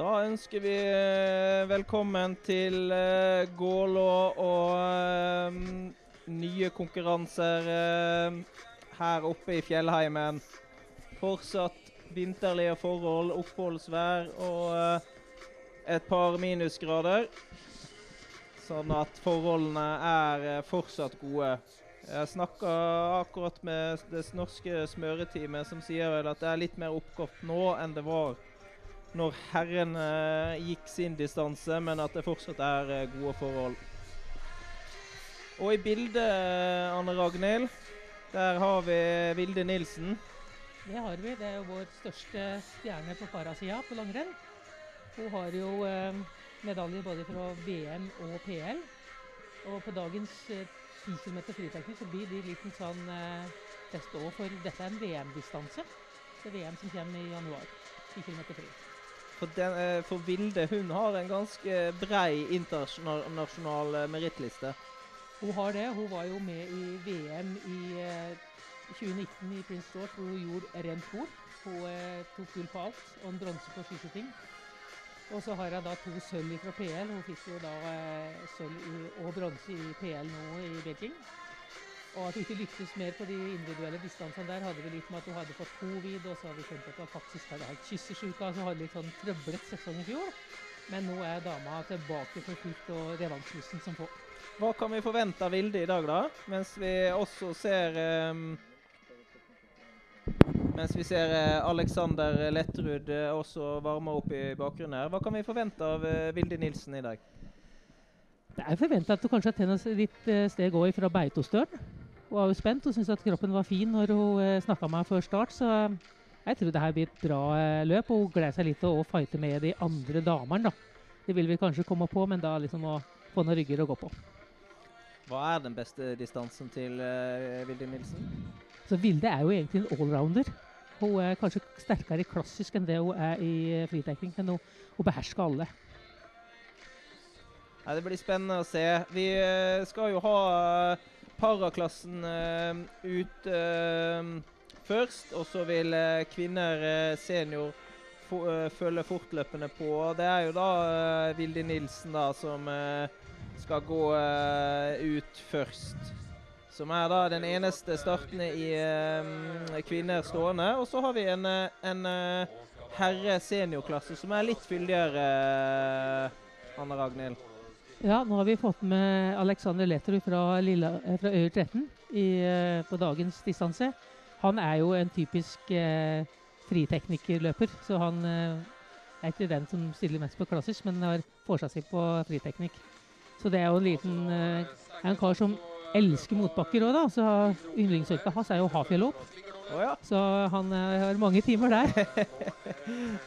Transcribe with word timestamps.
Da 0.00 0.22
ønsker 0.24 0.62
vi 0.64 0.70
eh, 0.72 1.66
velkommen 1.68 2.32
til 2.40 2.88
uh, 2.88 3.44
Gålå 3.52 4.12
og 4.40 4.70
eh, 4.78 5.58
nye 6.32 6.70
konkurranser 6.72 7.68
eh, 7.68 8.38
her 8.96 9.26
oppe 9.28 9.58
i 9.58 9.60
fjellheimen. 9.66 10.40
Fortsatt 11.20 11.92
vinterlige 12.16 12.78
forhold, 12.80 13.34
oppholdsvær 13.42 14.32
og 14.46 14.64
eh, 14.72 15.12
et 15.98 16.08
par 16.08 16.40
minusgrader. 16.40 17.28
Sånn 18.64 18.96
at 18.96 19.20
forholdene 19.20 19.88
er 20.14 20.50
eh, 20.54 20.62
fortsatt 20.70 21.20
gode. 21.20 21.58
Jeg 22.08 22.36
snakka 22.38 22.72
akkurat 23.18 23.60
med 23.68 24.08
det 24.08 24.24
norske 24.32 24.86
smøreteamet, 24.94 25.68
som 25.68 25.84
sier 25.84 26.08
vel 26.16 26.32
at 26.32 26.40
det 26.40 26.54
er 26.54 26.64
litt 26.64 26.80
mer 26.80 26.96
oppgått 26.96 27.44
nå 27.44 27.74
enn 27.76 27.92
det 27.92 28.08
var 28.08 28.40
når 29.16 29.34
Herren 29.50 29.96
gikk 30.62 30.86
sin 30.90 31.16
distanse, 31.18 31.80
men 31.82 32.00
at 32.00 32.14
det 32.14 32.26
fortsatt 32.26 32.60
er 32.62 32.92
eh, 32.94 33.08
gode 33.18 33.34
forhold. 33.40 33.78
Og 35.60 35.74
i 35.74 35.80
bildet, 35.82 36.16
eh, 36.16 36.98
Anne 36.98 37.12
Ragnhild, 37.12 37.68
der 38.32 38.58
har 38.58 38.80
vi 38.80 39.00
Vilde 39.36 39.64
Nilsen. 39.64 40.18
Det 40.86 40.96
har 40.96 41.16
vi. 41.16 41.34
Det 41.36 41.46
er 41.46 41.58
jo 41.58 41.66
vår 41.68 41.84
største 41.98 42.44
stjerne 42.64 43.16
på 43.18 43.28
parasida 43.28 43.82
på 43.88 43.98
langrenn. 43.98 44.32
Hun 45.18 45.28
har 45.34 45.52
jo 45.52 45.84
eh, 45.84 46.22
medaljer 46.64 47.04
både 47.04 47.26
fra 47.28 47.50
VM 47.66 48.08
og 48.24 48.40
PL. 48.46 48.80
Og 49.68 49.82
på 49.84 49.90
dagens 49.92 50.36
eh, 50.50 50.64
10 51.04 51.18
km 51.26 51.42
friteknikk 51.52 52.00
så 52.00 52.08
blir 52.08 52.30
de 52.30 52.40
litt 52.46 52.64
en 52.64 52.78
sånn 52.78 53.08
eh, 53.12 53.50
test 53.92 54.16
òg, 54.16 54.30
for 54.38 54.60
dette 54.64 54.80
er 54.80 54.94
en 54.94 55.02
VM-distanse. 55.02 55.84
Det 56.40 56.48
er 56.48 56.56
VM 56.56 56.80
som 56.80 56.94
kommer 56.94 57.20
i 57.20 57.34
januar. 57.34 57.68
10 58.14 58.24
km 58.30 58.46
fri. 58.54 58.89
For, 59.40 59.48
den, 59.56 59.72
eh, 59.80 60.02
for 60.04 60.20
Vilde 60.26 60.66
hun 60.68 60.90
har 60.92 61.16
en 61.16 61.28
ganske 61.30 61.76
brei 62.00 62.44
internasjonal 62.58 63.94
eh, 64.02 64.08
merittliste. 64.12 64.74
Hun 65.40 65.54
har 65.56 65.72
det. 65.72 65.86
Hun 65.96 66.10
var 66.10 66.26
jo 66.28 66.38
med 66.38 66.68
i 66.68 66.98
VM 67.06 67.54
i 67.64 67.78
eh, 67.96 68.36
2019 68.92 69.52
i 69.52 69.62
Prince 69.62 69.88
George, 69.94 70.12
hvor 70.14 70.24
hun 70.24 70.38
gjorde 70.38 70.84
rent 70.84 71.10
bord. 71.10 71.32
Hun 71.64 71.88
eh, 71.88 72.26
tok 72.36 72.52
gull 72.52 72.68
på 72.68 72.84
alt 72.84 73.16
og 73.22 73.30
en 73.30 73.40
bronse 73.40 73.72
på 73.72 73.82
skiskyting. 73.88 74.28
Og 75.30 75.42
så 75.42 75.54
har 75.54 75.72
jeg 75.72 75.84
da 75.84 75.94
to 76.04 76.20
sølv 76.20 76.58
fra 76.60 76.76
PL. 76.76 77.12
Hun 77.14 77.24
fikk 77.24 77.48
jo 77.48 77.58
da 77.62 77.74
eh, 77.94 78.46
sølv 78.58 79.10
og 79.16 79.34
bronse 79.34 79.72
i 79.72 79.94
PL 79.96 80.28
nå 80.28 80.58
i 80.66 80.74
Beijing. 80.84 81.16
Og 82.10 82.26
at 82.26 82.34
du 82.34 82.40
ikke 82.42 82.56
lyktes 82.58 82.96
mer 82.98 83.12
på 83.14 83.26
de 83.28 83.36
individuelle 83.54 83.98
distansene 84.02 84.48
der, 84.48 84.64
hadde 84.66 84.82
vi 84.82 84.96
litt 84.96 85.10
med 85.12 85.20
at 85.20 85.28
hun 85.30 85.36
hadde 85.38 85.54
fått 85.54 85.76
covid, 85.78 86.24
og 86.26 86.38
så 86.38 86.48
hadde 86.48 86.58
vi 86.58 86.66
skjønt 86.66 86.88
at 86.90 86.98
hun 86.98 87.12
faktisk 87.12 87.52
hadde 87.54 87.68
hatt 87.68 87.86
kyssesjuka, 87.86 88.48
så 88.56 88.64
hadde 88.66 88.82
litt 88.82 88.96
sånn 88.96 89.12
trøblet 89.20 89.68
sesong 89.68 90.00
i 90.02 90.06
fjor. 90.08 90.32
Men 90.90 91.06
nå 91.06 91.20
er 91.22 91.38
dama 91.44 91.84
tilbake 91.86 92.42
for 92.42 92.58
fullt 92.58 92.90
og 92.96 93.12
revansjlysten 93.20 93.82
som 93.84 93.94
få. 93.94 94.08
Hva 94.58 94.72
kan 94.76 94.90
vi 94.90 95.04
forvente 95.04 95.46
av 95.46 95.54
Vilde 95.54 95.84
i 95.84 95.88
dag, 95.88 96.08
da? 96.08 96.24
Mens 96.50 96.74
vi 96.82 96.90
også 97.14 97.52
ser 97.56 98.00
um, 98.32 98.42
Mens 100.74 100.92
vi 100.96 101.04
ser 101.04 101.30
eh, 101.34 101.58
Alexander 101.66 102.36
Letterud 102.52 103.08
eh, 103.12 103.28
også 103.36 103.78
varme 103.84 104.14
opp 104.16 104.30
i 104.32 104.54
bakgrunnen 104.56 104.96
her. 104.96 105.10
Hva 105.12 105.20
kan 105.22 105.34
vi 105.36 105.44
forvente 105.44 105.84
av 105.84 106.04
eh, 106.08 106.30
Vilde 106.36 106.56
Nilsen 106.60 106.96
i 106.96 107.02
dag? 107.04 107.22
Det 108.56 108.64
er 108.66 108.78
forventa 108.80 109.14
at 109.14 109.22
du 109.22 109.28
kanskje 109.30 109.52
har 109.52 109.58
tennet 109.58 109.84
litt 109.98 110.30
eh, 110.30 110.46
steg 110.50 110.74
òg 110.76 110.94
fra 110.96 111.10
Beitostølen. 111.12 111.99
Hun 112.30 112.38
var 112.38 112.46
jo 112.46 112.54
spent 112.54 112.84
og 112.86 112.94
syntes 112.94 113.10
at 113.10 113.22
kroppen 113.24 113.50
var 113.50 113.64
fin 113.66 113.90
når 113.90 114.12
hun 114.14 114.36
eh, 114.38 114.60
snakka 114.62 114.86
med 114.86 115.00
meg 115.00 115.06
før 115.08 115.24
start. 115.26 115.50
Så 115.50 115.66
eh, 115.66 115.96
jeg 116.46 116.60
tror 116.60 116.70
det 116.70 116.82
her 116.84 116.92
blir 116.94 117.08
et 117.08 117.24
bra 117.24 117.40
eh, 117.58 117.86
løp. 117.90 118.12
Og 118.14 118.20
hun 118.22 118.30
gleder 118.36 118.54
seg 118.54 118.68
litt 118.68 118.78
til 118.78 119.00
å 119.00 119.06
fighte 119.08 119.40
med 119.42 119.58
de 119.66 119.72
andre 119.82 120.22
damene. 120.22 120.70
da. 120.70 121.16
Det 121.26 121.34
vil 121.34 121.50
vi 121.50 121.58
kanskje 121.58 121.86
komme 121.88 122.06
på, 122.06 122.28
men 122.30 122.38
da 122.38 122.54
liksom 122.62 122.86
å 122.86 123.00
få 123.34 123.42
noen 123.42 123.58
rygger 123.58 123.82
å 123.82 123.88
gå 123.90 123.98
på. 123.98 124.12
Hva 125.26 125.42
er 125.56 125.66
den 125.66 125.74
beste 125.74 126.14
distansen 126.18 126.70
til 126.74 127.02
uh, 127.02 127.60
Vilde 127.68 127.86
Nilsen? 127.90 128.30
Så 128.88 128.98
Vilde 128.98 129.30
er 129.30 129.44
jo 129.44 129.52
egentlig 129.54 129.82
en 129.82 129.92
allrounder. 129.98 130.48
Hun 131.02 131.20
er 131.22 131.38
kanskje 131.38 131.62
sterkere 131.82 132.22
i 132.22 132.30
klassisk 132.30 132.78
enn 132.78 132.86
det 132.86 132.98
hun 132.98 133.14
er 133.14 133.42
i 133.42 133.84
fritekning. 133.90 134.32
Men 134.38 134.54
hun, 134.54 134.66
hun 134.96 135.06
behersker 135.06 135.44
alle. 135.44 135.66
Nei, 137.84 137.94
det 137.94 138.02
blir 138.06 138.18
spennende 138.18 138.58
å 138.62 138.66
se. 138.66 138.84
Vi 139.14 139.30
skal 139.90 140.12
jo 140.14 140.22
ha 140.22 140.36
eh, 140.94 141.08
paraklassen 141.40 142.24
eh, 142.24 142.80
ut 143.02 143.46
eh, 143.48 144.32
først, 144.84 145.32
og 145.38 145.46
så 145.48 145.64
vil 145.68 145.94
eh, 145.96 146.26
kvinner 146.30 147.16
senior 147.20 147.72
følge 148.76 149.02
fortløpende 149.02 149.66
på. 149.74 149.88
Det 150.14 150.22
er 150.22 150.44
jo 150.46 150.52
da 150.54 150.66
uh, 150.86 151.32
Vilde 151.34 151.64
Nilsen 151.66 152.12
da 152.14 152.28
som 152.30 152.68
uh, 152.70 153.10
skal 153.58 153.82
gå 153.82 154.04
uh, 154.14 154.94
ut 155.16 155.40
først. 155.50 156.12
Som 156.70 156.94
er 156.94 157.08
da 157.10 157.24
den 157.32 157.48
eneste 157.48 157.98
startende 157.98 158.52
i 158.54 158.70
um, 158.78 159.66
kvinner 159.82 160.22
stående. 160.22 160.76
Og 160.78 160.86
så 160.86 161.02
har 161.02 161.18
vi 161.18 161.26
en, 161.26 161.42
en 161.42 162.06
herre 162.94 163.40
seniorklasse 163.42 164.14
som 164.14 164.38
er 164.38 164.46
litt 164.52 164.62
fyldigere, 164.62 165.26
Anne 166.78 167.02
Ragnhild. 167.02 167.49
Ja, 168.00 168.22
nå 168.24 168.38
har 168.38 168.46
vi 168.48 168.56
fått 168.56 168.80
med 168.82 169.36
Alexander 169.36 169.84
Letterud 169.86 170.22
fra, 170.24 170.60
Lilla, 170.64 170.94
eh, 171.04 171.18
fra 171.20 171.28
Øyer 171.28 171.50
13 171.50 171.82
i, 172.16 172.40
eh, 172.40 172.84
på 172.88 172.96
dagens 172.96 173.42
distanse. 173.44 173.92
Han 174.40 174.58
er 174.58 174.74
jo 174.80 174.94
en 174.96 175.10
typisk 175.10 175.70
eh, 175.70 176.24
friteknikerløper, 176.70 177.68
så 177.84 177.98
han 177.98 178.24
eh, 178.24 178.56
er 179.22 179.34
ikke 179.34 179.50
den 179.50 179.66
som 179.66 179.92
stiller 179.92 180.18
mest 180.18 180.38
på 180.38 180.46
klassisk, 180.48 180.84
men 180.84 181.02
har 181.02 181.20
fortsatt 181.46 181.72
seg 181.76 181.84
på 181.90 182.24
friteknikk. 182.24 182.72
Så 183.42 183.52
det 183.52 183.60
er 183.60 183.68
jo 183.68 183.76
en 183.76 183.84
liten 183.84 184.30
eh, 184.32 184.64
en 185.04 185.16
kar 185.20 185.36
som 185.36 185.58
elsker 185.94 186.40
motbakker 186.40 186.80
òg, 186.86 186.96
da. 186.96 187.04
Så 187.12 187.26
yndlingsøkta 187.76 188.32
hans 188.32 188.50
er 188.50 188.62
jo 188.62 188.72
Hafjellhopp. 188.72 189.20
Å 189.70 189.80
ja. 189.82 189.94
Så 190.02 190.20
han 190.52 190.72
eh, 190.74 190.96
har 191.04 191.20
mange 191.20 191.42
timer 191.46 191.76
der. 191.76 191.92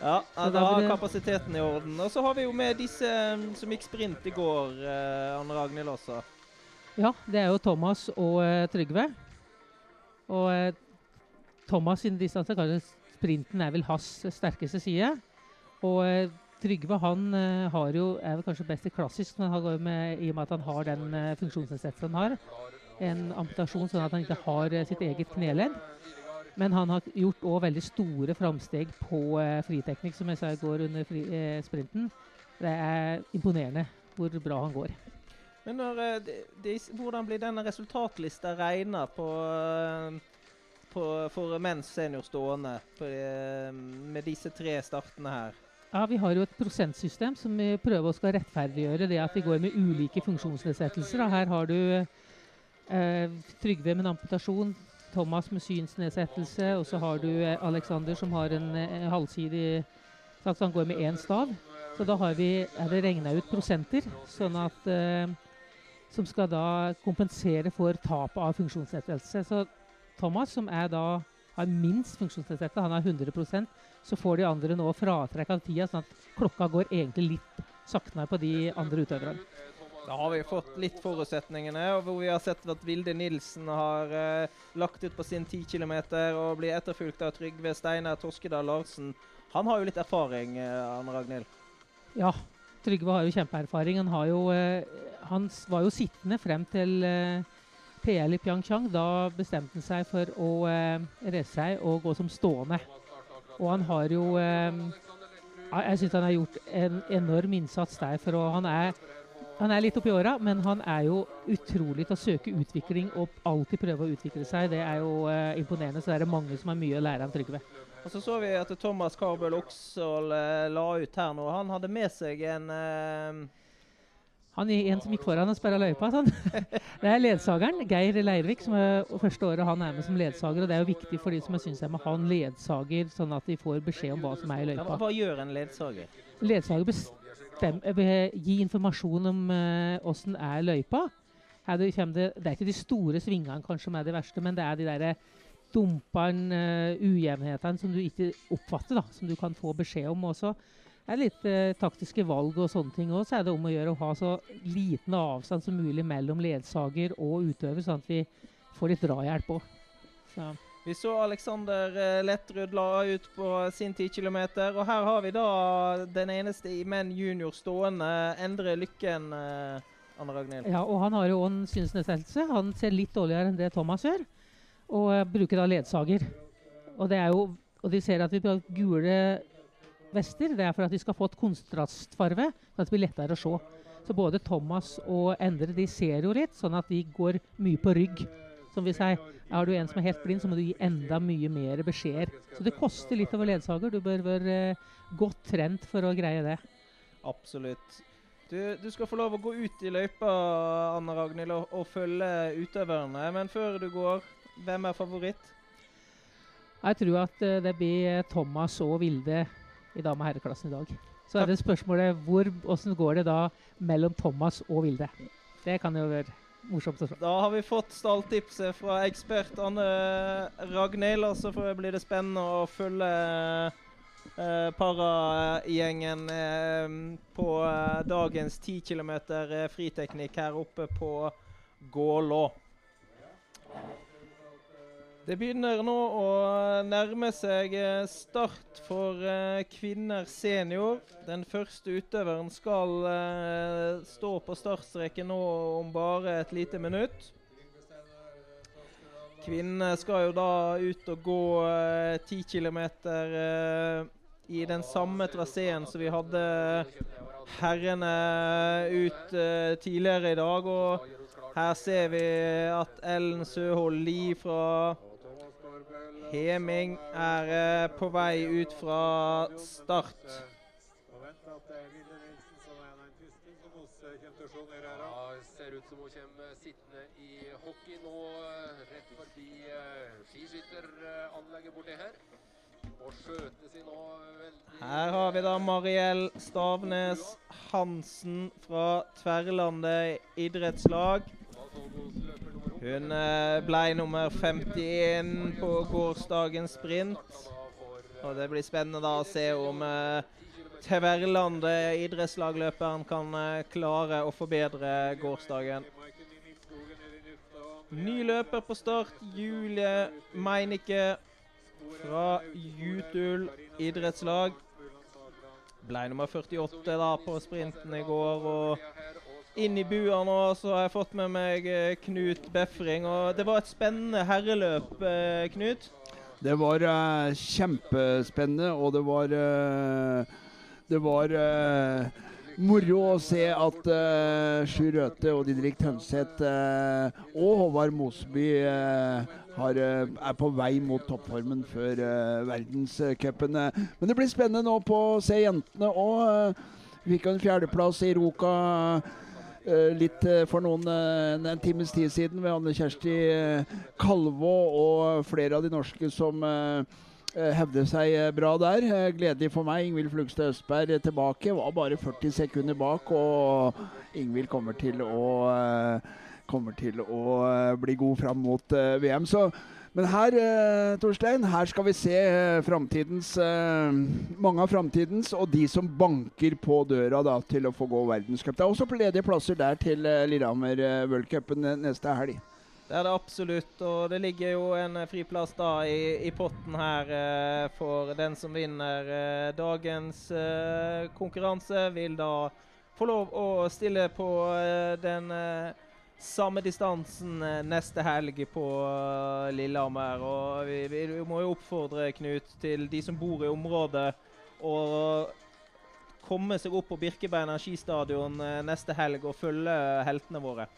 Ja, 0.03 0.17
da 0.35 0.49
da 0.51 0.61
har 0.67 0.85
kapasiteten 0.89 1.55
i 1.55 1.61
orden. 1.63 1.95
Og 2.03 2.09
så 2.11 2.21
har 2.25 2.33
vi 2.35 2.43
jo 2.43 2.51
med 2.55 2.75
disse 2.81 3.07
mm, 3.07 3.53
som 3.55 3.71
gikk 3.71 3.85
sprint 3.85 4.25
i 4.27 4.33
går, 4.35 4.73
eh, 4.83 5.37
Anne 5.37 5.55
Ragnhild 5.55 5.93
også. 5.93 6.17
Ja, 6.99 7.13
det 7.25 7.39
er 7.39 7.53
jo 7.53 7.61
Thomas 7.63 8.09
og 8.15 8.41
eh, 8.43 8.65
Trygve. 8.73 9.07
Og 10.27 10.49
eh, 10.51 10.73
Thomas 11.69 12.03
sin 12.03 12.19
distanse, 12.19 12.55
kanskje 12.57 12.81
sprinten 13.13 13.63
er 13.63 13.71
vel 13.71 13.85
hans 13.87 14.09
sterkeste 14.35 14.81
side. 14.83 15.13
Og 15.83 16.01
eh, 16.05 16.33
Trygve 16.63 16.97
han 16.99 17.33
eh, 17.35 17.71
har 17.71 17.95
jo, 17.97 18.05
er 18.23 18.37
vel 18.37 18.45
kanskje 18.45 18.67
best 18.67 18.85
i 18.87 18.91
klassisk, 18.93 19.39
men 19.39 19.51
han 19.51 19.63
går 19.65 19.81
med, 19.83 20.21
i 20.23 20.29
og 20.31 20.37
med 20.37 20.45
at 20.45 20.53
han 20.55 20.67
har 20.67 20.85
den 20.87 21.01
uh, 21.11 21.33
funksjonsnedsettelsen 21.41 22.13
han 22.15 22.19
har. 22.21 22.37
En 23.03 23.23
amputasjon 23.41 23.89
sånn 23.91 24.05
at 24.05 24.13
han 24.15 24.23
ikke 24.23 24.39
har 24.45 24.75
eh, 24.75 24.85
sitt 24.87 25.03
eget 25.03 25.33
kneledd. 25.33 25.75
Men 26.55 26.73
han 26.73 26.89
har 26.93 27.01
gjort 27.17 27.45
òg 27.49 27.63
veldig 27.65 27.83
store 27.83 28.35
framsteg 28.37 28.91
på 29.01 29.39
eh, 29.41 29.63
friteknikk, 29.65 30.15
som 30.15 30.29
jeg 30.29 30.41
sa 30.41 30.51
i 30.53 30.59
går 30.61 30.85
under 30.87 31.07
fri, 31.09 31.23
eh, 31.33 31.63
sprinten. 31.65 32.11
Det 32.61 32.69
er 32.69 33.23
imponerende 33.33 33.87
hvor 34.15 34.29
bra 34.43 34.61
han 34.61 34.75
går. 34.75 34.93
Men 35.65 35.79
når, 35.79 36.03
eh, 36.03 36.19
de, 36.27 36.37
de, 36.63 36.77
hvordan 36.93 37.25
blir 37.25 37.41
denne 37.41 37.63
resultatlista 37.65 38.53
regna 38.59 39.05
på, 39.07 39.27
eh, 39.49 40.17
på, 40.93 41.05
for 41.33 41.57
menns 41.63 41.89
senior 41.95 42.25
stående 42.27 42.77
på, 42.99 43.07
eh, 43.07 43.71
med 43.73 44.27
disse 44.27 44.51
tre 44.53 44.77
startene 44.83 45.37
her? 45.37 45.61
Ja, 45.93 46.05
Vi 46.09 46.17
har 46.17 46.33
jo 46.33 46.41
et 46.41 46.57
prosentsystem 46.57 47.35
som 47.37 47.57
vi 47.57 47.75
prøver 47.77 48.09
å 48.09 48.15
skal 48.17 48.33
rettferdiggjøre 48.33 49.07
det 49.09 49.19
at 49.21 49.35
vi 49.37 49.43
går 49.45 49.59
med 49.61 49.75
ulike 49.77 50.23
funksjonsnedsettelser. 50.25 51.21
da. 51.21 51.27
Her 51.29 51.45
har 51.45 51.69
du 51.69 51.75
eh, 52.89 53.29
Trygve 53.61 53.93
med 53.93 54.01
en 54.05 54.15
amputasjon, 54.15 54.73
Thomas 55.13 55.51
med 55.51 55.61
synsnedsettelse, 55.61 56.73
og 56.77 56.85
så 56.89 56.99
har 57.01 57.21
du 57.21 57.29
eh, 57.29 57.57
Alexander 57.61 58.17
som 58.17 58.33
har 58.33 58.55
en 58.55 58.75
eh, 58.75 59.09
halvsidig 59.09 59.83
så 60.43 60.55
Han 60.59 60.71
går 60.71 60.85
med 60.85 60.97
én 60.97 61.15
stav. 61.17 61.47
Så 61.97 62.03
da 62.03 62.15
har 62.15 62.33
vi, 62.33 62.65
er 62.77 62.89
det 62.89 63.03
regna 63.03 63.31
ut 63.31 63.47
prosenter, 63.47 64.03
sånn 64.27 64.55
at 64.59 64.87
eh, 64.89 65.29
som 66.11 66.25
skal 66.25 66.49
da 66.49 66.93
kompensere 67.03 67.71
for 67.71 67.93
tapet 67.93 68.41
av 68.41 68.53
funksjonsnedsettelse. 68.57 69.43
Så 69.47 69.63
Thomas, 70.19 70.51
som 70.51 70.67
er 70.67 70.89
da 70.91 71.21
har 71.55 71.69
minst 71.69 72.17
funksjonsnedsettelse, 72.19 72.81
han 72.81 72.91
har 72.91 73.01
100% 73.01 73.67
så 74.03 74.15
får 74.19 74.37
de 74.37 74.47
andre 74.47 74.75
nå 74.75 74.89
fratrekk 74.97 75.53
av 75.55 75.61
tida, 75.63 75.87
sånn 75.87 76.03
at 76.03 76.27
klokka 76.37 76.67
går 76.71 76.89
egentlig 76.89 77.35
litt 77.35 77.63
saktere 77.87 78.27
på 78.27 78.39
de 78.41 78.53
andre 78.75 79.05
utøverne. 79.05 79.39
Da 80.03 80.17
har 80.19 80.29
vi 80.33 80.41
fått 80.43 80.73
litt 80.81 80.97
forutsetningene, 80.99 81.83
og 81.95 82.01
hvor 82.03 82.17
vi 82.19 82.27
har 82.27 82.41
sett 82.43 82.65
at 82.67 82.81
Vilde 82.83 83.13
Nilsen 83.15 83.69
har 83.71 84.11
eh, 84.11 84.63
lagt 84.75 85.03
ut 85.03 85.15
på 85.15 85.23
sin 85.23 85.45
10 85.47 85.63
km 85.71 85.93
og 86.35 86.57
blir 86.59 86.75
etterfulgt 86.75 87.23
av 87.23 87.31
Trygve 87.37 87.71
Steinar 87.77 88.19
Toskedal 88.19 88.67
Larsen. 88.67 89.13
Han 89.53 89.69
har 89.69 89.79
jo 89.79 89.87
litt 89.87 90.01
erfaring, 90.01 90.57
eh, 90.59 90.97
Anne 90.99 91.15
Ragnhild. 91.15 91.47
Ja, 92.19 92.33
Trygve 92.83 93.15
har 93.15 93.23
jo 93.23 93.31
kjempeerfaring. 93.31 94.01
Han, 94.01 94.11
har 94.11 94.27
jo, 94.27 94.41
eh, 94.51 94.83
han 95.29 95.47
var 95.71 95.85
jo 95.87 95.93
sittende 95.93 96.37
frem 96.41 96.67
til 96.73 96.99
eh, 97.07 97.47
PL 98.03 98.35
i 98.35 98.41
Pyeongchang. 98.43 98.91
Da 98.91 99.29
bestemte 99.37 99.79
han 99.79 99.87
seg 99.87 100.03
for 100.09 100.35
å 100.35 100.51
eh, 100.67 100.99
reise 101.23 101.53
seg 101.53 101.79
og 101.79 102.03
gå 102.03 102.17
som 102.19 102.27
stående. 102.27 102.81
Og 103.55 103.69
han 103.69 103.87
har 103.87 104.11
jo 104.11 104.33
eh, 104.41 104.83
Jeg 105.73 105.99
syns 106.01 106.19
han 106.19 106.27
har 106.27 106.35
gjort 106.35 106.57
en 106.67 107.01
enorm 107.21 107.53
innsats 107.61 107.95
der. 108.01 108.19
for 108.19 108.35
å, 108.35 108.47
han, 108.57 108.67
er, 108.67 108.91
han 109.59 109.71
er 109.71 109.83
litt 109.85 109.97
oppi 109.99 110.11
åra, 110.11 110.35
men 110.41 110.61
han 110.65 110.81
er 110.89 111.07
jo 111.07 111.23
utrolig 111.51 112.07
til 112.07 112.15
å 112.15 112.19
søke 112.19 112.53
utvikling 112.57 113.11
og 113.19 113.33
alltid 113.47 113.81
prøve 113.83 114.05
å 114.05 114.13
utvikle 114.15 114.45
seg. 114.49 114.71
Det 114.73 114.81
er 114.81 115.01
jo 115.03 115.27
eh, 115.29 115.59
imponerende. 115.61 116.01
Så 116.01 116.11
det 116.11 116.21
er 116.23 116.29
mange 116.29 116.57
som 116.59 116.73
har 116.73 116.79
mye 116.79 116.97
å 116.97 117.03
lære 117.03 117.27
av 117.27 117.33
Trygve. 117.33 117.61
Og 118.03 118.11
så 118.11 118.19
så 118.19 118.39
vi 118.41 118.49
at 118.57 118.71
Thomas 118.81 119.15
Karbøl 119.19 119.55
Oksvold 119.61 120.33
eh, 120.35 120.69
la 120.73 120.87
ut 120.99 121.19
her 121.21 121.35
nå. 121.37 121.45
Han 121.53 121.69
hadde 121.71 121.91
med 121.91 122.11
seg 122.11 122.41
en 122.49 122.67
eh, 122.73 123.43
Han 124.57 124.73
er 124.73 124.91
en 124.93 125.05
som 125.05 125.13
gikk 125.13 125.23
foran 125.29 125.49
og 125.49 125.57
sperra 125.57 125.79
løypa. 125.81 126.09
Sånn. 126.13 126.27
Det 127.03 127.09
er 127.09 127.21
ledsageren, 127.21 127.85
Geir 127.89 128.19
Leirvik, 128.25 128.61
som 128.65 128.75
er 128.79 129.05
første 129.21 129.47
året 129.47 129.67
han 129.69 129.81
er 129.85 129.95
med 129.95 130.05
som 130.05 130.17
ledsager. 130.17 130.65
og 130.65 130.69
Det 130.69 130.75
er 130.75 130.83
jo 130.83 130.91
viktig 130.91 131.21
for 131.21 131.35
de 131.35 131.41
som 131.45 131.55
er 131.55 131.63
synshemma 131.63 132.01
å 132.01 132.07
ha 132.09 132.17
en 132.17 132.29
ledsager, 132.31 133.09
sånn 133.13 133.37
at 133.37 133.49
de 133.49 133.57
får 133.59 133.81
beskjed 133.85 134.17
om 134.17 134.25
hva 134.25 134.35
som 134.39 134.53
er 134.55 134.65
i 134.65 134.71
løypa. 134.73 134.97
hva 134.97 135.13
gjør 135.13 135.45
en 135.45 135.53
ledsager? 135.55 136.23
Ledsager 136.43 136.89
bestem, 137.53 137.79
gi 138.33 138.59
informasjon 138.65 139.29
om 139.31 139.43
åssen 140.09 140.35
er 140.35 140.65
løypa. 140.65 141.05
Her 141.63 141.79
det, 141.79 141.93
det 141.95 142.43
er 142.43 142.57
ikke 142.57 142.67
de 142.67 142.75
store 142.75 143.21
svingene 143.23 143.63
kanskje 143.63 143.87
som 143.87 143.95
er 143.95 144.03
de 144.03 144.15
verste, 144.15 144.41
men 144.43 144.55
det 144.57 144.65
er 144.65 144.75
de 144.75 144.87
derre 144.87 145.13
dumpene, 145.73 146.53
uh, 146.53 147.03
ujevnhetene 147.03 147.81
som 147.81 147.93
du 147.93 147.99
ikke 148.03 148.31
oppfatter, 148.53 148.99
da, 148.99 149.05
som 149.15 149.29
du 149.29 149.35
kan 149.39 149.55
få 149.57 149.73
beskjed 149.77 150.09
om 150.11 150.27
også. 150.29 150.53
Det 151.03 151.15
er 151.15 151.21
litt 151.21 151.47
uh, 151.47 151.71
taktiske 151.79 152.25
valg 152.27 152.59
og 152.59 152.69
sånne 152.71 152.93
ting 152.95 153.13
òg. 153.13 153.25
Så 153.27 153.39
er 153.39 153.47
det 153.47 153.55
om 153.55 153.65
å 153.65 153.73
gjøre 153.73 153.95
å 153.95 154.01
ha 154.03 154.11
så 154.17 154.35
liten 154.67 155.17
avstand 155.17 155.65
som 155.65 155.79
mulig 155.79 156.05
mellom 156.07 156.43
ledsager 156.43 157.15
og 157.17 157.49
utøver, 157.49 157.81
sånn 157.85 158.03
at 158.03 158.11
vi 158.11 158.21
får 158.77 158.93
litt 158.93 159.07
drahjelp 159.07 159.57
òg. 159.57 159.73
Så 160.83 160.89
Vi 160.89 160.93
så 160.99 161.11
Alexander 161.23 161.95
eh, 161.95 162.23
Lettrud 162.23 162.73
la 162.73 163.05
ut 163.05 163.29
på 163.35 163.71
sin 163.71 163.93
10 163.93 164.09
km, 164.09 164.37
og 164.75 164.85
her 164.85 165.03
har 165.07 165.21
vi 165.21 165.31
da 165.31 166.05
den 166.11 166.29
eneste 166.29 166.67
i 166.69 166.83
menn 166.83 167.11
junior 167.15 167.55
stående, 167.55 168.35
Endre 168.43 168.75
Lykken, 168.75 169.31
eh, 169.31 169.79
Anne 170.19 170.35
Ragnhild. 170.35 170.67
Ja, 170.67 170.83
og 170.83 170.99
han 171.05 171.15
har 171.15 171.29
jo 171.31 171.39
en 171.47 171.63
synsnedsettelse. 171.71 172.49
Han 172.51 172.73
ser 172.75 172.91
litt 172.91 173.15
dårligere 173.15 173.53
enn 173.53 173.57
det 173.57 173.71
Thomas 173.71 174.03
gjør, 174.03 174.25
og 174.91 175.09
eh, 175.15 175.23
bruker 175.23 175.63
da 175.63 175.69
ledsager. 175.71 176.27
Og 176.97 177.07
det 177.09 177.21
er 177.21 177.31
jo 177.31 177.53
og 177.83 177.91
de 177.91 177.99
ser 178.03 178.21
at 178.23 178.31
vi 178.31 178.39
har 178.43 178.61
gule 178.71 179.15
vester. 180.15 180.51
Det 180.55 180.67
er 180.67 180.75
for 180.75 180.85
at 180.85 180.91
de 180.91 180.99
skal 180.99 181.15
få 181.15 181.27
et 181.27 181.39
kontrastfarve, 181.39 182.51
sånn 182.51 182.83
at 182.83 182.87
det 182.87 182.95
blir 182.95 183.05
lettere 183.07 183.35
å 183.35 183.39
se. 183.39 183.55
Så 184.03 184.15
både 184.15 184.39
Thomas 184.43 184.97
og 185.07 185.33
Endre 185.39 185.71
de 185.75 185.87
ser 185.87 186.27
jo 186.27 186.35
litt, 186.35 186.55
sånn 186.55 186.75
at 186.75 186.87
de 186.91 187.05
går 187.15 187.39
mye 187.63 187.79
på 187.79 187.95
rygg. 187.95 188.23
Som 188.73 188.87
vi 188.87 188.93
sier, 188.97 189.19
er 189.53 189.67
du 189.67 189.73
en 189.77 189.89
som 189.89 189.99
er 190.01 190.07
helt 190.07 190.23
blind, 190.23 190.41
så 190.41 190.49
må 190.49 190.57
du 190.57 190.63
gi 190.63 190.73
enda 190.81 191.19
mye 191.21 191.49
mer 191.53 191.83
beskjeder. 191.85 192.31
Så 192.55 192.65
det 192.65 192.73
koster 192.79 193.19
litt 193.19 193.33
å 193.35 193.39
være 193.41 193.53
ledsager. 193.53 193.93
Du 193.93 194.01
bør 194.01 194.23
være 194.25 194.57
eh, 194.71 194.87
godt 195.19 195.43
trent 195.51 195.85
for 195.91 196.05
å 196.07 196.15
greie 196.17 196.41
det. 196.45 196.57
Absolutt. 197.29 198.01
Du, 198.49 198.57
du 198.81 198.89
skal 198.93 199.09
få 199.09 199.17
lov 199.17 199.37
å 199.37 199.41
gå 199.41 199.53
ut 199.61 199.85
i 199.85 199.93
løypa, 199.93 200.31
Anne 200.97 201.15
Ragnhild, 201.17 201.53
og, 201.55 201.69
og 201.73 201.87
følge 201.89 202.29
utøverne. 202.59 203.29
Men 203.37 203.49
før 203.53 203.77
du 203.81 203.87
går, 203.93 204.25
hvem 204.65 204.89
er 204.89 204.97
favoritt? 204.97 205.53
Jeg 206.83 206.99
tror 206.99 207.21
at 207.23 207.45
eh, 207.45 207.61
det 207.63 207.77
blir 207.79 208.25
Thomas 208.33 208.81
og 208.83 208.99
Vilde 209.05 209.45
i 209.93 210.01
dame- 210.01 210.19
og 210.19 210.31
herreklassen 210.31 210.73
i 210.73 210.75
dag. 210.75 210.97
Så 211.29 211.39
er 211.41 211.49
det 211.49 211.61
spørsmålet 211.61 212.17
hvor, 212.25 212.49
hvordan 212.65 212.97
går 212.97 213.19
det 213.21 213.29
da 213.29 213.39
mellom 213.81 214.13
Thomas 214.17 214.61
og 214.67 214.83
Vilde. 214.85 215.07
Det 215.63 215.79
kan 215.81 215.95
jo 215.97 216.09
være 216.11 216.33
morsomt 216.69 217.01
å 217.01 217.07
se. 217.09 217.17
Da 217.21 217.33
har 217.45 217.53
vi 217.53 217.63
fått 217.65 217.91
stalltipset 217.95 218.75
fra 218.77 219.01
ekspert 219.07 219.57
Anne 219.61 219.87
Ragnhild, 220.73 221.27
og 221.27 221.39
så 221.39 221.51
blir 221.51 221.95
det 221.95 222.03
spennende 222.03 222.43
å 222.63 222.67
følge 222.69 223.09
Uh, 224.33 224.71
paragjengen 224.71 226.29
uh, 226.29 227.17
på 227.35 227.47
uh, 227.61 227.99
dagens 228.07 228.55
10 228.59 228.81
km 228.81 229.11
eh, 229.29 229.67
friteknikk 229.69 230.37
her 230.41 230.55
oppe 230.57 230.87
på 230.87 231.29
Gålå. 231.91 232.47
Det 235.23 235.37
begynner 235.39 235.79
nå 235.87 235.93
å 236.19 236.23
nærme 236.83 237.29
seg 237.31 237.71
eh, 237.79 238.01
start 238.11 238.81
for 238.83 239.21
eh, 239.23 239.61
kvinner 239.71 240.25
senior. 240.27 240.97
Den 241.23 241.45
første 241.47 241.93
utøveren 241.95 242.49
skal 242.51 242.91
eh, 243.07 244.01
stå 244.03 244.31
på 244.43 244.57
startstreken 244.59 245.29
nå 245.31 245.37
om 245.77 245.93
bare 245.95 246.41
et 246.41 246.51
lite 246.51 246.75
minutt. 246.75 247.29
Kvinnene 249.45 249.93
skal 250.01 250.25
jo 250.25 250.35
da 250.35 250.49
ut 250.83 251.07
og 251.15 251.23
gå 251.23 251.45
eh, 251.69 252.17
10 252.27 252.43
km 252.51 252.81
i 254.51 254.65
den 254.67 254.83
samme 254.83 255.29
traseen 255.31 255.87
som 255.87 256.03
vi 256.03 256.11
hadde 256.11 256.43
herrene 257.61 258.11
ut 258.91 259.31
tidligere 259.87 260.35
i 260.35 260.41
dag. 260.41 260.67
Og 260.67 261.55
her 261.55 261.73
ser 261.79 262.11
vi 262.11 262.27
at 262.75 262.99
Ellen 263.15 263.47
Søhol 263.47 264.03
Lie 264.03 264.35
fra 264.35 264.99
Heming 266.33 266.95
er 267.13 267.49
eh, 267.53 267.87
på 267.93 268.07
vei 268.09 268.41
ut 268.49 268.71
fra 268.79 269.45
start. 269.61 270.23
Ja, 270.25 270.39
ser 275.57 275.75
ut 275.77 275.83
som 275.89 275.99
hun 276.01 276.09
kommer 276.09 276.55
sittende 276.63 277.03
i 277.21 277.51
hockey 277.65 277.99
nå, 278.01 278.15
eh, 278.47 278.81
rett 278.95 279.13
forbi 279.19 279.45
eh, 279.75 280.15
skiskytteranlegget 280.31 281.77
borti 281.77 281.99
her. 282.01 282.17
Og 283.03 283.13
skjøter 283.19 283.69
seg 283.69 283.85
nå 283.85 284.01
veldig 284.41 284.81
Her 284.81 285.13
har 285.13 285.31
vi 285.37 285.45
da 285.45 285.53
Mariell 285.61 286.25
Stavnes 286.41 287.23
Hansen 287.69 288.49
fra 288.65 289.03
Tverlandet 289.21 290.41
idrettslag. 290.49 291.29
Hun 292.83 293.11
eh, 293.15 293.61
ble 293.63 293.93
nummer 293.95 294.27
51 294.27 295.53
på 295.55 295.67
gårsdagens 295.87 296.73
sprint. 296.75 297.37
Og 298.23 298.35
det 298.35 298.49
blir 298.51 298.65
spennende 298.65 298.99
da 299.03 299.13
å 299.21 299.27
se 299.27 299.45
om 299.55 299.79
eh, 299.87 300.25
Tverlandet 300.83 302.01
idrettslagløperen 302.03 303.05
kan 303.07 303.31
eh, 303.39 303.63
klare 303.71 304.19
å 304.27 304.33
forbedre 304.35 304.91
gårsdagen. 305.21 305.87
Ny 307.93 308.17
løper 308.27 308.65
på 308.67 308.75
start, 308.75 309.15
Julie 309.31 310.09
Meinicke 310.35 311.15
fra 312.01 312.41
Jutul 312.51 313.47
idrettslag. 313.79 314.59
Ble 315.87 316.03
nummer 316.11 316.27
48 316.27 316.99
da 316.99 317.13
på 317.23 317.39
sprinten 317.47 317.95
i 317.95 318.03
går. 318.03 318.51
og 318.57 319.22
inn 319.55 319.77
i 319.77 319.83
bua 319.85 320.23
nå 320.25 320.37
så 320.57 320.71
har 320.73 320.85
jeg 320.87 320.93
fått 320.95 321.13
med 321.17 321.31
meg 321.33 321.67
eh, 321.69 321.95
Knut 322.03 322.47
Befring. 322.53 323.05
og 323.05 323.37
Det 323.37 323.45
var 323.45 323.61
et 323.61 323.69
spennende 323.69 324.23
herreløp, 324.25 324.95
eh, 325.01 325.49
Knut. 325.53 325.89
Det 326.43 326.57
var 326.59 326.83
uh, 326.83 327.31
kjempespennende, 327.31 328.73
og 328.73 328.93
det 328.93 329.03
var 329.07 329.31
uh, 329.31 330.25
Det 330.89 330.99
var 330.99 331.31
uh, 331.31 332.09
moro 332.57 332.97
å 333.13 333.21
se 333.23 333.45
at 333.47 333.87
uh, 333.87 334.65
Sjur 334.67 334.97
Røthe 334.97 335.31
og 335.31 335.45
Didrik 335.47 335.79
Tønseth 335.79 336.43
og 336.43 337.55
Håvard 337.61 337.95
Moseby 337.95 338.49
har, 339.55 339.79
er 339.79 340.35
på 340.35 340.51
vei 340.57 340.81
mot 340.83 341.07
toppformen 341.07 341.63
før 341.71 342.03
uh, 342.03 342.43
verdenscupen. 342.51 343.55
Men 343.55 344.11
det 344.11 344.17
blir 344.17 344.27
spennende 344.27 344.65
nå 344.67 344.79
på 344.83 344.99
å 345.13 345.23
se 345.23 345.39
jentene 345.45 345.93
òg. 345.95 346.59
Vi 347.05 347.15
fikk 347.15 347.31
en 347.31 347.39
fjerdeplass 347.39 348.03
i 348.03 348.13
Roka. 348.19 348.51
Eh, 349.65 349.93
litt 349.97 350.25
eh, 350.27 350.43
for 350.49 350.63
noen 350.63 350.83
eh, 350.89 351.33
en, 351.35 351.47
en 351.53 351.61
times 351.61 351.91
tid 351.93 352.11
siden 352.13 352.41
ved 352.43 352.51
Anne 352.51 352.73
Kjersti 352.75 353.15
Kalvå 353.99 354.53
og 354.79 355.25
flere 355.27 355.57
av 355.57 355.65
de 355.65 355.71
norske 355.73 356.09
som 356.13 356.43
hevde 357.33 357.81
seg 357.89 358.13
bra 358.37 358.51
der. 358.61 358.85
Gledelig 359.17 359.49
for 359.55 359.65
meg. 359.65 359.87
Ingvild 359.87 360.11
Flugstad 360.13 360.51
Østberg 360.51 360.99
tilbake. 361.01 361.55
Var 361.57 361.71
bare 361.73 361.97
40 361.97 362.35
sekunder 362.35 362.77
bak, 362.77 363.09
og 363.09 363.79
Ingvild 364.13 364.51
kommer 364.51 364.77
til 364.77 365.01
å 365.05 365.23
Kommer 366.43 366.75
til 366.75 366.99
å 366.99 367.39
bli 367.79 367.95
god 367.97 368.19
fram 368.19 368.41
mot 368.43 368.73
VM. 369.01 369.23
Så 369.25 369.47
men 369.93 370.07
her, 370.09 370.33
eh, 370.33 370.95
Torstein, 371.01 371.43
her 371.45 371.69
skal 371.69 371.85
vi 371.85 371.93
se 371.93 372.13
eh, 372.17 372.61
framtidens 372.65 373.35
eh, 373.37 373.91
Mange 374.41 374.63
av 374.63 374.71
framtidens, 374.71 375.33
og 375.37 375.51
de 375.53 375.67
som 375.69 375.85
banker 375.85 376.55
på 376.57 376.79
døra 376.89 377.21
da, 377.25 377.35
til 377.45 377.69
å 377.69 377.73
få 377.75 377.85
gå 377.91 378.01
verdenscup. 378.09 378.57
Det 378.57 378.65
er 378.65 378.73
også 378.73 378.87
ledige 378.97 379.25
plasser 379.25 379.59
der 379.59 379.77
til 379.77 380.05
eh, 380.09 380.25
Lillehammer 380.31 380.81
eh, 380.81 381.03
World 381.11 381.29
Cupen 381.29 381.69
eh, 381.69 381.77
neste 381.85 382.15
helg. 382.17 382.41
Det 382.83 382.97
er 382.99 383.05
det 383.07 383.13
absolutt, 383.15 383.79
og 383.81 384.09
det 384.11 384.19
ligger 384.21 384.51
jo 384.57 384.65
en 384.77 384.97
eh, 384.99 385.07
friplass 385.09 385.53
da 385.57 385.69
i, 385.87 386.25
i 386.27 386.33
potten 386.35 386.75
her 386.77 387.13
eh, 387.19 387.69
for 387.77 388.11
den 388.17 388.35
som 388.37 388.53
vinner 388.53 389.07
eh, 389.07 389.53
dagens 389.57 390.25
eh, 390.35 391.07
konkurranse. 391.17 391.87
Vil 391.95 392.17
da 392.19 392.49
få 392.97 393.07
lov 393.09 393.31
å 393.33 393.47
stille 393.73 394.09
på 394.13 394.27
eh, 394.57 394.93
den 395.01 395.31
eh, 395.33 395.89
samme 396.23 396.61
distansen 396.63 397.41
eh, 397.43 397.61
neste 397.67 398.03
helg 398.05 398.39
på 398.53 398.63
eh, 398.87 399.53
Lillehammer. 399.55 400.23
Og 400.23 400.69
vi, 400.69 400.79
vi 400.91 401.21
må 401.27 401.41
jo 401.43 401.53
oppfordre 401.53 402.11
Knut 402.15 402.55
til 402.63 402.87
de 402.91 403.01
som 403.05 403.17
bor 403.19 403.43
i 403.43 403.51
området, 403.51 404.11
å 404.63 404.75
komme 406.23 406.55
seg 406.61 406.75
opp 406.77 406.87
på 406.93 406.99
Birkebeiner 407.01 407.59
skistadion 407.59 408.39
eh, 408.39 408.61
neste 408.65 408.95
helg 408.95 409.25
og 409.27 409.35
følge 409.37 409.75
heltene 410.07 410.41
våre? 410.43 410.69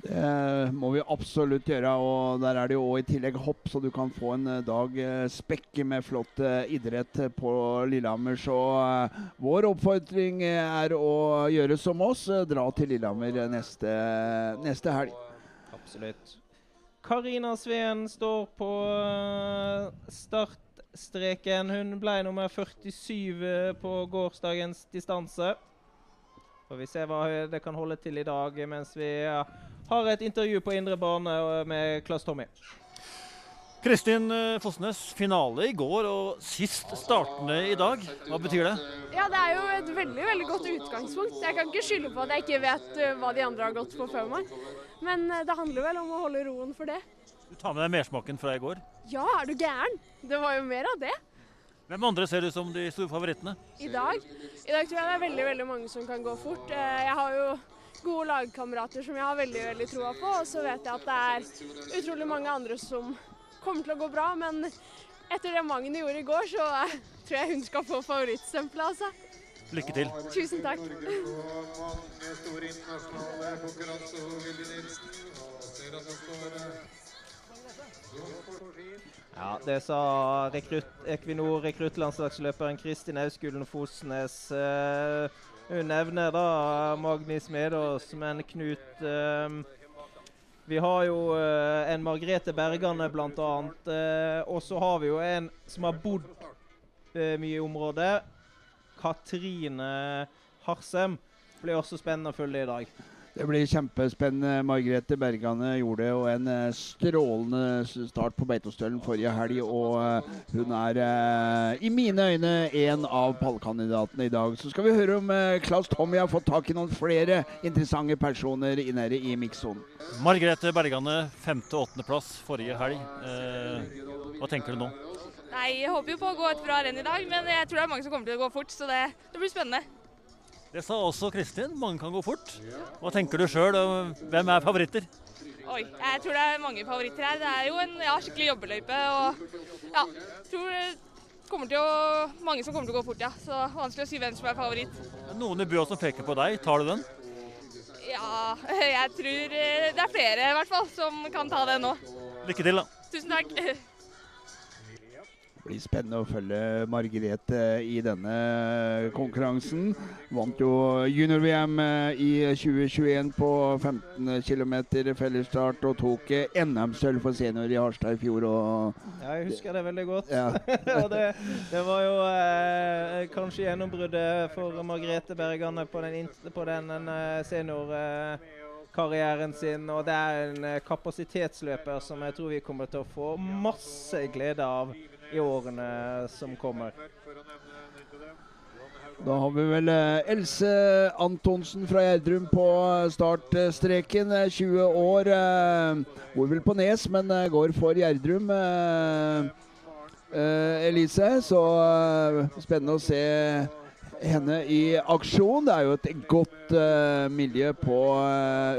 Det 0.00 0.72
må 0.72 0.94
vi 0.94 1.02
absolutt 1.12 1.68
gjøre. 1.68 1.90
og 2.00 2.40
Der 2.40 2.56
er 2.56 2.70
det 2.70 2.76
jo 2.78 2.86
også 2.86 3.02
i 3.02 3.08
tillegg 3.10 3.36
hopp, 3.36 3.68
så 3.68 3.80
du 3.82 3.90
kan 3.92 4.12
få 4.14 4.34
en 4.38 4.46
eh, 4.48 4.62
dag 4.64 4.96
eh, 4.96 5.26
spekke 5.28 5.84
med 5.84 6.04
flott 6.06 6.40
eh, 6.40 6.72
idrett 6.72 7.20
på 7.36 7.52
Lillehammer. 7.90 8.38
Så 8.40 8.56
eh, 8.80 9.18
vår 9.42 9.68
oppfordring 9.74 10.42
er 10.48 10.96
å 10.96 11.48
gjøre 11.52 11.76
som 11.80 12.00
oss, 12.06 12.26
eh, 12.32 12.46
dra 12.48 12.64
til 12.72 12.94
Lillehammer 12.94 13.42
neste, 13.52 13.92
neste 14.64 14.94
helg. 14.94 15.16
Absolutt. 15.76 16.36
Karina 17.04 17.56
Sveen 17.56 18.08
står 18.08 18.46
på 18.56 18.70
eh, 18.96 19.88
startstreken. 20.12 21.72
Hun 21.76 21.96
ble 22.00 22.20
nummer 22.24 22.48
47 22.48 23.44
eh, 23.44 23.72
på 23.80 23.94
gårsdagens 24.12 24.86
distanse. 24.92 25.54
Får 26.70 26.78
vi 26.78 26.86
se 26.86 27.02
hva 27.02 27.24
det 27.50 27.58
kan 27.64 27.74
holde 27.74 27.96
til 27.98 28.20
i 28.20 28.24
dag, 28.24 28.60
mens 28.70 28.92
vi 28.94 29.08
har 29.90 30.10
et 30.12 30.22
intervju 30.26 30.60
på 30.64 30.74
indre 30.76 30.96
bane 31.00 31.34
eh, 31.34 31.64
med 31.68 32.04
Klaus 32.06 32.26
Tommy. 32.26 32.46
Kristin 33.80 34.26
Fosnes, 34.28 34.62
Fossnes, 34.62 34.98
finale 35.16 35.70
i 35.70 35.72
går 35.72 36.04
og 36.04 36.42
sist 36.44 36.90
startende 37.00 37.62
i 37.70 37.76
dag. 37.80 38.02
Hva 38.28 38.36
betyr 38.44 38.66
det? 38.68 38.74
Ja, 39.16 39.24
det 39.32 39.40
er 39.40 39.54
jo 39.56 39.62
et 39.78 39.88
veldig 39.96 40.26
veldig 40.26 40.48
godt 40.50 40.68
utgangspunkt. 40.74 41.38
Jeg 41.40 41.56
kan 41.56 41.70
ikke 41.70 41.86
skylde 41.86 42.10
på 42.12 42.26
at 42.26 42.34
jeg 42.34 42.44
ikke 42.44 42.60
vet 42.66 42.90
uh, 43.00 43.14
hva 43.22 43.30
de 43.38 43.46
andre 43.46 43.64
har 43.70 43.78
gått 43.78 43.96
på 43.96 44.08
før 44.12 44.28
meg. 44.34 44.52
Men 45.00 45.24
det 45.48 45.56
handler 45.56 45.86
vel 45.88 46.02
om 46.02 46.12
å 46.12 46.20
holde 46.26 46.44
roen 46.50 46.76
for 46.76 46.92
det. 46.92 46.98
Du 47.48 47.56
tar 47.56 47.72
med 47.72 47.82
deg 47.86 47.94
mersmaken 47.96 48.36
fra 48.38 48.52
i 48.54 48.60
går. 48.62 48.78
Ja, 49.10 49.24
er 49.40 49.48
du 49.48 49.56
gæren? 49.58 49.96
Det 50.22 50.38
var 50.38 50.54
jo 50.58 50.68
mer 50.68 50.86
av 50.92 51.00
det 51.00 51.16
Hvem 51.90 52.04
andre 52.06 52.26
ser 52.30 52.44
du 52.44 52.52
som 52.54 52.68
de 52.70 52.84
store 52.94 53.10
favorittene? 53.10 53.56
i 53.82 53.88
dag. 53.90 54.20
I 54.68 54.70
dag 54.76 54.86
tror 54.86 55.00
jeg 55.00 55.08
det 55.08 55.14
er 55.16 55.22
veldig 55.24 55.46
veldig 55.48 55.66
mange 55.66 55.88
som 55.90 56.04
kan 56.06 56.22
gå 56.22 56.36
fort. 56.38 56.70
Eh, 56.70 57.00
Jeg 57.08 57.16
har 57.18 57.32
jo 57.34 57.46
gode 58.04 58.26
lagkamerater 58.30 59.04
som 59.06 59.16
jeg 59.18 59.24
har 59.24 59.38
veldig 59.38 59.64
veldig 59.70 59.88
troa 59.90 60.12
på, 60.18 60.32
og 60.40 60.46
så 60.48 60.64
vet 60.64 60.86
jeg 60.86 60.94
at 60.94 61.08
det 61.08 61.18
er 61.26 61.98
utrolig 62.00 62.28
mange 62.28 62.52
andre 62.52 62.78
som 62.80 63.14
kommer 63.64 63.84
til 63.86 63.94
å 63.94 64.00
gå 64.00 64.08
bra. 64.12 64.28
Men 64.40 64.64
etter 64.66 65.54
det 65.54 65.64
Magne 65.66 66.02
gjorde 66.02 66.22
i 66.22 66.26
går, 66.26 66.48
så 66.50 66.68
tror 67.28 67.38
jeg 67.38 67.52
hun 67.54 67.66
skal 67.66 67.86
få 67.86 68.02
favorittstempelet, 68.06 68.86
altså. 68.92 69.12
Lykke 69.70 69.92
til. 69.94 70.08
Tusen 70.34 70.64
takk. 70.64 70.80
Ja, 79.36 79.58
Det 79.64 79.78
sa 79.82 80.00
rekrutt, 80.52 80.90
Equinor 81.06 81.62
rekruttlandslagsløperen 81.64 82.76
Kristin 82.76 83.16
Auskulen 83.22 83.64
Fosnes. 83.66 84.50
Eh, 84.50 85.30
hun 85.70 85.86
nevner 85.86 86.32
da 86.34 86.96
Magni 86.98 87.40
Smedås, 87.40 88.08
men 88.18 88.42
Knut 88.42 89.02
um, 89.06 89.60
Vi 90.66 90.78
har 90.78 91.04
jo 91.06 91.18
uh, 91.34 91.86
en 91.90 92.02
Margrethe 92.02 92.52
Bergane 92.54 93.06
bl.a. 93.10 93.52
Uh, 93.86 94.50
og 94.50 94.58
så 94.62 94.78
har 94.82 94.98
vi 94.98 95.12
jo 95.12 95.20
en 95.22 95.46
som 95.70 95.86
har 95.86 96.02
bodd 96.02 96.26
uh, 97.14 97.36
mye 97.38 97.54
i 97.54 97.62
området. 97.62 98.20
Katrine 98.98 100.26
Harsem. 100.66 101.16
Blir 101.62 101.78
også 101.78 102.00
spennende 102.00 102.34
å 102.34 102.36
følge 102.36 102.64
i 102.64 102.70
dag. 102.70 102.94
Det 103.40 103.46
blir 103.48 103.62
kjempespennende. 103.64 104.58
Margrethe 104.68 105.16
Bergane 105.16 105.70
gjorde 105.78 106.04
jo 106.10 106.26
en 106.28 106.48
eh, 106.52 106.74
strålende 106.76 107.86
start 107.88 108.34
på 108.36 108.44
Beitostølen 108.44 108.98
forrige 109.00 109.30
helg. 109.32 109.62
Og 109.64 109.94
eh, 109.96 110.26
hun 110.52 110.74
er 110.76 110.98
eh, 111.00 111.78
i 111.80 111.88
mine 111.88 112.26
øyne 112.34 112.50
en 112.82 113.06
av 113.08 113.38
pallkandidatene 113.40 114.26
i 114.28 114.32
dag. 114.34 114.58
Så 114.60 114.68
skal 114.74 114.84
vi 114.84 114.92
høre 114.92 115.16
om 115.22 115.32
Klaus 115.64 115.88
Tommy 115.88 116.20
har 116.20 116.28
fått 116.28 116.50
tak 116.50 116.68
i 116.68 116.76
noen 116.76 116.92
flere 116.92 117.38
interessante 117.64 118.18
personer 118.20 118.82
nede 118.92 119.16
i 119.16 119.32
mikssonen. 119.40 119.80
Margrethe 120.20 120.74
Bergane, 120.76 121.30
femte- 121.40 121.78
og 121.78 121.86
åttendeplass 121.86 122.28
forrige 122.44 122.76
helg. 122.76 123.00
Eh, 123.24 124.02
hva 124.36 124.50
tenker 124.52 124.76
du 124.76 124.82
nå? 124.82 124.90
Nei, 125.54 125.70
jeg 125.78 125.94
håper 125.96 126.12
jo 126.12 126.20
på 126.20 126.28
å 126.28 126.36
gå 126.42 126.52
et 126.52 126.60
bra 126.68 126.82
renn 126.84 127.00
i 127.00 127.06
dag, 127.08 127.24
men 127.32 127.48
jeg 127.54 127.72
tror 127.72 127.80
det 127.80 127.86
er 127.86 127.90
mange 127.94 128.04
som 128.04 128.12
kommer 128.12 128.28
til 128.28 128.36
å 128.36 128.44
gå 128.44 128.50
fort, 128.52 128.76
så 128.76 128.84
det, 128.90 129.00
det 129.32 129.40
blir 129.40 129.48
spennende. 129.48 129.80
Det 130.70 130.82
sa 130.86 130.94
også 131.02 131.32
Kristin. 131.34 131.72
Mange 131.78 131.98
kan 131.98 132.12
gå 132.14 132.22
fort. 132.22 132.52
Hva 133.00 133.10
tenker 133.14 133.42
du 133.42 133.46
sjøl, 133.50 133.74
og 133.74 134.22
hvem 134.30 134.52
er 134.54 134.62
favoritter? 134.62 135.06
Oi, 135.70 135.82
jeg 135.82 136.22
tror 136.22 136.34
det 136.34 136.42
er 136.42 136.62
mange 136.62 136.84
favoritter 136.86 137.26
her. 137.26 137.38
Det 137.42 137.50
er 137.50 137.66
jo 137.68 137.78
en 137.82 137.96
ja, 138.02 138.14
skikkelig 138.22 138.48
jobbeløype, 138.52 139.00
og 139.14 139.42
ja, 139.94 140.04
tror 140.50 140.70
det 140.70 140.84
kommer 141.50 141.70
til 141.70 141.82
å, 141.82 141.90
mange 142.46 142.62
som 142.66 142.74
kommer 142.74 142.86
til 142.86 142.94
å 142.94 143.00
gå 143.00 143.06
fort, 143.10 143.22
ja. 143.22 143.32
Så 143.42 143.58
vanskelig 143.74 144.06
å 144.06 144.10
si 144.12 144.22
hvem 144.22 144.38
som 144.38 144.50
er 144.50 144.58
favoritt. 144.58 145.02
Noen 145.38 145.66
i 145.66 145.68
bua 145.70 145.86
som 145.90 145.98
peker 145.98 146.26
på 146.26 146.38
deg. 146.38 146.60
Tar 146.62 146.82
du 146.82 146.94
den? 146.94 147.04
Ja, 148.06 148.56
jeg 148.96 149.14
tror 149.18 149.60
eh, 149.60 149.90
det 149.94 150.06
er 150.06 150.14
flere 150.14 150.50
i 150.50 150.58
hvert 150.58 150.74
fall 150.74 150.90
som 150.94 151.22
kan 151.34 151.50
ta 151.50 151.66
det 151.70 151.80
nå. 151.82 151.96
Lykke 152.46 152.66
til, 152.66 152.82
da. 152.82 153.06
Tusen 153.10 153.38
takk. 153.38 153.56
Det 155.60 155.68
blir 155.68 155.80
spennende 155.82 156.16
å 156.22 156.24
følge 156.24 156.86
Margrethe 156.88 157.82
i 157.84 157.98
denne 158.00 159.10
konkurransen. 159.12 159.90
Vant 160.32 160.56
jo 160.62 161.04
junior-VM 161.04 161.74
eh, 161.84 162.16
i 162.16 162.54
2021 162.56 163.28
på 163.36 163.76
15 163.76 164.40
km 164.46 164.72
fellesstart 165.18 165.84
og 165.84 165.98
tok 166.00 166.30
eh, 166.32 166.48
NM-sølv 166.64 167.20
for 167.20 167.36
senior 167.36 167.68
i 167.68 167.76
Harstad 167.76 168.16
i 168.16 168.20
fjor. 168.22 168.40
Ja, 169.20 169.34
jeg 169.34 169.50
husker 169.50 169.72
det 169.76 169.84
veldig 169.84 170.06
godt. 170.08 170.32
ja. 170.32 170.48
og 171.02 171.12
det, 171.12 171.36
det 171.74 171.82
var 171.90 172.00
jo 172.06 172.16
eh, 172.30 173.28
kanskje 173.36 173.68
gjennombruddet 173.68 174.56
for 174.56 174.72
Margrethe 174.80 175.36
Bergane 175.36 175.84
på 175.92 176.00
den, 176.06 176.24
på 176.56 176.64
den 176.72 176.88
eh, 177.04 177.44
seniorkarrieren 177.52 179.52
sin. 179.60 179.84
Og 179.92 180.08
det 180.08 180.16
er 180.16 180.40
en 180.48 180.80
kapasitetsløper 180.88 182.00
som 182.00 182.16
jeg 182.24 182.32
tror 182.40 182.48
vi 182.56 182.64
kommer 182.64 182.88
til 182.88 183.04
å 183.04 183.10
få 183.12 183.36
masse 183.36 184.24
glede 184.32 184.64
av 184.64 184.96
i 185.32 185.38
årene 185.40 186.28
som 186.28 186.56
kommer. 186.56 186.92
Da 189.20 189.34
har 189.36 189.50
vi 189.52 189.64
vel 189.68 189.88
eh, 189.92 190.30
Else 190.32 190.68
Antonsen 191.20 191.82
fra 191.88 192.00
Gjerdrum 192.06 192.46
på 192.48 192.64
startstreken. 193.12 194.32
eh, 194.32 194.48
20 194.48 194.80
år. 194.96 195.28
eh, 195.28 196.20
Bor 196.32 196.48
vel 196.48 196.62
på 196.64 196.74
Nes, 196.78 197.04
men 197.08 197.28
går 197.52 197.74
for 197.76 197.92
Gjerdrum. 197.94 198.48
Elise, 200.32 201.28
så 201.42 201.60
spennende 202.62 202.94
å 202.94 203.02
se 203.02 203.20
henne 204.22 204.60
i 204.70 204.94
aksjon. 204.96 205.66
Det 205.66 205.74
er 205.74 205.88
jo 205.88 205.96
et 205.98 206.26
godt 206.30 206.74
miljø 207.34 207.72
på 207.74 207.98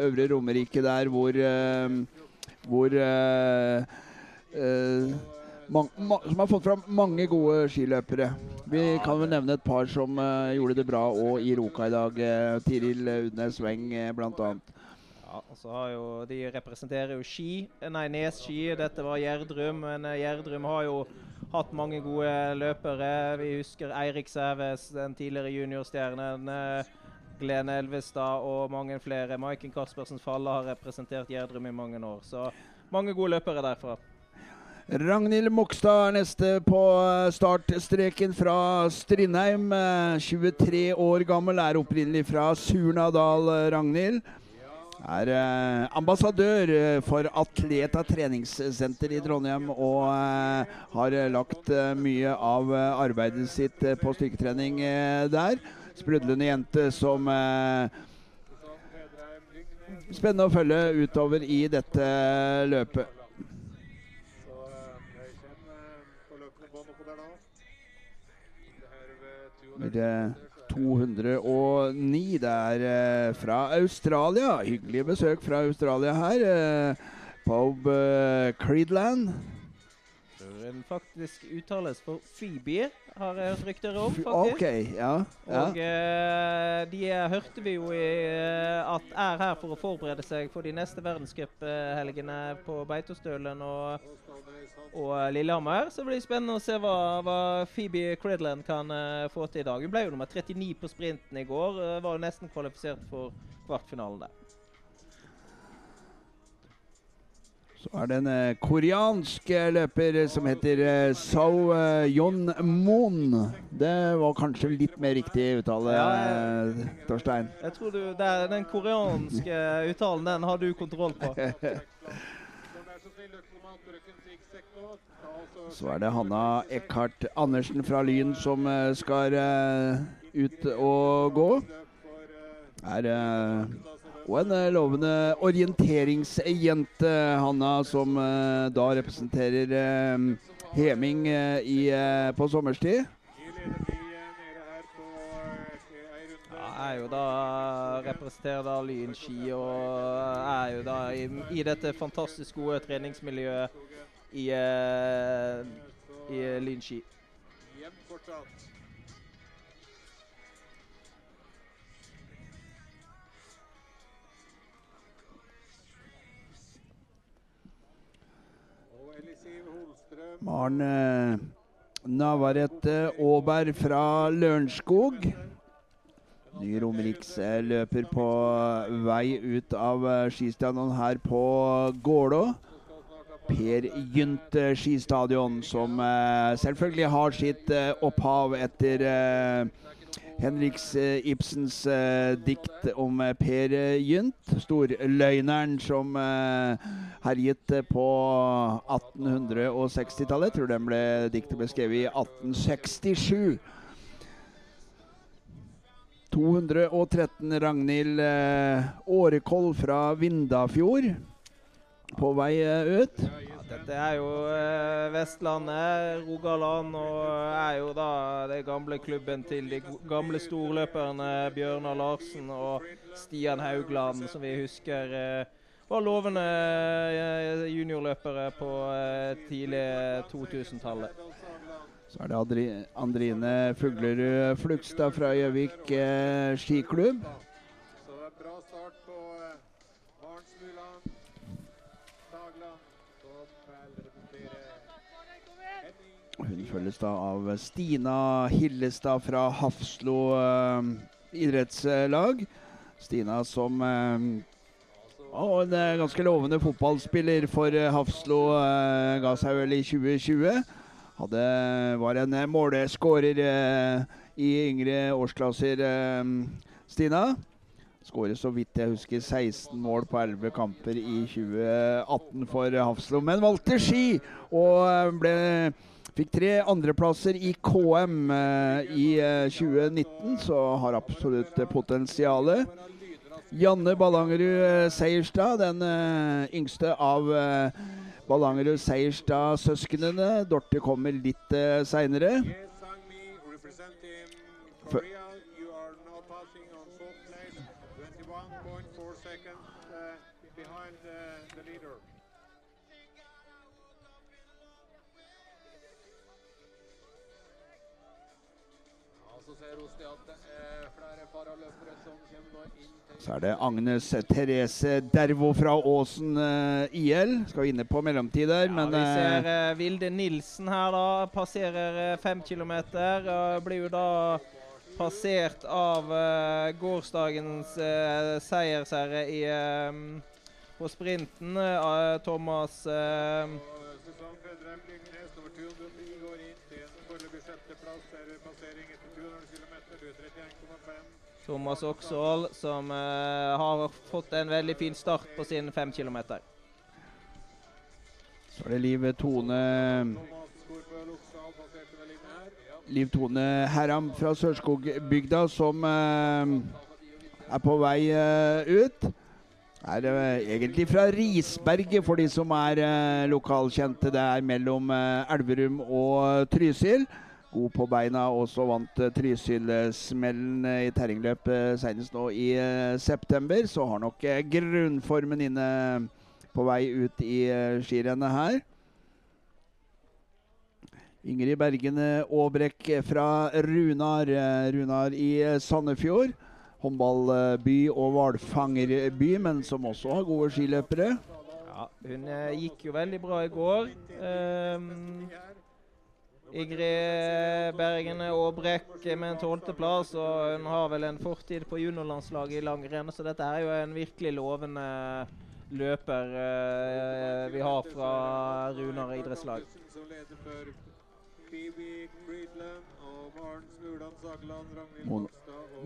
Øvre 0.08 0.30
Romerike 0.32 0.82
der 0.82 1.12
hvor, 1.12 1.36
eh, 1.36 1.90
hvor 2.72 2.96
eh, 5.72 5.88
eh, 5.88 6.30
som 6.30 6.44
har 6.44 6.52
fått 6.52 6.64
fram 6.64 6.84
mange 6.88 7.28
gode 7.32 7.70
skiløpere. 7.72 8.32
Vi 8.72 8.84
kan 9.06 9.20
vel 9.20 9.32
nevne 9.32 9.58
et 9.58 9.64
par 9.64 9.88
som 9.92 10.20
uh, 10.20 10.52
gjorde 10.56 10.78
det 10.80 10.88
bra 10.88 11.08
òg 11.12 11.42
i 11.44 11.56
Roka 11.56 11.88
i 11.88 11.94
dag. 11.94 12.20
Uh, 12.20 12.62
Tiril 12.68 13.08
Udnes 13.32 13.60
Weng 13.64 13.90
uh, 13.94 14.12
bl.a. 14.16 14.54
Ja, 15.32 16.26
De 16.28 16.52
representerer 16.52 17.14
jo 17.16 17.24
Ski, 17.24 17.68
nei 17.88 18.08
Nes 18.12 18.42
Ski. 18.44 18.74
Dette 18.76 19.04
var 19.04 19.20
Gjerdrum. 19.22 19.80
Men 19.86 20.06
eh, 20.06 20.20
Gjerdrum 20.20 20.66
har 20.68 20.84
jo 20.84 20.98
hatt 21.54 21.72
mange 21.72 22.02
gode 22.04 22.34
løpere. 22.60 23.38
Vi 23.40 23.54
husker 23.62 23.94
Eirik 23.96 24.28
Sæves, 24.28 24.90
den 24.92 25.16
tidligere 25.16 25.54
juniorstjernen. 25.54 26.50
eh, 26.50 26.84
Glenn 27.40 27.70
Elvestad 27.70 28.44
og 28.44 28.72
mange 28.72 29.00
flere. 29.00 29.38
Maiken 29.38 29.72
Kaspersen 29.72 30.20
Falle 30.20 30.50
har 30.50 30.68
representert 30.76 31.32
Gjerdrum 31.32 31.66
i 31.66 31.72
mange 31.72 32.06
år. 32.06 32.20
Så 32.22 32.52
mange 32.92 33.14
gode 33.14 33.32
løpere 33.38 33.64
derfra. 33.64 33.96
Ragnhild 34.92 35.48
Mokstad 35.56 36.10
er 36.10 36.16
neste 36.18 36.48
på 36.66 36.80
eh, 37.00 37.30
startstreken 37.32 38.34
fra 38.36 38.90
Strindheim. 38.92 39.70
eh, 39.72 40.18
23 40.20 40.82
år 41.00 41.24
gammel, 41.24 41.62
er 41.64 41.80
opprinnelig 41.80 42.26
fra 42.28 42.50
Surnadal, 42.60 43.48
eh, 43.54 43.70
Ragnhild. 43.72 44.20
Er 45.08 45.32
eh, 45.32 45.86
ambassadør 45.96 46.74
eh, 46.76 47.00
for 47.08 47.30
Atleta 47.32 48.04
treningssenter 48.04 49.16
i 49.16 49.22
Trondheim 49.24 49.72
og 49.72 50.12
eh, 50.12 50.76
har 50.98 51.18
eh, 51.22 51.32
lagt 51.32 51.72
eh, 51.72 51.96
mye 51.96 52.36
av 52.36 52.76
eh, 52.76 53.00
arbeidet 53.06 53.48
sitt 53.48 53.88
eh, 53.88 53.96
på 53.96 54.12
styrketrening 54.18 54.84
eh, 54.84 55.32
der. 55.32 55.56
Sprudlende 55.96 56.52
jente 56.52 56.90
som 56.92 57.32
eh, 57.32 57.88
Spennende 60.12 60.50
å 60.50 60.52
følge 60.52 61.06
utover 61.06 61.48
i 61.48 61.64
dette 61.72 62.06
løpet. 62.68 63.21
Eh, 69.82 70.32
209. 70.70 72.38
Det 72.38 72.50
er 72.50 72.84
eh, 73.30 73.36
fra 73.36 73.74
Australia. 73.76 74.62
Hyggelig 74.64 75.06
besøk 75.06 75.42
fra 75.44 75.64
Australia 75.66 76.14
her. 76.14 76.46
Eh, 76.52 76.96
Pob 77.46 77.88
Creedland. 78.62 79.30
En 80.72 80.84
faktisk 80.88 81.44
uttales 81.52 82.00
for 82.02 82.22
Phoebe, 82.38 82.88
har 83.20 83.36
jeg 83.36 83.50
hørt 83.50 83.66
rykter 83.68 83.98
om. 84.00 84.14
Faktisk. 84.16 84.56
OK, 84.56 84.62
ja. 84.96 85.10
ja. 85.48 85.64
Og 85.66 85.80
uh, 85.80 86.92
de 86.92 87.02
eh, 87.10 87.26
hørte 87.34 87.64
vi 87.66 87.74
jo 87.76 87.90
i, 87.92 88.06
uh, 88.32 88.94
at 88.94 89.10
er 89.26 89.44
her 89.44 89.58
for 89.60 89.76
å 89.76 89.80
forberede 89.80 90.24
seg 90.24 90.48
for 90.54 90.64
de 90.64 90.72
neste 90.76 91.04
verdenscuphelgene 91.04 92.40
på 92.64 92.78
Beitostølen 92.88 93.66
og, 93.68 94.08
og 94.94 95.12
eh, 95.18 95.28
Lillehammer. 95.36 95.92
Så 95.92 96.08
blir 96.08 96.22
det 96.22 96.24
spennende 96.24 96.56
å 96.56 96.64
se 96.64 96.80
hva, 96.80 96.96
hva 97.26 97.40
Phoebe 97.74 98.16
Credland 98.22 98.64
kan 98.68 98.96
uh, 98.96 99.28
få 99.34 99.50
til 99.52 99.66
i 99.66 99.68
dag. 99.68 99.84
Hun 99.84 99.92
ble 99.92 100.06
jo 100.06 100.16
nummer 100.16 100.32
39 100.32 100.72
på 100.80 100.94
sprinten 100.94 101.44
i 101.44 101.48
går. 101.52 101.84
var 102.00 102.16
jo 102.16 102.24
nesten 102.30 102.54
kvalifisert 102.54 103.04
for 103.12 103.36
kvartfinalen 103.68 104.24
der. 104.24 104.41
Så 107.82 107.90
er 107.98 108.10
det 108.12 108.18
en 108.22 108.28
eh, 108.30 108.56
koreansk 108.62 109.50
eh, 109.50 109.72
løper 109.74 110.18
som 110.30 110.46
heter 110.46 110.82
eh, 110.86 111.14
Sao 111.18 111.74
Yon 112.06 112.52
Moon. 112.62 113.32
Det 113.74 113.94
var 114.22 114.36
kanskje 114.38 114.70
litt 114.76 115.00
mer 115.02 115.16
riktig 115.18 115.64
uttale, 115.64 115.96
Ja, 115.96 116.10
Torstein. 117.08 117.50
Jeg 117.64 117.74
tror 117.80 117.90
du, 117.96 117.98
det 118.20 118.28
er 118.28 118.46
Den 118.52 118.68
koreanske 118.70 119.64
uttalen 119.96 120.30
den 120.30 120.46
har 120.46 120.62
du 120.62 120.68
kontroll 120.78 121.18
på. 121.18 121.34
Så 125.72 125.90
er 125.90 126.04
det 126.04 126.14
Hanna 126.14 126.62
Eckhart 126.70 127.26
Andersen 127.34 127.82
fra 127.88 128.04
Lyn 128.06 128.36
som 128.38 128.68
skal 128.94 129.34
ut 130.36 130.66
og 130.76 131.34
gå. 131.34 131.50
Er 132.84 133.08
og 134.28 134.38
en 134.42 134.52
eh, 134.56 134.70
lovende 134.74 135.36
orienteringsjente, 135.42 137.12
Hanna, 137.42 137.72
som 137.88 138.18
eh, 138.18 138.70
da 138.74 138.88
representerer 138.98 139.74
eh, 139.78 140.18
Heming 140.72 141.26
i, 141.28 141.92
på 142.38 142.48
sommerstid. 142.48 143.04
Ja, 146.52 146.70
er 146.86 146.94
jo 147.02 147.10
da 147.12 147.26
representerer 148.06 148.64
da 148.64 148.78
Lyn 148.86 149.12
ski 149.18 149.52
og 149.52 150.00
er 150.48 150.78
jo 150.78 150.86
da 150.88 150.98
i, 151.12 151.28
i 151.52 151.66
dette 151.68 151.92
fantastisk 152.00 152.56
gode 152.56 152.80
treningsmiljøet 152.86 153.76
i, 154.32 154.48
i 156.32 156.44
Lyn 156.64 156.80
Maren 170.42 170.82
eh, 170.82 171.38
Navarrete 172.08 173.12
Aaberg 173.20 173.76
fra 173.78 174.30
Lørenskog. 174.34 175.28
Ny 176.62 176.80
romeriksløper 176.82 178.08
på 178.10 178.26
vei 179.06 179.38
ut 179.38 179.76
av 179.78 180.08
eh, 180.10 180.32
skistadion 180.34 180.96
her 180.98 181.22
på 181.22 181.44
Gålå. 182.02 182.42
Per 183.52 183.86
Gynt 184.16 184.58
eh, 184.58 184.74
skistadion, 184.74 185.62
som 185.62 186.02
selvfølgelig 186.64 187.14
har 187.14 187.38
sitt 187.38 187.72
opphav 188.02 188.58
etter 188.58 189.06
Henriks 190.42 190.96
eh, 190.96 191.22
Ibsens 191.30 191.86
eh, 191.86 192.34
dikt 192.42 192.88
om 192.98 193.20
eh, 193.22 193.36
Per 193.38 193.76
Gynt. 194.02 194.54
Storløgneren 194.64 195.76
som 195.80 196.16
herjet 197.22 197.74
på 197.92 198.06
1860-tallet. 198.90 200.56
Tror 200.56 200.72
den 200.72 200.88
ble, 200.90 201.04
diktet 201.34 201.60
ble 201.60 201.70
skrevet 201.70 202.00
i 202.00 202.10
1867. 202.10 203.60
213 206.32 207.58
Ragnhild 207.62 208.22
Årekoll 209.06 209.74
fra 209.76 210.02
Vindafjord 210.18 211.12
på 212.18 212.34
vei 212.40 212.54
ut. 213.04 213.26
Dette 213.72 213.96
er 213.96 214.18
jo 214.20 214.28
eh, 214.52 215.08
Vestlandet, 215.14 216.26
Rogaland, 216.28 216.96
og 217.00 217.24
er 217.56 217.78
jo 217.80 217.94
da 217.96 218.10
det 218.52 218.66
gamle 218.68 219.00
klubben 219.00 219.46
til 219.48 219.70
de 219.72 219.80
gamle 220.10 220.42
storløperne 220.44 221.32
Bjørnar 221.56 221.96
Larsen 221.96 222.52
og 222.52 222.84
Stian 223.16 223.64
Haugland, 223.64 224.28
som 224.28 224.44
vi 224.44 224.58
husker 224.62 225.16
eh, 225.16 225.58
var 225.92 226.04
lovende 226.04 226.44
eh, 226.44 227.66
juniorløpere 227.72 228.52
på 228.60 228.72
eh, 228.92 229.38
tidlig 229.50 229.88
2000-tallet. 230.32 231.10
Så 232.12 232.20
er 232.24 232.28
det 232.28 232.36
Andri 232.36 232.66
Andrine 232.96 233.76
Fuglerud 233.80 234.56
Flugstad 234.60 235.12
fra 235.16 235.32
Gjøvik 235.36 235.92
eh, 235.96 236.58
skiklubb. 236.60 237.24
Så 237.24 238.12
det 238.12 238.26
er 238.28 238.34
bra 238.40 238.56
start 238.68 238.98
på 239.06 239.18
eh, 239.40 239.54
Barnsmuland, 240.24 241.12
Sagland, 242.32 242.80
som 243.22 243.44
vel 243.68 243.92
representerer 244.00 244.64
Henning 245.88 246.18
Hun 246.42 246.62
følges 246.66 246.98
da 246.98 247.12
av 247.14 247.46
Stina 247.62 248.48
Hillestad 248.50 249.22
fra 249.22 249.44
Hafslo 249.62 250.34
eh, 250.38 250.88
idrettslag. 251.44 252.46
Stina 253.02 253.44
som 253.46 253.82
eh, 253.86 254.26
og 255.32 255.62
en 255.64 255.76
eh, 255.78 255.98
ganske 256.02 256.24
lovende 256.26 256.60
fotballspiller 256.60 257.46
for 257.52 257.72
eh, 257.72 257.92
Hafslo 257.94 258.40
eh, 258.58 259.20
ga 259.24 259.36
seg 259.40 259.62
vel 259.62 259.78
i 259.78 259.84
2020. 259.86 260.64
Hadde, 261.22 261.46
var 262.02 262.20
en 262.20 262.34
eh, 262.36 262.50
måleskårer 262.50 263.40
eh, 263.46 264.18
i 264.42 264.50
yngre 264.72 264.98
årsklasser, 265.14 265.86
eh, 265.86 266.34
Stina. 266.90 267.24
Skåret 268.02 268.40
så 268.42 268.50
vidt 268.50 268.82
jeg 268.82 268.90
husker 268.96 269.22
16 269.22 269.78
mål 269.78 270.08
på 270.10 270.18
11 270.18 270.52
kamper 270.56 270.98
i 270.98 271.22
2018 271.30 272.50
for 272.50 272.78
Hafslo, 272.82 273.22
men 273.22 273.44
valgte 273.44 273.78
ski 273.80 274.06
og 274.50 275.20
ble 275.22 275.36
Fikk 276.12 276.32
tre 276.36 276.50
andreplasser 276.68 277.38
i 277.40 277.54
KM 277.64 278.32
eh, 278.36 278.90
i 279.00 279.06
eh, 279.24 279.46
2019, 279.48 280.34
så 280.44 280.58
har 280.82 280.98
absolutt 281.00 281.56
eh, 281.56 281.70
potensialet. 281.70 282.68
Janne 283.56 283.94
Ballangerud 283.96 284.64
eh, 284.64 284.90
Seierstad, 284.92 285.62
den 285.64 285.80
eh, 285.84 286.52
yngste 286.60 286.92
av 287.00 287.32
eh, 287.32 287.80
Ballangerud 288.28 288.80
Seierstad-søsknene. 288.80 290.44
Dorte 290.52 290.84
kommer 290.84 291.16
litt 291.16 291.56
seinere. 291.88 292.42
Så 313.22 313.36
er 313.36 313.40
det 313.44 313.52
Agnes 313.62 314.08
Therese 314.30 314.96
Dervo 315.14 315.52
fra 315.54 315.76
Åsen 315.78 316.34
uh, 316.38 316.86
IL. 316.98 317.36
Skal 317.52 317.66
inne 317.70 317.86
på 317.86 318.02
mellomtid 318.02 318.48
der, 318.50 318.64
Ja, 318.66 318.72
men 318.74 318.90
vi 318.90 318.98
ser 318.98 319.46
eh, 319.46 319.70
eh, 319.70 319.78
Vilde 319.78 320.10
Nilsen 320.10 320.68
her, 320.72 320.92
da. 320.96 321.26
Passerer 321.30 322.00
eh, 322.14 322.18
fem 322.24 322.42
kilometer. 322.42 323.28
og 323.30 323.64
blir 323.64 323.78
jo 323.86 323.90
da 323.94 324.40
passert 324.98 325.64
av 325.70 326.10
uh, 326.12 326.72
gårsdagens 326.82 327.78
uh, 327.78 328.40
seiersherre 328.44 329.28
i, 329.30 329.44
eh, 329.46 329.92
på 330.78 330.88
sprinten. 330.90 331.58
eh, 331.58 332.18
Thomas 332.26 332.86
eh, 332.86 333.46
nummer 333.48 333.62
209 335.56 336.20
går 336.26 336.36
inn 336.42 336.56
til 336.70 336.80
en 336.84 336.90
foreløpig 337.08 337.42
sjetteplass. 337.46 338.04
Er 338.18 338.26
passering 338.46 338.88
etter 338.94 339.10
200 339.16 339.46
km. 339.54 339.62
Du 339.62 339.66
er 339.66 339.70
31,5. 339.72 339.91
Thomas 341.46 341.84
Oksvold, 341.84 342.54
som 342.54 342.92
uh, 342.92 343.58
har 343.58 343.90
fått 344.10 344.34
en 344.34 344.50
veldig 344.50 344.76
fin 344.78 344.96
start 344.96 345.28
på 345.36 345.44
sin 345.46 345.72
fem 345.72 345.92
kilometer. 345.94 346.40
så 348.50 348.64
er 348.66 348.70
det 348.70 348.80
Liv 348.82 349.14
Tone. 349.14 349.58
Liv 352.88 353.10
Tone 353.10 353.46
Herram 353.68 354.12
fra 354.18 354.34
Sørskogbygda 354.36 355.48
som 355.48 355.84
uh, 355.84 356.62
er 357.50 357.62
på 357.62 357.78
vei 357.82 358.12
uh, 358.14 358.86
ut. 358.86 359.12
Er 359.82 360.06
egentlig 360.06 360.88
fra 360.88 361.10
Risberget, 361.10 362.06
for 362.06 362.16
de 362.16 362.30
som 362.30 362.52
er 362.54 363.28
lokalkjente. 363.28 364.12
Det 364.14 364.22
er 364.22 364.42
mellom 364.42 364.92
Elverum 364.94 365.82
og 365.82 366.50
Trysil. 366.54 367.08
God 367.52 367.70
på 367.76 367.86
beina, 367.92 368.30
og 368.32 368.48
så 368.48 368.64
vant 368.70 369.00
uh, 369.04 369.10
Trysil-smellen 369.12 370.66
eh, 370.66 370.88
i 370.88 370.92
terrengløp 370.96 371.48
uh, 371.52 371.76
senest 371.80 372.14
nå 372.16 372.30
i 372.32 372.54
eh, 372.56 372.98
september. 373.02 373.68
Så 373.68 373.86
har 373.86 374.00
nok 374.00 374.24
eh, 374.24 374.40
grunnformen 374.48 375.48
inne 375.50 375.68
på 376.52 376.64
vei 376.68 376.86
ut 377.04 377.24
i 377.24 377.38
skirennet 377.84 378.32
her. 378.32 378.62
Ingrid 381.22 381.60
Bergene 381.62 382.24
Aabrekk 382.26 382.88
fra 383.06 383.52
Runar. 383.54 384.26
eh, 384.26 384.72
Runar 384.74 385.14
i 385.14 385.36
eh, 385.44 385.60
Sandefjord. 385.62 386.34
Håndballby 386.82 387.92
og 387.94 388.16
hvalfangerby, 388.16 389.36
men 389.38 389.60
som 389.64 389.86
også 389.86 390.16
har 390.16 390.24
gode 390.26 390.50
skiløpere. 390.56 391.12
Ja, 391.68 391.86
hun 392.08 392.26
eh, 392.26 392.56
gikk 392.64 392.88
jo 392.88 392.96
veldig 392.96 393.20
bra 393.22 393.44
i 393.46 393.52
går. 393.54 393.92
Ehm, 394.18 394.90
Ingrid 396.52 397.78
Bergene 397.78 398.28
Aabrekk 398.36 399.06
med 399.16 399.30
en 399.30 399.40
tolvteplass, 399.40 400.12
og 400.20 400.58
hun 400.58 400.66
har 400.68 400.90
vel 400.92 401.06
en 401.08 401.20
fortid 401.22 401.64
på 401.70 401.80
juniorlandslaget 401.80 402.60
i 402.60 402.66
langrenn, 402.66 403.12
så 403.16 403.24
dette 403.24 403.46
er 403.46 403.64
jo 403.64 403.72
en 403.72 403.94
virkelig 403.96 404.34
lovende 404.36 404.84
løper 405.72 406.34
eh, 406.36 407.46
vi 407.54 407.62
har 407.64 407.88
fra 407.94 408.12
Runar 408.76 409.14
idrettslag. 409.16 409.64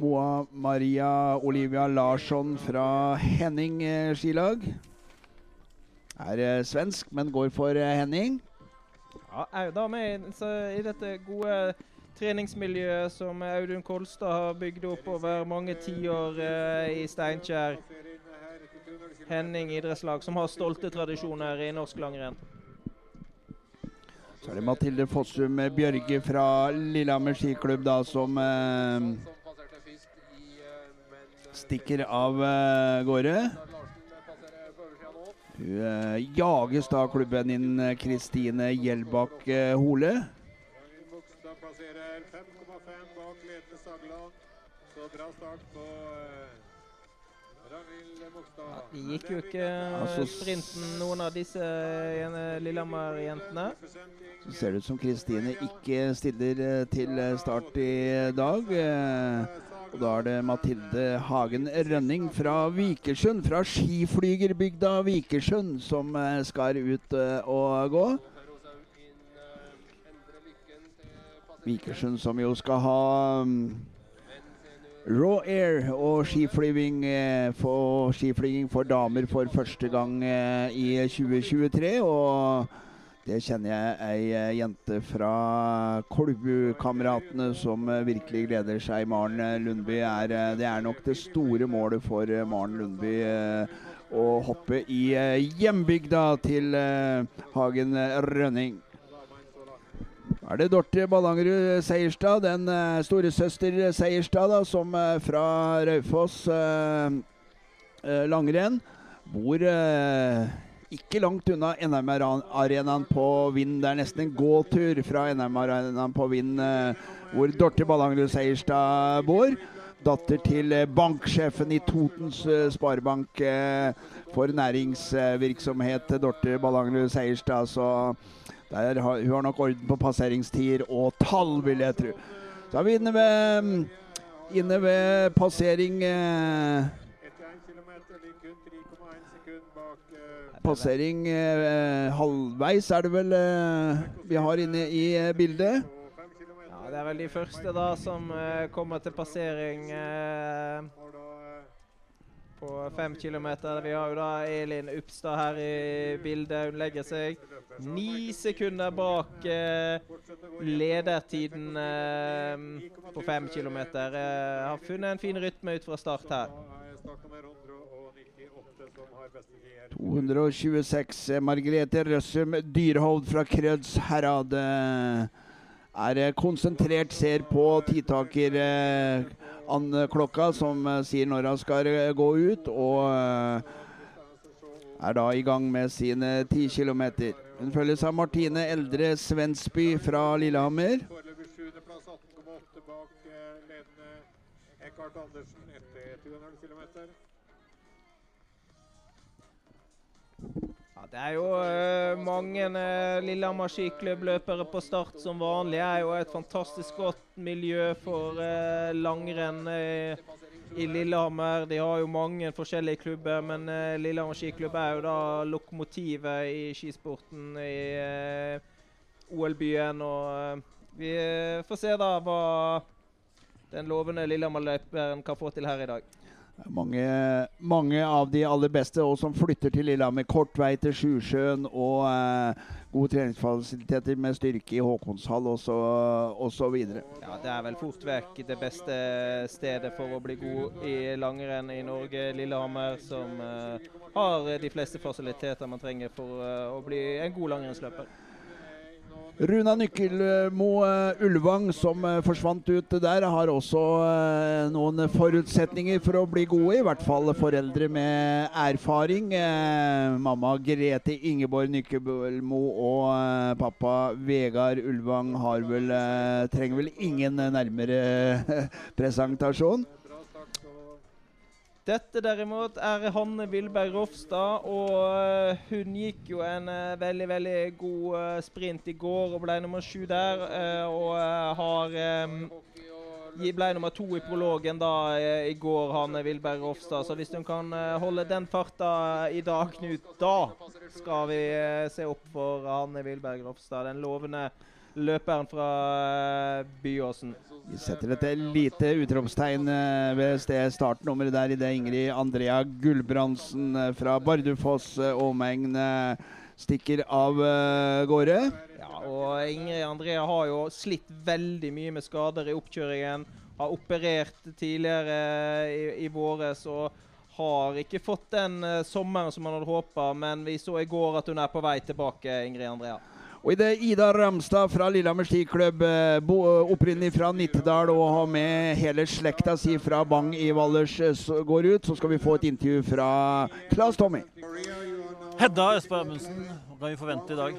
Moa 0.01 0.45
Maria 0.51 1.37
Olivia 1.37 1.85
Larsson 1.87 2.57
fra 2.57 2.87
Henning 3.21 3.83
eh, 3.83 4.15
skilag. 4.17 4.65
Er 6.17 6.41
eh, 6.41 6.65
svensk, 6.65 7.11
men 7.11 7.31
går 7.31 7.53
for 7.53 7.77
eh, 7.77 7.95
Henning. 8.01 8.41
Ja, 9.35 9.71
da 9.71 9.87
med 9.87 10.21
i 10.77 10.83
dette 10.85 11.17
gode 11.27 11.73
treningsmiljøet 12.15 13.11
som 13.11 13.41
Audun 13.43 13.81
Kolstad 13.83 14.31
har 14.31 14.53
bygd 14.55 14.85
opp 14.87 15.07
over 15.11 15.43
mange 15.43 15.75
tiår 15.75 16.39
eh, 16.39 17.01
i 17.01 17.07
Steinkjer. 17.11 17.75
Henning 19.27 19.73
idrettslag, 19.75 20.23
som 20.23 20.39
har 20.39 20.47
stolte 20.47 20.87
tradisjoner 20.93 21.65
i 21.67 21.71
norsk 21.75 21.99
langrenn. 21.99 22.37
Så 24.39 24.53
er 24.53 24.61
det 24.61 24.63
Mathilde 24.63 25.07
Fossum 25.11 25.59
eh, 25.59 25.71
Bjørge 25.73 26.21
fra 26.23 26.71
Lillehammer 26.71 27.35
skiklubb, 27.35 27.83
da, 27.83 27.97
som 28.07 28.39
eh, 28.39 29.11
stikker 31.51 32.05
av 32.07 32.39
eh, 32.39 33.03
gårde. 33.11 33.35
Larsen 33.35 34.21
passerer 34.29 34.71
på 34.77 34.87
oversida 34.87 35.11
nå. 35.11 35.25
Hun 35.57 35.81
eh, 35.81 36.37
jages 36.37 36.87
da 36.91 37.05
klubben 37.07 37.49
inn 37.49 37.79
Kristine 37.99 38.73
Gjelbakk 38.73 39.47
eh, 39.47 39.73
Hole. 39.79 40.11
Ragnhild 40.15 41.07
Bogstad 41.11 41.55
plasserer 41.61 42.25
5,5 42.33 43.15
bak 43.15 43.37
ledende 43.47 43.77
Sageland. 43.83 44.31
Så 44.93 45.01
bra 45.17 45.27
start 45.37 45.63
på 45.73 45.85
eh, 45.85 46.45
De 48.93 49.01
gikk 49.11 49.29
jo 49.31 49.37
ikke 49.43 49.65
Altså, 50.01 50.25
sprinten, 50.29 50.83
noen 50.99 51.23
av 51.25 51.31
disse 51.35 51.63
eh, 51.63 52.59
Lillehammer-jentene. 52.63 53.69
Så 54.45 54.51
ser 54.59 54.75
det 54.75 54.83
ut 54.83 54.89
som 54.91 54.99
Kristine 55.01 55.55
ikke 55.55 56.09
stiller 56.19 56.61
eh, 56.67 56.83
til 56.91 57.19
eh, 57.19 57.37
start 57.41 57.77
i 57.79 57.91
dag. 58.37 58.75
Og 59.95 60.01
da 60.01 60.09
er 60.19 60.23
det 60.27 60.39
Mathilde 60.43 61.03
Hagen 61.23 61.69
Rønning 61.71 62.25
fra 62.35 62.67
Vikersund, 62.67 63.45
fra 63.45 63.61
skiflygerbygda 63.63 64.89
Vikersund, 65.07 65.79
som 65.79 66.09
eh, 66.19 66.41
skal 66.43 66.75
ut 66.83 67.13
eh, 67.15 67.47
og 67.47 67.91
gå. 67.93 68.17
Vikersund 71.63 72.17
som 72.19 72.43
jo 72.43 72.51
skal 72.59 72.83
ha 72.83 72.99
mm, 73.47 73.63
Raw 75.15 75.39
Air 75.47 75.93
og 75.93 76.27
skiflyging 76.27 77.05
eh, 77.07 77.53
for, 77.55 78.11
skiflyging 78.11 78.67
for 78.67 78.83
damer 78.83 79.31
for 79.31 79.47
første 79.53 79.87
gang 79.87 80.19
i 80.75 81.07
2023. 81.07 82.01
Og 82.03 82.67
det 83.25 83.39
kjenner 83.41 83.71
jeg 83.71 83.93
ei 84.05 84.25
eh, 84.37 84.51
jente 84.59 84.99
fra 85.01 85.29
Kolbu-kameratene 86.13 87.47
som 87.57 87.87
eh, 87.89 88.03
virkelig 88.05 88.43
gleder 88.51 88.77
seg. 88.83 89.07
Maren 89.09 89.39
eh, 89.41 89.55
Lundby 89.63 89.97
er 90.05 90.33
Det 90.59 90.67
er 90.69 90.83
nok 90.85 90.99
det 91.07 91.15
store 91.17 91.65
målet 91.65 92.05
for 92.05 92.29
Maren 92.45 92.77
Lundby. 92.83 93.15
å 94.15 94.25
hoppe 94.45 94.83
i 94.87 95.17
hjembygda 95.57 96.37
til 96.43 96.75
Hagen 97.55 97.97
Rønning. 98.29 98.77
Er 100.45 100.61
det 100.61 100.69
Dorte 100.71 101.07
Ballangerud 101.09 101.81
Seierstad, 101.83 102.43
den 102.45 102.69
uh, 102.69 103.01
storesøster 103.03 103.89
Seierstad, 103.97 104.53
da, 104.53 104.61
som 104.63 104.93
fra 105.25 105.47
Raufoss 105.89 106.43
eh, 108.05 108.27
langrenn 108.29 108.77
bor 109.33 109.65
ikke 110.93 111.19
langt 111.23 111.49
unna 111.49 111.73
NM-arenaen 111.81 113.05
på 113.09 113.25
Vind. 113.55 113.79
Det 113.81 113.89
er 113.89 113.99
nesten 113.99 114.25
en 114.25 114.35
gåtur 114.35 115.01
fra 115.07 115.27
NM-arenaen 115.33 116.13
på 116.13 116.27
Vind, 116.31 116.59
eh, 116.61 117.07
hvor 117.33 117.53
Dorte 117.57 117.87
Ballangerud 117.87 118.29
Seierstad 118.29 119.25
bor. 119.25 119.55
Datter 120.05 120.37
til 120.45 120.73
eh, 120.75 120.85
banksjefen 120.85 121.73
i 121.73 121.81
Totens 121.87 122.43
eh, 122.45 122.69
Sparebank 122.73 123.41
for 124.35 124.53
næringsvirksomhet, 124.61 126.17
Dorte 126.21 126.59
Ballangerud 126.61 127.09
Seierstad. 127.09 127.65
Så 127.67 128.13
der 128.69 129.01
hun 129.01 129.31
har 129.31 129.41
nok 129.41 129.59
orden 129.59 129.87
på 129.87 129.95
passeringstider 129.95 130.85
og 130.89 131.13
tall, 131.21 131.61
vil 131.65 131.79
jeg 131.79 131.95
tro. 131.95 132.13
Så 132.71 132.77
er 132.77 132.83
vi 132.83 132.95
inne 132.99 133.13
ved, 133.13 133.85
inne 134.53 134.81
ved 134.81 135.29
passering 135.37 136.03
eh, 136.03 137.04
Passering 140.65 141.27
eh, 141.29 142.09
halvveis 142.17 142.87
er 142.91 143.05
det 143.05 143.11
vel 143.13 143.33
eh, 143.37 144.03
vi 144.25 144.39
har 144.41 144.61
inne 144.63 144.87
i 144.89 145.03
eh, 145.19 145.31
bildet. 145.37 145.83
og 145.85 146.17
5 146.17 146.31
km. 146.39 146.61
Ja, 146.71 146.79
Det 146.89 146.99
er 146.99 147.07
vel 147.09 147.23
de 147.23 147.29
første 147.29 147.73
da 147.75 147.87
som 147.95 148.31
kommer 148.73 148.97
til 148.99 149.13
passering 149.13 149.91
på 152.59 152.91
fem 152.95 153.15
kilometer. 153.15 153.81
Vi 153.81 153.91
har 153.93 154.09
jo 154.09 154.15
da 154.15 154.29
Elin 154.47 154.89
Upstad 154.97 155.37
her 155.37 155.57
i 155.59 156.17
bildet. 156.23 156.71
Hun 156.71 156.79
legger 156.79 157.03
seg 157.05 157.37
ni 157.79 158.33
sekunder 158.33 158.91
bak 158.91 159.45
eh, 159.45 159.99
ledertiden 160.61 161.77
eh, 161.77 162.57
på 163.13 163.21
fem 163.21 163.47
kilometer. 163.53 164.13
Eh, 164.13 164.67
har 164.69 164.77
funnet 164.77 165.11
en 165.11 165.19
fin 165.19 165.37
rytme 165.41 165.75
ut 165.75 165.85
fra 165.85 165.97
start 165.97 166.29
her. 166.29 166.47
da 166.47 166.81
er 166.89 166.97
startnummer 167.03 167.43
198 167.43 168.45
som 168.45 168.53
har 168.55 168.63
beste 168.65 168.91
tid 168.95 169.13
her. 169.19 169.24
226. 169.97 171.29
eh, 171.29 171.39
Margrethe 171.39 172.03
Røssum 172.03 172.55
Dyrhovd 172.75 173.25
fra 173.25 173.43
Krødsherad 173.43 174.51
Herad, 174.51 175.29
er 175.95 176.17
eh, 176.17 176.33
konsentrert, 176.33 177.13
ser 177.13 177.45
på 177.47 177.81
tidtaker 177.87 178.57
eh, 178.59 180.07
klokka 180.11 180.51
som 180.53 180.83
sier 181.03 181.25
når 181.25 181.47
hun 181.49 181.57
skal 181.57 181.89
gå 182.13 182.29
ut, 182.51 182.67
og 182.67 183.63
er 184.99 185.13
da 185.17 185.29
i 185.31 185.41
gang 185.41 185.71
med 185.71 185.89
sine 185.89 186.43
10 186.43 186.67
km. 186.69 187.03
Hun 187.59 187.71
følges 187.71 188.03
av 188.03 188.13
Martine 188.13 188.67
Eldre 188.67 189.15
Svensby 189.17 189.95
fra 189.97 190.35
Lillehammer. 190.37 191.07
Foreløpig 191.07 191.81
plass 191.87 192.05
18,8 192.05 192.83
bak 192.85 193.09
ledende 193.25 194.11
Eckhart 194.83 195.15
Andersen 195.23 195.63
etter 195.71 196.19
200 196.27 196.59
km. 196.61 197.15
Det 201.15 201.21
er 201.23 201.35
jo 201.37 201.45
uh, 201.47 202.17
mange 202.19 202.65
uh, 202.75 203.23
Lillehammer 203.23 203.71
skiklubbløpere 203.71 204.65
på 204.67 204.81
start 204.83 205.21
som 205.23 205.39
vanlig. 205.39 205.77
Det 205.77 205.85
er 205.85 206.01
jo 206.03 206.09
et 206.11 206.33
fantastisk 206.33 206.97
godt 206.99 207.21
miljø 207.39 207.93
for 208.01 208.35
uh, 208.35 208.91
langrenn 208.91 209.61
i 210.75 210.87
Lillehammer. 210.91 211.69
De 211.71 211.79
har 211.79 212.01
jo 212.03 212.09
mange 212.11 212.51
forskjellige 212.51 212.99
klubber, 213.05 213.39
men 213.47 213.69
eh, 213.71 213.95
Lillehammer 214.01 214.35
skiklubb 214.35 214.75
er 214.75 214.97
jo 214.97 215.03
da 215.05 215.17
lokomotivet 215.47 216.49
i 216.51 216.65
skisporten 216.75 217.55
i 217.63 218.57
OL-byen. 219.31 220.01
Og 220.03 220.65
vi 220.99 221.13
får 221.69 221.79
se 221.79 221.95
da 222.01 222.11
hva 222.25 222.41
den 223.71 223.87
lovende 223.87 224.27
Lillehammer-løperen 224.27 225.23
kan 225.23 225.39
få 225.39 225.53
til 225.55 225.69
her 225.69 225.85
i 225.85 225.91
dag. 225.93 226.15
Mange, 226.71 227.47
mange 227.59 227.99
av 228.05 228.29
de 228.31 228.45
aller 228.47 228.71
beste, 228.71 229.03
og 229.03 229.17
som 229.19 229.33
flytter 229.35 229.73
til 229.75 229.89
Lillehammer. 229.89 230.23
Kort 230.23 230.55
vei 230.57 230.73
til 230.79 230.93
Sjusjøen 230.95 231.67
og 231.67 232.05
eh, 232.07 232.63
gode 232.93 233.11
treningsfasiliteter 233.11 234.15
med 234.15 234.37
styrke 234.37 234.77
i 234.77 234.83
Håkonshall 234.83 235.49
osv. 235.51 236.77
Ja, 236.79 237.37
Det 237.43 237.51
er 237.51 237.65
vel 237.67 237.79
fort 237.79 238.07
vekk 238.07 238.39
det 238.47 238.59
beste 238.61 238.99
stedet 239.51 239.91
for 239.97 240.15
å 240.15 240.21
bli 240.23 240.37
god 240.39 240.79
i 240.87 240.95
langrenn 241.19 241.73
i 241.75 241.81
Norge. 241.85 242.29
Lillehammer, 242.39 243.01
som 243.03 243.35
eh, 243.43 243.89
har 244.15 244.53
de 244.63 244.71
fleste 244.71 245.01
fasiliteter 245.03 245.67
man 245.67 245.83
trenger 245.83 246.13
for 246.15 246.39
eh, 246.39 246.71
å 246.71 246.79
bli 246.85 247.01
en 247.19 247.35
god 247.35 247.57
langrennsløper. 247.57 248.24
Runa 249.35 249.73
Nykkelmo 249.75 250.85
eh, 250.87 251.23
Ulvang, 251.27 251.65
som 251.75 252.05
eh, 252.07 252.21
forsvant 252.23 252.69
ut 252.71 252.93
der, 253.03 253.25
har 253.27 253.49
også 253.51 253.81
eh, 254.05 254.69
noen 254.71 255.09
forutsetninger 255.11 255.99
for 256.05 256.21
å 256.21 256.23
bli 256.29 256.45
gode. 256.47 256.77
I 256.77 256.85
hvert 256.87 257.03
fall 257.03 257.33
foreldre 257.35 257.89
med 257.91 258.55
erfaring. 258.63 259.33
Mamma 260.23 260.53
Grete 260.63 261.17
Ingeborg 261.19 261.73
Nykkelmo 261.73 262.61
og 262.87 263.59
pappa 263.59 264.15
Vegard 264.15 264.79
Ulvang 264.79 265.35
vel, 265.67 265.91
trenger 266.55 266.79
vel 266.79 266.93
ingen 266.95 267.35
nærmere 267.35 267.99
presentasjon. 268.95 269.83
Dette 271.85 272.17
derimot 272.17 272.79
er 272.81 273.11
Hanne 273.13 273.45
Vilberg 273.45 273.91
Rofstad, 273.93 274.63
og 274.65 274.95
eh, 275.05 275.59
hun 275.69 275.93
gikk 275.93 276.31
jo 276.31 276.39
en 276.41 276.65
eh, 276.71 276.95
veldig, 276.97 277.27
veldig 277.29 277.59
god 277.77 278.15
eh, 278.17 278.39
sprint 278.41 278.89
i 278.89 278.95
går 278.97 279.35
og 279.37 279.43
ble 279.43 279.59
nummer 279.61 279.85
sju 279.85 280.07
der. 280.09 280.41
og 280.89 281.13
har 281.59 281.93
ble 283.37 283.69
nummer 283.77 283.93
to 283.93 284.07
i 284.17 284.23
prologen 284.25 284.81
da 284.81 285.13
i 285.45 285.53
går, 285.53 285.93
Hanne 285.93 286.25
Vilberg 286.25 286.65
Rofstad. 286.65 287.05
Så 287.05 287.13
hvis 287.19 287.35
hun 287.37 287.45
kan 287.45 287.69
holde 288.01 288.25
den 288.33 288.49
farta 288.49 289.29
i 289.29 289.45
dag, 289.45 289.77
Knut, 289.77 290.15
da 290.17 290.37
skal 290.95 291.29
vi 291.29 291.41
se 291.93 292.09
opp 292.09 292.25
for 292.33 292.65
Hanne 292.65 293.05
Vilberg 293.05 293.45
Rofstad. 293.45 293.85
Den 293.91 294.01
lovende 294.01 294.47
løperen 294.95 295.47
fra 295.49 295.67
eh, 296.59 296.67
Byåsen. 296.81 297.35
Vi 297.65 297.79
setter 297.81 298.13
et 298.13 298.25
lite 298.37 298.91
utropstegn 299.01 299.67
eh, 299.71 300.11
ved 300.17 300.43
startnummeret 300.73 301.33
der 301.33 301.55
idet 301.55 301.71
Ingrid 301.77 302.11
Andrea 302.13 302.61
Gulbrandsen 302.63 303.75
eh, 303.75 303.93
fra 303.97 304.19
Bardufoss 304.23 304.95
omegn 304.99 305.75
stikker 306.55 307.01
av 307.11 307.35
gårde. 308.07 308.37
Ja, 308.79 308.99
og 309.03 309.49
Ingrid 309.51 309.83
Andrea 309.83 310.21
har 310.23 310.45
jo 310.47 310.59
slitt 310.71 311.09
veldig 311.25 311.71
mye 311.75 311.95
med 311.97 312.05
skader 312.05 312.47
i 312.47 312.55
oppkjøringen. 312.55 313.25
Har 313.57 313.73
operert 313.73 314.39
tidligere 314.55 315.17
i, 315.67 315.81
i 316.05 316.11
våres 316.11 316.63
og 316.71 316.95
har 317.35 317.81
ikke 317.81 317.99
fått 317.99 318.29
den 318.37 318.63
sommeren 318.87 319.33
som 319.35 319.43
man 319.43 319.57
hadde 319.57 319.67
håpa. 319.67 320.13
Men 320.15 320.47
vi 320.47 320.55
så 320.61 320.77
i 320.79 320.87
går 320.87 321.19
at 321.19 321.27
hun 321.27 321.43
er 321.43 321.51
på 321.51 321.63
vei 321.65 321.75
tilbake, 321.83 322.39
Ingrid 322.47 322.71
Andrea. 322.71 322.95
Og 323.45 323.51
idet 323.53 323.77
Ida 323.85 324.07
Ramstad 324.09 324.71
fra 324.73 324.87
Lillehammer 324.89 325.23
skiklubb, 325.23 325.83
eh, 325.85 326.31
opprinnelig 326.73 327.11
fra 327.13 327.31
Nittedal 327.31 327.91
og 327.93 328.07
har 328.09 328.25
med 328.25 328.75
hele 328.75 329.05
slekta 329.05 329.53
si 329.55 329.77
fra 329.77 330.03
Bang 330.03 330.33
i 330.33 330.49
Valdres, 330.49 330.99
eh, 330.99 331.43
går 331.45 331.75
ut, 331.75 331.85
så 331.85 331.95
skal 331.95 332.09
vi 332.09 332.17
få 332.17 332.35
et 332.35 332.43
intervju 332.49 332.81
fra 332.81 333.47
Claes 333.69 333.97
Tommy. 333.97 334.23
Hedda 335.37 335.75
Østberg 335.77 336.07
Amundsen, 336.07 336.49
hva 336.69 336.79
kan 336.79 336.89
vi 336.89 336.95
forvente 336.95 337.33
i 337.33 337.35
dag? 337.35 337.53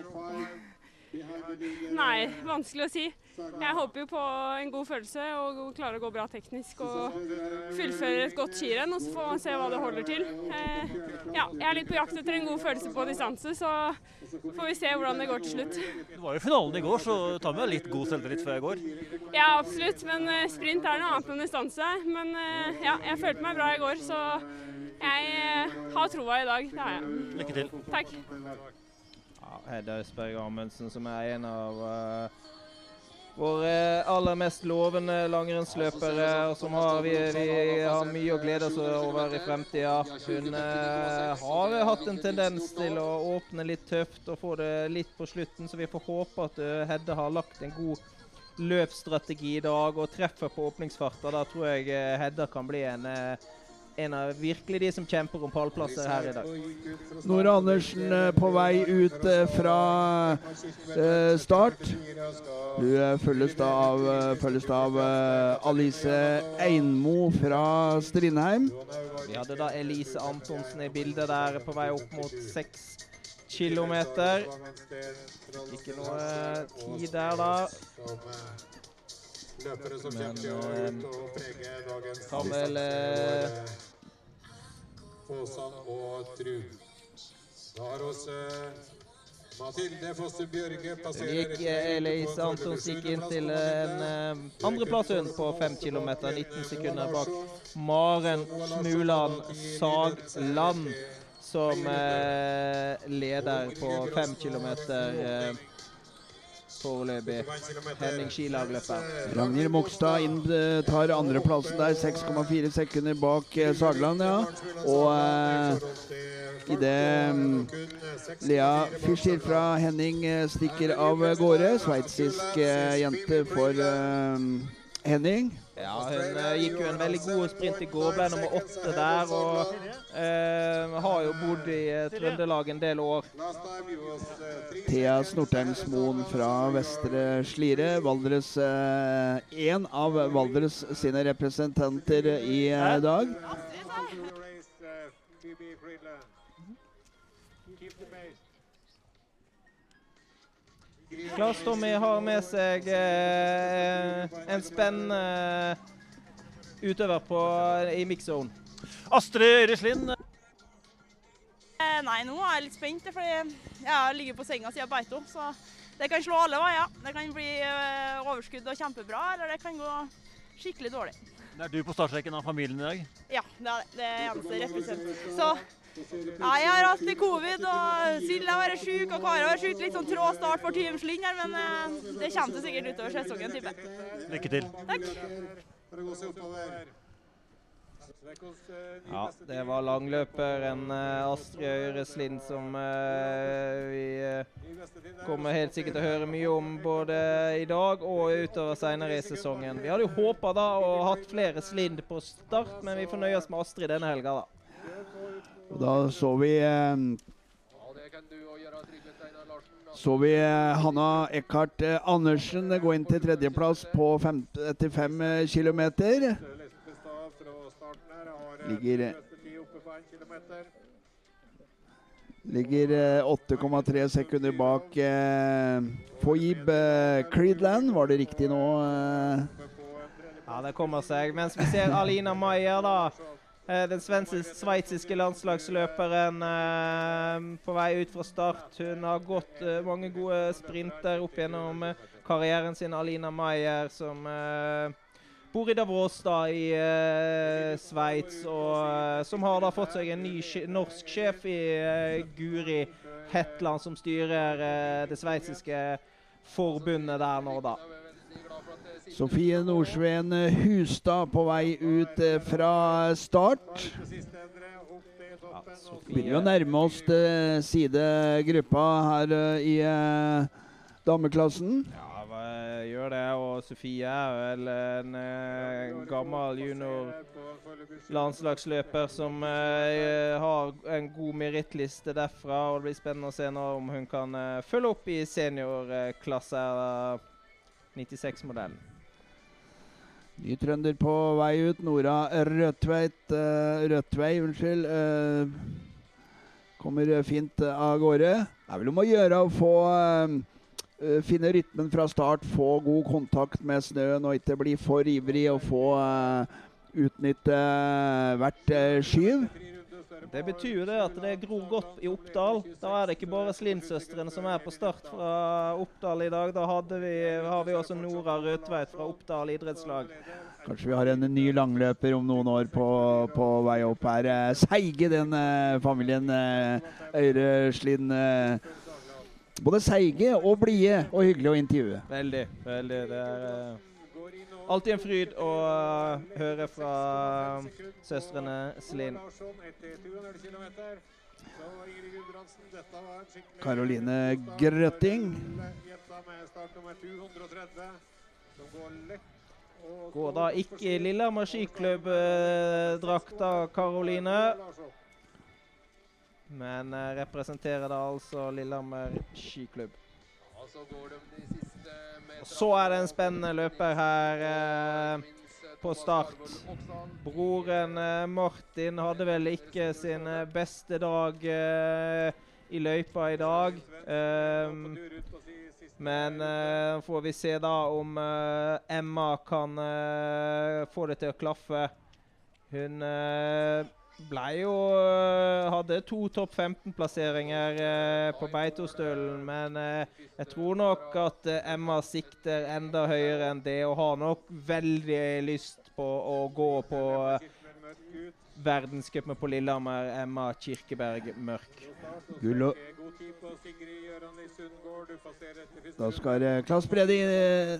Nei, 1.96 2.26
vanskelig 2.46 2.86
å 2.86 2.90
si. 2.92 3.06
Jeg 3.36 3.76
håper 3.76 4.02
jo 4.02 4.06
på 4.08 4.20
en 4.62 4.70
god 4.72 4.88
følelse 4.88 5.24
og 5.36 5.58
klarer 5.76 5.98
å 5.98 6.02
gå 6.06 6.10
bra 6.14 6.24
teknisk 6.32 6.80
og 6.86 7.16
fullføre 7.76 8.26
et 8.26 8.36
godt 8.36 8.56
skirenn. 8.56 8.94
Og 8.96 9.02
så 9.04 9.12
får 9.12 9.28
man 9.30 9.42
se 9.42 9.56
hva 9.56 9.66
det 9.72 9.80
holder 9.82 10.06
til. 10.08 10.24
Eh, 10.56 10.94
ja, 11.36 11.44
jeg 11.50 11.66
er 11.68 11.78
litt 11.80 11.90
på 11.90 11.98
jakt 11.98 12.16
etter 12.16 12.38
en 12.38 12.48
god 12.48 12.62
følelse 12.64 12.92
på 12.96 13.06
distanse, 13.10 13.54
så 13.58 13.72
får 14.30 14.70
vi 14.70 14.78
se 14.78 14.94
hvordan 14.94 15.20
det 15.20 15.28
går 15.30 15.44
til 15.44 15.54
slutt. 15.56 15.76
Det 16.14 16.22
var 16.22 16.38
jo 16.38 16.44
finalen 16.46 16.80
i 16.80 16.84
går, 16.86 17.04
så 17.04 17.18
ta 17.42 17.52
med 17.56 17.72
litt 17.74 17.90
god 17.92 18.12
selvtillit 18.12 18.44
før 18.46 18.56
jeg 18.56 18.66
går. 18.66 18.84
Ja, 19.36 19.50
absolutt, 19.58 20.06
men 20.08 20.30
eh, 20.32 20.48
sprint 20.52 20.88
er 20.88 21.02
noe 21.02 21.18
annet 21.18 21.34
enn 21.34 21.44
distanse. 21.44 21.92
Men 22.08 22.32
eh, 22.40 22.82
ja, 22.86 22.96
jeg 23.12 23.20
følte 23.22 23.44
meg 23.44 23.60
bra 23.60 23.74
i 23.74 23.84
går, 23.84 24.00
så 24.08 24.22
jeg 24.96 25.70
har 25.92 26.10
troa 26.16 26.40
i 26.40 26.48
dag. 26.48 26.72
Det 26.72 26.82
har 26.82 26.98
jeg. 26.98 27.14
Lykke 27.42 27.60
til. 27.60 27.72
Takk. 27.92 28.84
Hedda 29.66 30.00
Østberg 30.02 30.36
Amundsen, 30.40 30.90
som 30.90 31.06
er 31.10 31.34
en 31.34 31.44
av 31.48 31.80
uh, 31.82 32.52
våre 33.36 34.02
aller 34.08 34.34
mest 34.38 34.64
lovende 34.64 35.16
langrennsløpere, 35.28 36.28
og 36.50 36.56
som 36.56 36.72
har, 36.78 37.02
vi, 37.04 37.12
vi 37.36 37.82
har 37.82 38.08
mye 38.08 38.32
å 38.32 38.40
glede 38.40 38.70
oss 38.70 38.78
over 38.80 39.34
i 39.36 39.40
fremtida. 39.44 39.98
Hun 40.24 40.54
uh, 40.54 41.42
har 41.42 41.76
hatt 41.90 42.06
en 42.08 42.20
tendens 42.22 42.70
til 42.76 42.96
å 43.02 43.08
åpne 43.36 43.66
litt 43.68 43.84
tøft 43.90 44.30
og 44.32 44.40
få 44.40 44.54
det 44.62 44.72
litt 44.94 45.12
på 45.18 45.28
slutten, 45.28 45.68
så 45.68 45.80
vi 45.80 45.90
får 45.90 46.06
håpe 46.06 46.48
at 46.48 46.62
eh, 46.62 46.86
Hedda 46.88 47.18
har 47.18 47.34
lagt 47.34 47.60
en 47.62 47.74
god 47.76 48.00
løpsstrategi 48.56 49.58
i 49.58 49.64
dag 49.64 49.98
og 50.00 50.10
treffer 50.14 50.48
på 50.48 50.70
åpningsfarta. 50.70 51.32
Da 51.34 51.44
tror 51.50 51.68
jeg 51.74 51.92
Hedda 52.22 52.48
kan 52.48 52.68
bli 52.68 52.82
en, 52.88 53.04
eh, 53.10 53.48
en 53.96 54.14
av 54.14 54.32
virkelig 54.40 54.80
de 54.80 54.90
som 54.92 55.06
kjemper 55.08 55.44
om 55.44 55.50
pallplasser 55.52 56.08
her 56.08 56.28
i 56.28 56.34
dag. 56.36 56.48
Nora 57.24 57.54
Andersen 57.56 58.12
eh, 58.12 58.30
på 58.36 58.50
vei 58.54 58.82
ut 58.84 59.24
eh, 59.24 59.44
fra 59.54 59.78
eh, 60.96 61.36
start. 61.40 61.80
Hun 62.76 62.92
eh, 62.92 63.14
følges 63.22 63.56
da 63.56 63.70
av, 63.86 64.04
følges 64.42 64.68
da 64.68 64.82
av 64.88 65.00
Alice 65.70 66.18
Einmo 66.60 67.30
fra 67.40 67.64
Strindheim. 68.04 68.68
Vi 69.26 69.38
hadde 69.38 69.58
da 69.58 69.72
Elise 69.74 70.20
Antonsen 70.20 70.84
i 70.84 70.92
bildet 70.92 71.30
der 71.32 71.60
på 71.64 71.74
vei 71.76 71.88
opp 71.94 72.16
mot 72.16 72.36
seks 72.52 72.92
kilometer. 73.48 74.44
Ikke 75.72 75.96
noe 75.96 76.66
tid 76.98 77.12
der, 77.14 77.38
da. 77.40 77.52
Løpere 79.64 79.98
som 79.98 80.12
Men, 80.14 80.22
kommer 80.22 80.40
til 80.40 80.52
å 80.52 80.58
eh, 80.70 80.86
ut 80.86 81.04
og 81.08 81.30
prege 81.36 81.70
dagens 81.86 82.18
kan 82.30 82.50
vel, 82.52 82.76
distanse 82.76 83.76
eh, 84.44 85.36
Åsan 85.36 85.78
og 85.92 86.34
Trud. 86.36 86.74
Da 87.76 87.86
har 87.90 88.04
oss 88.04 88.22
eh, 88.28 88.66
Mathilde 89.56 90.12
Foster 90.18 90.48
Bjørge 90.52 90.96
passerer 91.00 91.38
gikk, 91.40 91.54
eh, 91.64 91.88
Elise 91.96 92.44
Antons 92.44 92.88
gikk 92.90 93.08
inn 93.14 93.24
til 93.30 93.48
en 93.54 94.42
andreplass 94.68 95.14
hun 95.16 95.30
på 95.36 95.48
fem 95.60 95.78
kilometer, 95.80 96.36
19 96.36 96.68
sekunder 96.74 97.14
bak 97.14 97.28
Maren 97.88 98.44
Smuland 98.74 99.40
Sagland, 99.78 100.90
som 101.46 101.88
leder 103.08 103.72
på 103.80 103.94
fem 104.12 104.36
kilometer 104.42 105.22
eh, 105.24 105.64
foreløpig. 106.86 107.42
Henning 108.00 108.30
skilagløper. 108.30 109.10
Ragnhild 109.36 109.72
Mogstad 109.74 110.24
eh, 110.26 110.84
tar 110.86 111.12
andreplassen 111.16 111.78
der, 111.80 111.98
6,4 111.98 112.70
sekunder 112.70 113.18
bak 113.20 113.58
eh, 113.58 113.74
Sagland, 113.76 114.22
ja. 114.22 114.38
Og 114.86 115.12
eh, 115.12 116.72
idet 116.76 117.34
mm, 117.34 117.68
Lea 118.40 118.86
Fischer 119.04 119.38
fra 119.42 119.76
Henning 119.82 120.24
eh, 120.26 120.48
stikker 120.50 120.94
av 120.96 121.22
gårde, 121.38 121.76
sveitsisk 121.82 122.58
eh, 122.58 123.00
jente 123.02 123.44
for 123.52 123.86
eh, 123.90 124.50
Henning. 125.06 125.54
Ja, 125.76 125.92
hun 126.08 126.38
eh, 126.40 126.54
gikk 126.62 126.78
jo 126.80 126.86
en 126.88 126.96
veldig 126.96 127.18
god 127.20 127.50
sprint 127.52 127.82
i 127.84 127.88
går, 127.90 128.14
ble 128.16 128.26
nummer 128.32 128.54
åtte 128.56 128.92
der. 128.96 129.32
Og 129.36 129.74
uh, 130.16 130.94
har 131.04 131.18
jo 131.26 131.34
bodd 131.42 131.68
i 131.68 131.80
eh, 131.92 132.06
Trøndelag 132.14 132.70
en 132.72 132.80
del 132.80 133.02
år. 133.04 133.28
Thea 134.86 135.18
Snortheimsmoen 135.28 136.24
fra 136.32 136.50
Vestre 136.72 137.26
Slidre. 137.44 137.90
Valdres 138.06 138.54
Én 138.56 139.84
av 139.92 140.16
Valdres 140.32 140.80
sine 140.96 141.26
representanter 141.28 142.32
i 142.40 142.62
dag. 143.04 143.36
Claes 151.34 151.62
Tommy 151.64 151.92
har 151.96 152.20
med 152.24 152.44
seg 152.44 152.88
eh, 152.92 154.38
en 154.52 154.64
spennende 154.64 155.76
utøver 156.82 157.20
på, 157.24 157.42
i 157.96 158.04
mix-zone. 158.08 158.52
Astrid 159.16 159.62
Øyreslien, 159.64 160.10
Eh, 161.76 162.02
Nei, 162.04 162.22
nå 162.24 162.36
er 162.40 162.54
jeg 162.56 162.64
litt 162.66 162.76
spent, 162.76 163.08
fordi 163.12 163.32
jeg 163.84 163.92
har 163.92 164.14
ligget 164.16 164.36
på 164.38 164.44
senga 164.48 164.70
siden 164.72 164.88
Beito. 164.88 165.20
Så 165.28 165.50
det 165.98 166.08
kan 166.12 166.22
slå 166.24 166.38
alle 166.46 166.60
veier. 166.60 166.92
Det 167.04 167.12
kan 167.16 167.32
bli 167.36 167.48
eh, 167.64 168.20
overskudd 168.24 168.70
og 168.72 168.78
kjempebra, 168.80 169.22
eller 169.34 169.52
det 169.52 169.58
kan 169.62 169.76
gå 169.80 169.96
skikkelig 170.62 170.92
dårlig. 170.94 171.16
er 171.60 171.72
du 171.72 171.82
på 171.84 171.92
startstreken 171.92 172.34
av 172.36 172.44
familien 172.44 172.80
i 172.80 172.84
dag? 172.84 173.02
Ja, 173.32 173.42
det 173.58 173.74
er 173.74 173.92
det 173.96 174.06
er 174.08 174.24
eneste 174.30 174.62
represent. 174.64 175.04
Så 175.36 175.50
ja, 175.96 176.52
jeg 176.60 176.70
har 176.72 176.86
hatt 176.90 177.12
covid, 177.20 177.64
og 177.70 178.20
Silje 178.26 178.50
har 178.50 178.60
vært 178.62 178.82
syk, 178.82 179.08
og 179.10 179.22
Kari 179.22 179.40
har 179.44 179.48
vært 179.54 179.64
syk. 179.64 179.80
Litt 179.80 179.96
sånn 179.96 180.10
trå 180.10 180.28
start 180.36 180.64
for 180.64 180.76
Team 180.76 180.98
Slind 181.00 181.24
her, 181.24 181.38
men 181.40 181.56
eh, 181.62 181.96
det 182.20 182.30
kommer 182.34 182.58
til 182.58 182.66
sikkert 182.68 182.92
utover 182.92 183.16
sesongen, 183.16 183.56
tipper 183.56 183.72
jeg. 183.72 183.78
Lykke 184.34 184.54
til. 184.56 184.70
Takk. 184.92 185.02
Ja, 189.06 189.22
det 189.46 189.60
var 189.68 189.84
langløperen 189.86 190.90
eh, 190.90 191.28
Astrid 191.30 191.68
Øyreslind 191.70 192.40
som 192.42 192.74
eh, 192.74 193.76
vi 193.92 194.06
kommer 195.28 195.54
helt 195.54 195.76
sikkert 195.78 195.94
til 195.96 196.02
å 196.02 196.08
høre 196.10 196.28
mye 196.28 196.50
om 196.50 196.74
både 196.82 197.16
i 197.62 197.68
dag 197.70 198.02
og 198.02 198.34
utover 198.34 198.76
senere 198.78 199.20
i 199.20 199.24
sesongen. 199.24 199.80
Vi 199.80 199.92
hadde 199.92 200.08
jo 200.08 200.12
håpa 200.18 200.52
da 200.58 200.66
å 200.82 200.90
hatt 201.06 201.24
flere 201.30 201.62
Slind 201.64 202.02
på 202.08 202.20
start, 202.24 202.82
men 202.84 202.98
vi 202.98 203.08
får 203.08 203.22
nøye 203.22 203.38
oss 203.38 203.48
med 203.48 203.62
Astrid 203.62 203.94
denne 203.94 204.10
helga, 204.10 204.42
da. 204.42 204.44
Og 205.70 205.80
da 205.82 205.94
så 206.14 206.30
vi 206.40 206.52
eh, 206.62 206.96
så 209.96 210.16
vi 210.20 210.32
eh, 210.36 210.76
Hanna 210.82 211.26
Eckhart 211.34 211.82
eh, 211.82 211.96
Andersen 212.06 212.68
gå 212.82 212.92
inn 212.94 213.06
til 213.08 213.22
tredjeplass 213.24 213.86
på 213.94 214.10
fem, 214.22 214.42
etter 214.70 214.90
fem 214.92 215.20
eh, 215.24 215.46
kilometer. 215.48 216.26
Lespestad 216.36 217.30
fra 217.40 217.54
starten 217.72 218.12
her 218.12 218.26
har 218.30 218.58
eh, 218.60 218.68
Ligger- 218.74 219.14
beste 219.16 219.38
tid 219.42 219.58
oppe 219.62 219.80
på 219.80 219.94
1 219.96 220.04
kilometer. 220.12 220.66
Ligger 222.56 222.92
eh, 222.94 223.30
8,3 223.32 224.04
sekunder 224.18 224.52
bak 224.54 224.96
eh, 225.00 225.88
Foyib 226.22 226.68
eh, 226.70 227.24
Creedland. 227.32 227.90
Var 227.96 228.12
det 228.12 228.20
riktig 228.22 228.50
nå? 228.52 228.60
Eh? 228.84 229.64
Ja, 230.46 230.60
det 230.62 230.76
kommer 230.78 231.02
seg. 231.02 231.32
Mens 231.34 231.56
vi 231.58 231.66
ser 231.72 231.90
Alina 231.96 232.36
Maier, 232.38 232.84
da. 232.84 233.10
Eh, 233.68 233.84
Den 233.90 234.00
sveitsiske 234.00 235.16
landslagsløperen 235.16 236.42
eh, 236.42 237.48
på 237.64 237.74
vei 237.76 237.88
ut 238.02 238.12
fra 238.14 238.26
start. 238.26 238.78
Hun 238.78 239.06
har 239.06 239.24
gått 239.24 239.62
eh, 239.62 239.82
mange 239.86 240.10
gode 240.14 240.52
sprinter 240.58 241.22
opp 241.24 241.38
gjennom 241.38 241.84
karrieren 242.26 242.74
sin. 242.74 242.94
Alina 242.94 243.30
Maier 243.30 243.90
som 243.92 244.26
bor 245.52 245.70
i 245.70 245.76
Davos 245.78 246.18
da 246.20 246.40
i 246.52 246.64
uh, 246.76 247.78
Sveits, 247.80 248.42
og 248.44 249.24
som 249.24 249.46
har 249.46 249.62
da 249.64 249.70
fått 249.72 249.94
seg 249.96 250.10
en 250.12 250.24
ny 250.26 250.42
norsk 250.68 251.08
sjef 251.08 251.46
i 251.48 251.60
Guri 252.36 252.82
Hetland, 253.32 253.80
som 253.80 253.96
styrer 253.96 255.06
det 255.08 255.16
sveitsiske 255.16 255.84
forbundet 256.52 257.22
der 257.22 257.46
nå, 257.46 257.60
da. 257.64 257.78
Sofie 259.14 259.62
Nordsveen 259.62 260.32
eh, 260.32 260.54
Hustad 260.64 261.30
på 261.32 261.44
vei 261.46 261.76
ut 261.80 262.18
eh, 262.18 262.40
fra 262.42 263.14
start. 263.14 263.86
Begynner 266.06 266.32
jo 266.32 266.40
å 266.40 266.44
nærme 266.46 266.82
oss 266.88 266.98
til 267.06 267.62
sidegruppa 267.66 268.86
her 269.10 269.36
eh, 269.36 269.68
i 269.70 269.76
eh, 269.86 270.48
dameklassen. 271.06 271.84
Ja, 271.92 272.16
gjør 272.86 273.14
det. 273.14 273.22
Og 273.38 273.62
Sofie 273.66 274.10
er 274.10 274.40
vel 274.40 274.72
en 274.72 275.14
eh, 275.20 275.94
gammel 276.10 276.60
junior 276.64 277.14
landslagsløper 278.12 279.06
som 279.10 279.38
eh, 279.46 280.34
har 280.42 280.74
en 280.98 281.08
god 281.14 281.40
merittliste 281.44 282.14
derfra. 282.16 282.60
og 282.72 282.80
Det 282.80 282.88
blir 282.88 282.98
spennende 282.98 283.30
å 283.30 283.38
se 283.38 283.48
nå 283.54 283.64
om 283.78 283.94
hun 283.94 284.10
kan 284.10 284.34
eh, 284.34 284.66
følge 284.66 284.92
opp 284.96 285.08
i 285.14 285.22
seniorklasse 285.30 286.66
eh, 286.82 287.32
96-modellen. 287.96 288.95
Ny 290.36 290.52
trønder 290.60 290.92
på 291.00 291.12
vei 291.38 291.54
ut. 291.64 291.78
Nora 291.80 292.26
Rødtveit 292.44 293.32
uh, 293.32 293.86
Rødtvei, 293.88 294.34
unnskyld. 294.44 294.84
Uh, 294.84 295.48
kommer 296.76 297.08
fint 297.26 297.62
eh, 297.64 297.80
av 297.82 297.96
gårde. 297.98 298.34
Det 298.44 298.74
er 298.74 298.78
vel 298.78 298.90
om 298.92 299.00
å 299.00 299.06
gjøre 299.06 299.40
å 299.42 299.48
få 299.50 299.72
uh, 299.88 300.36
Finne 301.26 301.50
rytmen 301.52 301.90
fra 301.92 302.06
start, 302.08 302.44
få 302.54 302.78
god 302.84 303.02
kontakt 303.04 303.64
med 303.64 303.82
snøen 303.84 304.24
og 304.24 304.38
ikke 304.38 304.56
bli 304.56 304.76
for 304.80 305.04
ivrig 305.04 305.42
og 305.52 305.58
få 305.66 305.82
utnytte 306.96 307.58
hvert 308.40 308.72
skyv. 309.04 309.44
Det 310.32 310.42
betyr 310.46 310.80
jo 310.80 310.86
det 310.88 310.96
at 311.00 311.18
det 311.22 311.34
gror 311.44 311.62
godt 311.70 312.00
i 312.02 312.10
Oppdal. 312.10 312.62
Da 312.82 312.92
er 312.98 313.06
det 313.08 313.16
ikke 313.16 313.30
bare 313.30 313.54
Slind-søstrene 313.56 314.32
som 314.34 314.48
er 314.50 314.58
på 314.62 314.72
start 314.74 315.06
fra 315.10 315.30
Oppdal 315.78 316.26
i 316.26 316.30
dag. 316.32 316.52
Da 316.56 316.66
vi, 317.00 317.14
har 317.46 317.64
vi 317.66 317.76
også 317.78 317.96
Nora 317.98 318.38
Rødtveit 318.42 318.92
fra 318.94 319.06
Oppdal 319.06 319.54
idrettslag. 319.54 320.10
Kanskje 320.66 320.90
vi 320.90 320.96
har 320.98 321.12
en 321.12 321.28
ny 321.30 321.44
langløper 321.54 322.16
om 322.16 322.26
noen 322.26 322.48
år 322.50 322.70
på, 322.72 322.86
på 323.34 323.50
vei 323.68 323.78
opp 323.86 324.08
her. 324.10 324.26
Eh, 324.32 324.54
Seige, 324.58 325.10
den 325.12 325.34
eh, 325.38 325.78
familien 325.84 326.26
eh, 326.32 326.88
Øyreslind. 327.14 328.10
Eh, 328.10 328.72
både 329.62 329.80
seige 329.80 330.34
og 330.36 330.58
blide 330.60 331.04
og 331.12 331.22
hyggelig 331.24 331.52
å 331.52 331.58
intervjue. 331.60 332.00
Veldig. 332.10 332.46
veldig. 332.66 333.04
Det 333.12 333.20
er 333.22 333.95
alltid 334.68 334.92
en 334.92 335.02
fryd 335.02 335.34
å 335.40 335.50
eh, 335.66 336.24
høre 336.40 336.66
fra 336.70 336.94
søstrene 338.04 338.56
Slind. 338.84 339.18
Karoline 343.62 344.18
Grøtting. 344.60 345.30
Går 350.12 350.32
da 350.34 350.48
ikke 350.62 350.96
i 350.96 350.98
Lillehammer 350.98 351.46
skiklubb-drakta, 351.50 353.50
Karoline. 353.74 354.40
Men 356.48 356.94
eh, 356.94 357.14
representerer 357.20 357.88
da 357.90 358.00
altså 358.08 358.50
Lillehammer 358.54 359.10
skiklubb. 359.34 359.90
Og 360.56 360.68
så 360.70 360.80
er 362.76 362.90
det 362.90 362.98
en 363.00 363.08
spennende 363.10 363.52
løper 363.56 363.94
her 363.98 364.42
eh, 364.46 365.24
på 365.82 365.94
start. 365.94 366.34
Broren 367.24 367.98
eh, 367.98 368.26
Martin 368.30 369.00
hadde 369.02 369.26
vel 369.26 369.50
ikke 369.54 369.90
sin 369.96 370.26
eh, 370.30 370.44
beste 370.52 371.00
dag 371.02 371.42
i 372.68 372.82
løypa 372.82 373.30
i 373.30 373.38
dag. 373.40 373.76
Men 375.96 376.42
får 377.06 377.20
vi 377.24 377.32
se 377.32 377.54
da 377.62 377.74
om 377.88 378.18
Emma 378.18 379.28
kan 379.46 379.78
få 380.92 381.06
det 381.08 381.16
til 381.22 381.30
å 381.32 381.38
klaffe. 381.38 381.86
Hun 382.74 383.00
eh, 384.18 384.28
ble 384.30 384.46
jo 384.60 384.72
eh, 384.96 385.66
Hadde 385.72 386.00
to 386.08 386.28
topp 386.32 386.56
15-plasseringer 386.56 387.80
eh, 387.82 388.30
på 388.38 388.48
Beitostølen, 388.52 389.42
men 389.44 389.76
eh, 389.80 390.24
jeg 390.38 390.50
tror 390.54 390.78
nok 390.80 391.16
at 391.20 391.50
Emma 391.62 392.00
sikter 392.04 392.68
enda 392.76 393.06
høyere 393.10 393.52
enn 393.52 393.62
det, 393.64 393.82
og 393.88 393.96
har 394.00 394.18
nok 394.22 394.48
veldig 394.72 395.22
lyst 395.46 395.92
på 395.96 396.06
å 396.06 396.38
gå 396.52 396.72
på 396.88 397.02
verdenscupen 398.66 399.36
på 399.36 399.50
Lillehammer. 399.52 400.10
Emma 400.22 400.48
Kirkeberg 400.54 401.34
Mørk. 401.36 401.82
Gull 402.40 402.70
og 402.70 402.95
Da 405.98 406.10
skal 406.10 406.44
Klas 406.66 406.86
Brede 406.86 407.16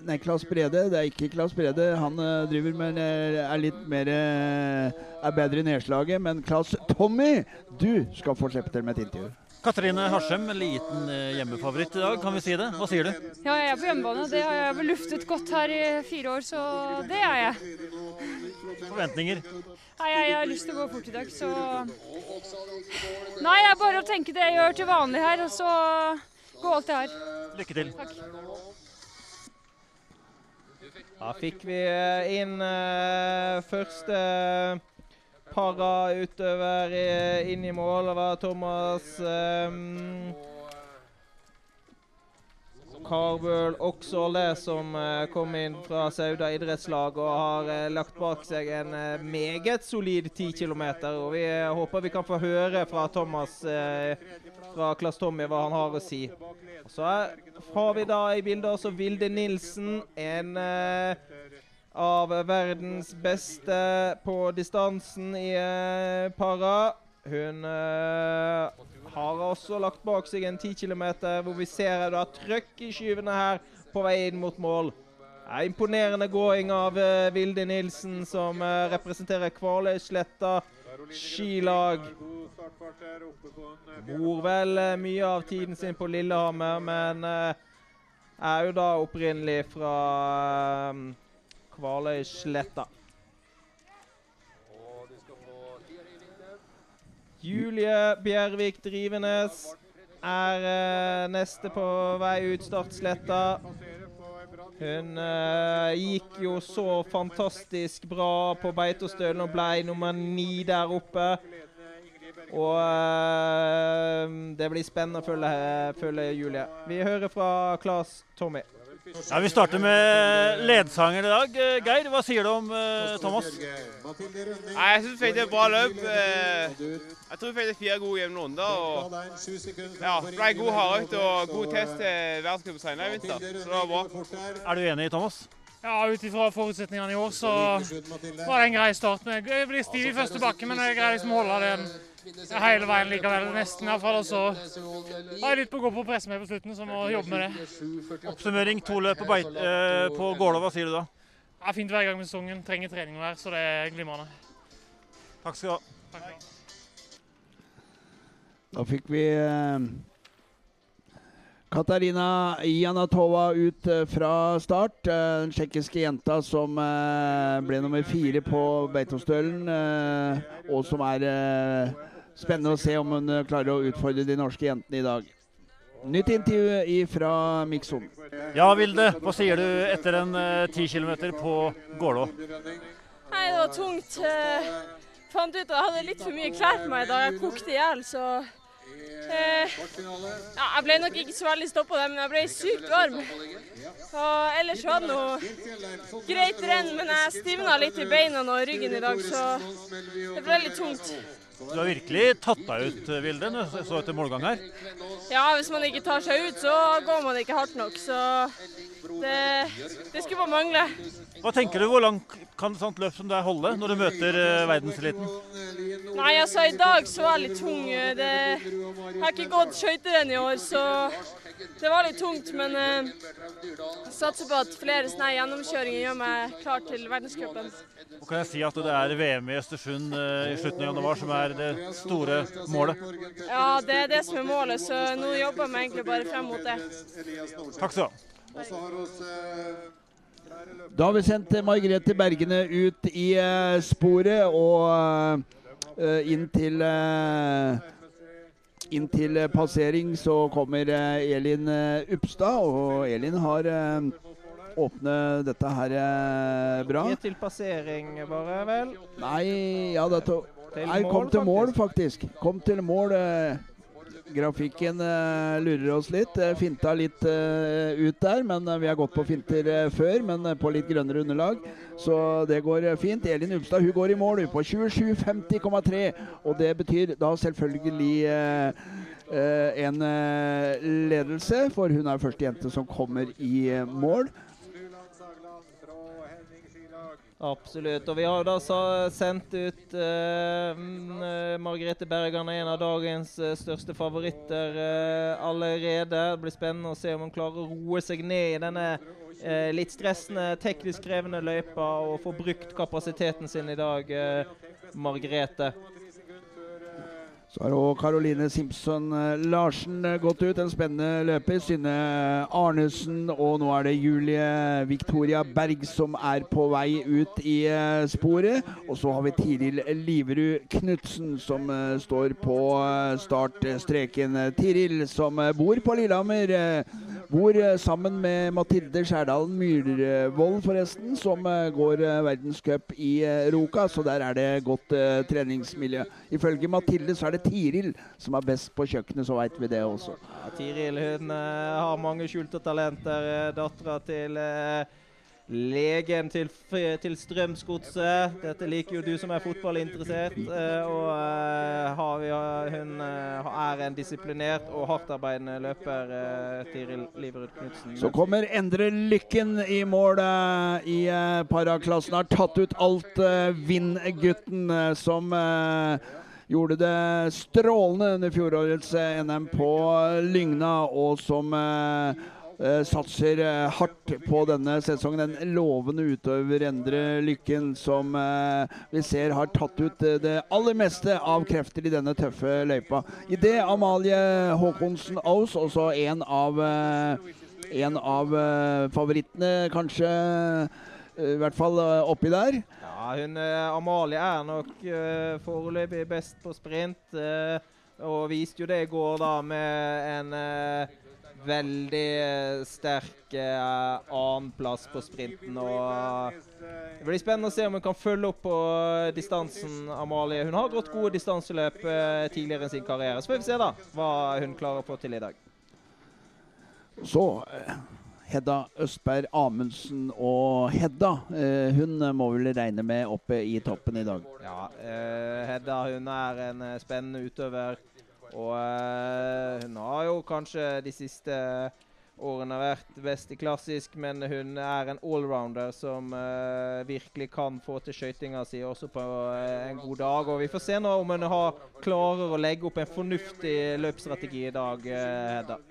Nei, 0.07 0.17
Klas 0.17 0.45
Brede. 0.45 0.85
Det 0.91 0.99
er 0.99 1.09
ikke 1.09 1.29
Klas 1.33 1.53
Brede. 1.53 1.89
Han 1.99 2.19
eh, 2.19 2.47
driver 2.51 2.77
med 2.77 3.01
eh, 3.01 3.41
er 3.43 3.61
litt 3.61 3.81
mer 3.89 4.11
eh, 4.11 5.01
Er 5.23 5.35
bedre 5.35 5.59
i 5.63 5.67
nedslaget. 5.67 6.21
Men 6.21 6.41
Klas 6.43 6.75
Tommy, 6.93 7.43
du 7.81 8.05
skal 8.15 8.37
få 8.37 8.49
slippe 8.53 8.71
til 8.73 8.85
med 8.87 8.97
et 8.97 9.07
intervju. 9.07 9.31
Katrine 9.63 10.07
Harsem, 10.09 10.45
liten 10.55 11.09
eh, 11.09 11.35
hjemmefavoritt 11.37 11.95
i 11.95 11.99
dag, 11.99 12.21
kan 12.21 12.33
vi 12.33 12.41
si 12.41 12.53
det? 12.59 12.67
Hva 12.77 12.87
sier 12.87 13.07
du? 13.07 13.11
Ja, 13.43 13.55
jeg 13.57 13.71
er 13.73 13.79
på 13.81 13.87
hjemmebane. 13.89 14.27
Det 14.31 14.41
har 14.45 14.55
jeg 14.59 14.75
vel 14.77 14.89
luftet 14.91 15.25
godt 15.27 15.51
her 15.55 15.73
i 15.73 15.81
fire 16.07 16.35
år, 16.37 16.45
så 16.45 16.61
det 17.09 17.19
er 17.19 17.37
jeg. 17.41 17.53
Forventninger? 18.85 19.41
Nei, 19.97 20.09
jeg, 20.13 20.23
jeg 20.29 20.37
har 20.37 20.49
lyst 20.51 20.69
til 20.69 20.75
å 20.75 20.79
gå 20.83 20.87
fort 20.93 21.09
i 21.09 21.15
dag, 21.17 21.31
så 21.33 21.51
Nei, 23.43 23.57
det 23.63 23.69
er 23.71 23.79
bare 23.81 24.01
å 24.03 24.07
tenke 24.07 24.35
det 24.35 24.45
jeg 24.45 24.57
gjør 24.59 24.77
til 24.79 24.89
vanlig 24.91 25.23
her, 25.25 25.45
og 25.47 25.53
så 25.53 25.71
gå 26.61 26.75
alt 26.77 26.93
jeg 26.93 27.01
har. 27.01 27.17
Lykke 27.57 27.79
til. 27.81 27.95
Takk. 27.97 28.13
Da 31.17 31.31
fikk 31.33 31.63
vi 31.65 31.77
inn 32.37 32.59
eh, 32.61 33.57
første 33.65 34.17
para-utøver 35.53 36.93
inn 37.51 37.65
i 37.65 37.73
mål. 37.75 38.11
Det 38.11 38.15
var 38.19 38.39
Thomas 38.41 39.09
um, 39.19 40.35
Karbøl 43.07 43.75
Oksåle 43.79 44.55
som 44.59 44.95
eh, 44.95 45.25
kom 45.31 45.55
inn 45.55 45.77
fra 45.85 46.07
Sauda 46.11 46.49
idrettslag 46.51 47.15
og 47.21 47.29
har 47.29 47.69
eh, 47.71 47.85
lagt 47.93 48.17
bak 48.19 48.43
seg 48.43 48.67
en 48.81 48.91
eh, 48.97 49.23
meget 49.23 49.85
solid 49.87 50.27
10 50.33 50.51
km. 50.59 50.83
Og 51.13 51.31
vi 51.37 51.45
håper 51.79 52.03
vi 52.03 52.11
kan 52.11 52.27
få 52.27 52.39
høre 52.41 52.83
fra 52.89 53.07
Thomas 53.07 53.61
fra 54.77 54.93
Klass 54.99 55.17
Tommy 55.17 55.47
hva 55.49 55.63
han 55.65 55.75
har 55.77 55.95
å 55.95 56.03
si. 56.03 56.25
Og 56.83 56.91
så 56.91 57.07
har 57.73 57.95
vi 57.97 58.05
da 58.07 58.21
i 58.35 58.43
bildet 58.45 58.69
også 58.69 58.91
Vilde 58.95 59.29
Nilsen, 59.31 60.01
en 60.15 60.53
eh, 60.61 61.36
av 61.97 62.29
verdens 62.45 63.15
beste 63.23 63.77
på 64.23 64.51
distansen 64.51 65.35
i 65.35 65.49
eh, 65.57 66.29
para. 66.37 66.93
Hun 67.25 67.65
eh, 67.65 68.85
har 69.15 69.41
også 69.49 69.79
lagt 69.81 70.05
bak 70.05 70.29
seg 70.29 70.45
en 70.45 70.59
10 70.61 70.77
km, 70.77 71.03
hvor 71.43 71.57
vi 71.57 71.65
ser 71.65 72.11
da 72.13 72.21
trøkk 72.37 72.85
i 72.85 72.93
skyvene 72.93 73.33
her 73.33 73.59
på 73.91 74.05
vei 74.05 74.27
inn 74.27 74.39
mot 74.39 74.57
mål. 74.61 74.93
Er 75.47 75.65
imponerende 75.65 76.27
gåing 76.27 76.71
av 76.75 76.97
uh, 76.99 77.33
Vilde 77.33 77.63
Nilsen, 77.65 78.25
som 78.27 78.59
uh, 78.61 78.89
representerer 78.91 79.49
Kvaløysletta 79.55 80.57
skilag. 81.15 82.03
Bor 84.09 84.41
vel 84.43 84.75
uh, 84.75 84.95
mye 84.99 85.23
av 85.23 85.45
tiden 85.47 85.75
sin 85.79 85.95
på 85.95 86.09
Lillehammer, 86.11 86.83
men 86.83 87.23
er 88.37 88.67
jo 88.67 88.75
da 88.75 88.89
opprinnelig 88.99 89.63
fra 89.71 89.93
Kvaløysletta. 91.77 92.87
Julie 97.41 98.15
Bjervik 98.23 98.83
Drivenes 98.83 99.67
er 100.23 100.63
uh, 100.65 101.31
neste 101.31 101.69
på 101.69 101.83
vei 102.19 102.39
ut 102.53 102.65
startsletta. 102.65 103.59
Hun 104.77 105.13
uh, 105.21 105.93
gikk 105.93 106.39
jo 106.41 106.57
så 106.61 107.03
fantastisk 107.11 108.07
bra 108.09 108.55
på 108.57 108.73
Beitostølen 108.75 109.45
og 109.45 109.53
ble 109.53 109.85
nummer 109.85 110.11
ni 110.17 110.63
der 110.67 110.89
oppe. 110.91 111.29
Og 112.51 112.73
uh, 112.81 114.25
det 114.57 114.71
blir 114.73 114.87
spennende 114.87 115.21
å 115.21 115.29
følge, 115.29 115.53
følge 116.01 116.27
Julie. 116.41 116.65
Vi 116.89 116.99
hører 117.05 117.29
fra 117.31 117.51
Claes 117.83 118.23
Tommy. 118.39 118.65
Ja, 119.29 119.39
Vi 119.39 119.49
starter 119.49 119.77
med 119.79 120.59
ledsangeren 120.67 121.25
i 121.25 121.29
dag. 121.31 121.55
Eh, 121.55 121.77
Geir, 121.85 122.07
hva 122.11 122.21
sier 122.25 122.43
du 122.43 122.49
om 122.51 122.69
eh, 122.75 123.15
Thomas? 123.21 123.45
Nei, 123.59 124.87
Jeg 124.93 125.03
syns 125.03 125.19
vi 125.21 125.27
fikk 125.27 125.39
et 125.43 125.51
bra 125.51 125.67
løp. 125.71 125.99
Eh, 126.03 126.75
Jeg 127.29 127.39
tror 127.41 127.51
vi 127.55 127.65
fikk 127.69 127.79
fire 127.83 127.99
gode 128.03 128.21
jevne 128.21 128.39
runder. 128.39 128.63
Og 128.63 129.13
ja, 130.01 130.15
det 130.25 130.33
ble 130.35 130.49
god 130.59 130.71
hardøkt 130.77 131.13
og 131.19 131.53
god 131.53 131.71
test 131.75 131.95
til 132.01 132.43
verdenscupen 132.47 132.81
senere 132.83 133.07
i 133.07 133.15
vinter. 133.15 133.37
Så 133.37 133.69
det 133.69 133.77
var 133.77 133.87
bra. 133.93 134.25
Er 134.65 134.75
du 134.75 134.81
enig, 134.91 135.09
Thomas? 135.11 135.39
Ja, 135.83 136.01
Ut 136.09 136.23
ifra 136.25 136.49
forutsetningene 136.51 137.13
i 137.13 137.15
år 137.15 137.31
så 137.31 137.51
var 138.47 138.59
det 138.59 138.65
en 138.67 138.73
grei 138.79 138.91
start. 138.93 139.25
med- 139.25 139.45
Jeg 139.47 139.67
blir 139.67 139.83
stiv 139.83 140.05
i 140.09 140.13
første 140.13 140.39
bakke, 140.39 140.65
men 140.65 140.77
jeg 140.77 140.95
greier 140.97 141.13
liksom 141.17 141.31
å 141.31 141.43
holde 141.43 141.59
den 141.61 141.87
hele 142.63 142.89
veien 142.89 143.11
likevel. 143.11 143.47
Nesten 143.55 143.89
iallfall. 143.91 144.19
Og 144.21 144.27
så 144.27 144.41
har 144.53 145.53
jeg 145.53 145.61
litt 145.63 145.71
på 145.73 145.81
å 145.81 145.85
gå 145.85 145.93
på 145.95 146.03
å 146.03 146.07
presse 146.07 146.31
meg 146.31 146.41
på 146.43 146.49
slutten, 146.49 146.75
så 146.77 146.87
må 146.89 147.05
jobbe 147.13 147.31
med 147.33 147.45
det. 147.45 148.27
Oppsummering 148.33 148.83
to 148.85 148.99
løp 149.03 149.21
på, 149.21 149.29
beit, 149.29 149.53
eh, 149.53 150.07
på 150.15 150.33
Gålå, 150.39 150.61
hva 150.63 150.73
sier 150.73 150.89
du 150.89 150.97
da? 150.97 151.05
Det 151.57 151.71
er 151.71 151.79
fint 151.79 151.91
hver 151.91 152.05
gang 152.09 152.19
med 152.19 152.29
sesongen. 152.29 152.61
Trenger 152.63 152.91
trening 152.91 153.17
hver, 153.19 153.39
så 153.39 153.51
det 153.53 153.63
er 153.63 153.95
glimrende. 153.95 154.29
Takk 155.43 155.55
skal 155.55 155.69
du 155.69 155.73
ha. 155.77 155.81
Takk. 156.17 156.47
Da 158.77 158.83
fikk 158.83 159.05
vi 159.09 159.23
eh, 159.31 159.79
Katarina 161.71 162.57
Janatova 162.67 163.53
ut 163.55 163.87
eh, 163.87 164.03
fra 164.11 164.59
start. 164.59 165.07
Eh, 165.07 165.23
den 165.41 165.53
tsjekkiske 165.55 166.03
jenta 166.03 166.41
som 166.43 166.75
ble 166.75 167.79
nummer 167.81 168.03
fire 168.05 168.43
på 168.43 168.61
Beitostølen, 168.93 169.65
og 170.67 170.85
som 170.85 171.01
er 171.07 171.25
spennende 172.37 172.75
å 172.75 172.79
se 172.79 172.95
om 172.99 173.17
hun 173.17 173.33
eh, 173.33 173.45
klarer 173.49 173.73
å 173.73 173.81
utfordre 173.89 174.27
de 174.27 174.37
norske 174.39 174.69
jentene 174.69 175.01
i 175.01 175.05
dag. 175.05 175.33
Nytt 176.07 176.29
intervju 176.29 177.07
fra 177.09 177.31
Mikson. 177.65 178.05
Ja, 178.55 178.69
Vilde, 178.77 179.09
hva 179.17 179.33
sier 179.33 179.57
du 179.57 179.65
etter 179.89 180.19
en 180.19 180.37
ti 180.71 180.85
kilometer 180.87 181.33
på 181.35 181.55
Gålå? 181.99 182.27
Nei, 183.31 183.47
det 183.51 183.57
var 183.57 183.73
tungt. 183.73 184.19
Uh, 184.21 184.67
fant 185.33 185.55
ut 185.55 185.63
at 185.63 185.73
jeg 185.73 185.87
hadde 185.87 186.05
litt 186.07 186.21
for 186.23 186.35
mye 186.35 186.53
klær 186.55 186.83
på 186.83 186.91
meg 186.91 187.09
da 187.09 187.23
jeg 187.25 187.41
kokte 187.41 187.73
i 187.73 187.75
hjel, 187.75 188.03
så 188.07 188.23
eh, 189.27 189.75
ja, 189.99 190.67
Jeg 190.77 190.85
ble 190.87 190.97
nok 191.03 191.17
ikke 191.21 191.35
så 191.35 191.49
veldig 191.49 191.67
stoppa 191.69 191.99
der, 192.01 192.13
men 192.13 192.21
jeg 192.23 192.33
ble 192.33 192.43
sykt 192.53 192.87
varm. 192.91 193.17
Og 194.07 194.61
ellers 194.61 194.85
var 194.87 195.03
det 195.03 195.11
noe 195.11 196.21
greit 196.29 196.63
renn, 196.71 196.93
men 196.99 197.11
jeg 197.13 197.35
stivna 197.41 197.75
litt 197.81 197.99
i 197.99 198.07
beina 198.09 198.45
og 198.45 198.63
ryggen 198.69 198.97
i 198.97 199.03
dag, 199.03 199.21
så 199.27 199.43
det 199.91 200.45
ble 200.47 200.61
litt 200.63 200.79
tungt. 200.79 201.11
Du 201.57 201.73
har 201.73 201.87
virkelig 201.89 202.25
tatt 202.43 202.59
deg 202.67 202.83
ut, 202.91 203.07
Vilde, 203.23 203.49
så 203.87 203.97
etter 203.97 204.13
målgang 204.13 204.43
her. 204.45 204.59
Ja, 205.31 205.47
hvis 205.57 205.71
man 205.73 205.85
ikke 205.87 206.03
tar 206.05 206.21
seg 206.21 206.43
ut, 206.45 206.59
så 206.61 206.73
går 207.07 207.23
man 207.25 207.39
ikke 207.41 207.57
hardt 207.57 207.73
nok, 207.79 207.97
så 207.97 208.19
det, 209.21 209.39
det 210.13 210.21
skulle 210.23 210.43
bare 210.43 210.51
mangle. 210.51 210.83
Hva 211.41 211.53
tenker 211.55 211.81
du, 211.81 211.87
Hvor 211.89 212.03
langt 212.03 212.37
kan 212.57 212.73
et 212.73 212.81
sånt 212.81 212.99
løp 213.01 213.13
som 213.15 213.29
det 213.29 213.41
holde 213.45 213.73
når 213.77 213.93
du 213.93 213.95
møter 213.99 214.37
eh, 214.41 214.67
verdenseliten? 214.69 215.27
Nei, 216.17 216.33
altså 216.41 216.65
i 216.65 216.77
dag 216.77 217.09
så 217.09 217.25
var 217.25 217.37
jeg 217.37 217.47
litt 217.47 217.59
tung. 217.61 217.83
Det, 218.17 218.31
har 219.21 219.33
ikke 219.33 219.51
gått 219.53 219.77
skøyterenn 219.77 220.33
i 220.33 220.39
år, 220.41 220.57
så 220.61 220.83
det 221.79 221.89
var 221.89 222.07
litt 222.07 222.19
tungt. 222.19 222.51
Men 222.57 222.75
eh, 222.75 223.11
satser 224.13 224.49
på 224.49 224.59
at 224.61 224.73
flere 224.79 225.11
sånne 225.11 225.33
gjennomkjøringer 225.35 226.01
gjør 226.03 226.17
meg 226.21 226.57
klar 226.61 226.85
til 226.87 227.07
verdenscupen. 227.11 227.69
Kan 228.27 228.41
jeg 228.41 228.49
si 228.51 228.63
at 228.65 228.79
det 228.79 228.93
er 228.93 229.15
VM 229.19 229.51
i 229.51 229.57
Østersund 229.59 230.15
eh, 230.15 230.53
i 230.53 230.57
slutten 230.61 230.85
av 230.85 230.91
januar 230.91 231.19
som 231.19 231.33
er 231.37 231.57
det 231.57 231.71
store 231.97 232.41
målet? 232.73 233.03
Ja, 233.47 233.67
det 233.85 233.99
er 234.05 234.09
det 234.15 234.23
som 234.27 234.41
er 234.41 234.47
målet, 234.47 234.81
så 234.83 235.03
nå 235.19 235.35
jobber 235.37 235.69
vi 235.73 235.85
egentlig 235.85 236.07
bare 236.07 236.25
frem 236.29 236.49
mot 236.53 236.63
det. 236.65 236.79
Takk 237.77 237.93
skal 237.93 238.01
du 238.01 238.07
ha. 238.07 238.11
Da 240.97 241.05
har 241.05 241.13
vi 241.13 241.21
sendt 241.21 241.51
Margrethe 241.65 242.15
Bergene 242.17 242.63
ut 242.65 243.09
i 243.11 243.27
eh, 243.37 243.77
sporet 243.85 244.47
og 244.47 245.43
eh, 245.97 246.31
inn 246.33 246.47
til 246.49 246.81
eh, 246.81 247.77
inn 248.91 249.07
til 249.11 249.37
eh, 249.37 249.49
passering 249.51 250.13
så 250.19 250.47
kommer 250.53 250.89
eh, 250.89 251.31
Elin 251.37 251.67
eh, 251.67 252.13
Upstad, 252.15 252.59
og 252.63 253.09
Elin 253.09 253.37
har 253.43 253.69
åpne 254.77 255.15
dette 255.47 255.69
her 255.73 255.95
bra. 256.85 257.07
Ikke 257.09 257.21
til 257.27 257.35
passering, 257.39 258.11
bare, 258.29 258.59
vel? 258.69 258.93
Nei, 259.23 259.47
ja, 259.95 260.05
dette 260.11 260.37
Nei, 260.77 261.01
kom 261.09 261.29
til 261.33 261.41
mål, 261.47 261.71
faktisk. 261.73 262.27
Kom 262.41 262.59
til 262.61 262.83
mål. 262.85 263.15
eh, 263.17 263.57
grafikken 264.33 265.01
eh, 265.01 265.59
lurer 265.61 265.91
oss 265.95 266.09
litt. 266.11 266.37
Eh, 266.37 266.55
finta 266.59 266.93
litt 266.93 267.23
eh, 267.25 267.99
ut 267.99 268.19
der, 268.21 268.43
men 268.43 268.67
vi 268.81 268.87
har 268.89 268.97
gått 268.99 269.15
på 269.15 269.25
finter 269.27 269.89
før, 269.93 270.21
men 270.25 270.47
på 270.59 270.71
litt 270.73 270.87
grønnere 270.89 271.23
underlag. 271.23 271.61
Så 271.97 272.45
det 272.49 272.61
går 272.65 272.89
fint. 273.01 273.25
Elin 273.25 273.57
Upstad 273.57 273.81
hun 273.81 273.95
går 273.95 274.13
i 274.13 274.19
mål 274.19 274.43
på 274.51 274.63
27,50,3. 274.63 276.03
Og 276.43 276.57
det 276.59 276.73
betyr 276.77 277.15
da 277.19 277.33
selvfølgelig 277.35 278.27
en 279.87 280.03
ledelse, 281.11 281.65
for 281.75 281.91
hun 281.91 282.07
er 282.07 282.21
første 282.21 282.45
jente 282.45 282.71
som 282.71 282.85
kommer 282.87 283.33
i 283.39 283.65
mål. 283.91 284.29
Absolutt. 287.37 288.07
Og 288.09 288.17
vi 288.17 288.23
har 288.25 288.45
da 288.47 288.55
sendt 289.13 289.51
ut 289.53 289.93
eh, 289.93 290.71
mm, 290.73 291.11
eh, 291.21 291.57
Margrethe 291.61 292.07
Bergan, 292.09 292.49
en 292.49 292.71
av 292.71 292.79
dagens 292.81 293.35
eh, 293.37 293.53
største 293.59 293.93
favoritter 293.93 294.79
eh, 294.81 295.45
allerede. 295.45 296.09
Det 296.15 296.41
blir 296.41 296.55
spennende 296.55 296.95
å 296.95 296.97
se 296.97 297.13
om 297.13 297.27
hun 297.27 297.33
klarer 297.33 297.61
å 297.61 297.67
roe 297.69 298.01
seg 298.01 298.23
ned 298.25 298.55
i 298.55 298.63
denne 298.63 298.87
eh, 298.95 299.69
litt 299.69 299.93
stressende, 299.93 300.55
teknisk 300.63 301.05
krevende 301.05 301.43
løypa 301.45 301.91
og 302.07 302.17
få 302.25 302.33
brukt 302.39 302.73
kapasiteten 302.77 303.45
sin 303.51 303.69
i 303.69 303.77
dag, 303.77 304.09
eh, 304.09 304.57
Margrethe. 304.97 305.75
Så 307.47 307.63
har 307.63 307.71
også 307.71 308.01
Caroline 308.01 308.49
Simpson 308.51 309.05
eh, 309.15 309.39
Larsen 309.47 310.05
eh, 310.05 310.17
gått 310.19 310.41
ut. 310.43 310.57
En 310.59 310.69
spennende 310.69 311.23
løper. 311.29 311.61
Synne 311.63 311.93
Arnesen. 312.51 313.29
Og 313.31 313.61
nå 313.61 313.69
er 313.71 313.87
det 313.87 313.93
Julie 314.03 314.47
Victoria 314.89 315.45
Berg 315.55 315.85
som 315.87 316.17
er 316.19 316.43
på 316.51 316.65
vei 316.73 316.99
ut 317.07 317.39
i 317.47 317.55
eh, 317.71 318.03
sporet. 318.11 318.67
Og 318.89 318.99
så 318.99 319.13
har 319.15 319.23
vi 319.23 319.33
Tiril 319.37 319.79
Liverud 319.95 320.67
Knutsen 320.75 321.37
som 321.39 321.71
står 322.03 322.35
på 322.41 322.57
startstreken. 323.23 324.35
Tiril 324.59 325.05
som 325.07 325.39
bor 325.55 325.79
på 325.85 325.95
Lillehammer. 326.01 326.51
eh, 326.51 326.97
Bor 327.27 327.57
sammen 327.75 328.21
med 328.23 328.53
Mathilde 328.55 329.01
Skjærdalen 329.03 329.51
Myhrvold, 329.59 330.61
forresten, 330.63 331.11
som 331.19 331.43
går 331.75 331.99
verdenscup 332.23 332.93
i 332.95 333.19
Roka. 333.51 333.87
Så 333.91 334.03
der 334.03 334.23
er 334.23 334.33
det 334.33 334.63
godt 334.63 334.95
treningsmiljø. 335.27 336.05
Ifølge 336.31 336.67
Mathilde 336.71 337.15
så 337.15 337.27
er 337.27 337.35
det 337.35 337.36
Tiril 337.43 337.93
som 338.17 338.37
er 338.37 338.47
best 338.47 338.73
på 338.75 338.85
kjøkkenet, 338.89 339.27
så 339.27 339.37
veit 339.39 339.57
vi 339.59 339.71
det 339.71 339.83
også. 339.85 340.15
Ja, 340.43 340.53
Tiril 340.57 341.01
hun 341.01 341.31
eh, 341.31 341.81
har 341.81 341.97
mange 342.01 342.27
skjulte 342.29 342.61
talenter. 342.63 343.27
Uh, 343.27 343.51
Dattera 343.57 343.99
til 344.05 344.37
eh, 344.37 344.85
legen 345.47 346.27
til, 346.27 346.49
til 346.99 347.13
Strømsgodset. 347.15 348.33
Dette 348.41 348.67
liker 348.67 348.97
jo 348.97 349.03
du 349.05 349.13
som 349.17 349.31
er 349.31 349.39
fotballinteressert. 349.39 350.35
eh, 350.35 350.83
og 350.83 351.05
eh, 351.13 351.95
har 351.95 352.19
vi, 352.19 352.31
hun 352.75 353.01
eh, 353.01 353.47
er 353.63 353.85
en 353.87 353.95
disiplinert 353.95 354.67
og 354.75 354.89
hardtarbeidende 354.91 355.55
løper, 355.63 356.11
eh, 356.17 356.73
Tiril 356.73 357.07
Liverud 357.15 357.55
Knutsen. 357.55 357.95
Så 357.95 358.11
kommer 358.11 358.43
Endre 358.51 358.89
Lykken 358.91 359.61
i 359.67 359.83
mål 359.87 360.19
eh, 360.19 360.91
i 360.91 360.99
eh, 361.07 361.41
paraklassen. 361.47 362.19
Har 362.19 362.27
tatt 362.27 362.59
ut 362.59 362.75
alt 362.83 363.23
Vinn-gutten 363.71 364.69
eh, 364.69 364.93
som 364.99 365.31
eh, 365.31 366.11
gjorde 366.47 366.75
det 366.75 367.31
strålende 367.31 368.13
under 368.15 368.31
fjorårets 368.31 368.93
eh, 368.93 369.23
NM 369.23 369.47
på 369.51 369.69
Lygna, 370.23 370.85
og 370.85 371.19
som 371.19 371.53
eh, 371.53 372.23
eh, 372.59 372.83
satser 372.87 373.41
hardt 373.75 374.13
på 374.23 374.43
denne 374.47 374.77
sesongen. 374.81 375.35
En 375.35 375.53
lovende 375.57 376.05
utøver, 376.07 376.63
Endre 376.69 377.03
Lykken, 377.25 377.73
som 377.75 378.15
vi 378.91 379.03
ser 379.03 379.35
har 379.35 379.51
tatt 379.51 379.79
ut 379.79 380.07
det 380.23 380.39
aller 380.47 380.77
meste 380.77 381.19
av 381.19 381.45
krefter 381.49 381.85
i 381.85 381.93
denne 381.93 382.15
tøffe 382.17 382.61
løypa. 382.67 383.03
I 383.29 383.39
det 383.39 383.57
Amalie 383.65 384.55
Håkonsen 384.57 385.19
Aas, 385.23 385.55
også 385.59 385.91
en 385.91 386.23
av, 386.23 386.61
en 387.71 387.97
av 387.99 388.37
favorittene, 388.95 389.67
kanskje. 389.73 390.13
Eh, 391.17 391.33
I 391.33 391.39
hvert 391.41 391.57
fall 391.57 391.81
eh, 391.83 392.11
oppi 392.13 392.29
der. 392.31 392.61
Ja, 392.83 393.09
hun, 393.17 393.37
eh, 393.41 393.63
Amalie 393.73 394.21
er 394.21 394.45
nok 394.47 394.69
uh, 394.85 395.41
foreløpig 395.45 396.05
best 396.09 396.37
på 396.43 396.53
sprint. 396.55 397.01
Uh, 397.13 397.57
Og 397.97 398.27
viste 398.29 398.61
jo 398.61 398.67
det 398.69 398.83
i 398.83 398.89
går 398.91 399.15
da 399.17 399.41
med 399.41 400.03
en 400.05 400.33
uh, 400.37 400.91
veldig 401.47 402.65
sterk 402.69 403.33
uh, 403.33 403.97
annenplass 404.05 404.85
på 404.91 405.01
sprinten. 405.01 405.57
Og 405.57 406.37
det 406.61 407.07
blir 407.07 407.17
spennende 407.17 407.49
å 407.49 407.55
se 407.55 407.65
om 407.65 407.73
hun 407.73 407.81
kan 407.81 407.97
følge 407.97 408.29
opp 408.29 408.43
på 408.45 408.59
distansen, 409.17 409.89
Amalie. 409.97 410.45
Hun 410.45 410.53
har 410.59 410.69
gått 410.69 410.93
gode 410.93 411.15
distanseløp 411.17 411.81
tidligere 412.35 412.69
i 412.69 412.75
sin 412.75 412.85
karriere. 412.85 413.21
Så 413.21 413.33
får 413.33 413.41
vi 413.41 413.49
se 413.49 413.57
da 413.65 413.73
hva 413.97 414.11
hun 414.43 414.53
klarer 414.61 414.85
å 414.85 414.85
få 414.85 415.01
til 415.01 415.17
i 415.17 415.23
dag. 415.25 415.33
Så 417.01 417.25
Hedda 418.27 418.65
Østberg 418.83 419.25
Amundsen 419.31 420.09
og 420.11 420.71
Hedda, 420.73 421.13
eh, 421.31 421.69
hun 421.77 422.01
må 422.11 422.27
vel 422.33 422.49
regne 422.51 422.83
med 422.83 423.07
oppe 423.07 423.39
i 423.39 423.55
toppen 423.63 424.01
i 424.01 424.03
dag. 424.03 424.25
Ja, 424.43 424.67
eh, 424.83 425.43
Hedda 425.47 425.77
hun 425.93 426.09
er 426.11 426.41
en 426.49 426.61
eh, 426.61 426.79
spennende 426.83 427.23
utøver. 427.23 427.79
Og 428.35 428.51
hun 429.63 429.77
har 429.79 430.01
jo 430.03 430.17
kanskje 430.27 430.81
de 430.83 430.91
siste 430.91 431.35
årene 432.19 432.57
vært 432.59 432.97
best 432.99 433.31
i 433.31 433.37
klassisk, 433.39 433.95
men 433.95 434.19
hun 434.27 434.57
er 434.59 434.91
en 434.91 434.99
allrounder 434.99 435.71
som 435.71 436.11
virkelig 436.89 437.29
kan 437.31 437.61
få 437.63 437.79
til 437.85 437.95
skøytinga 437.95 438.43
si 438.45 438.59
også 438.67 438.91
på 438.91 439.05
en 439.31 439.79
god 439.79 439.95
dag. 440.03 440.33
Og 440.33 440.41
vi 440.43 440.51
får 440.51 440.65
se 440.65 440.81
nå 440.83 440.91
om 440.99 441.15
hun 441.15 441.23
har, 441.31 441.63
klarer 441.79 442.35
å 442.35 442.41
legge 442.41 442.67
opp 442.67 442.81
en 442.83 442.91
fornuftig 442.99 443.55
løpsstrategi 443.79 444.43
i 444.51 444.53
dag, 444.59 444.85
eh, 444.91 445.31
Hedda. 445.37 445.61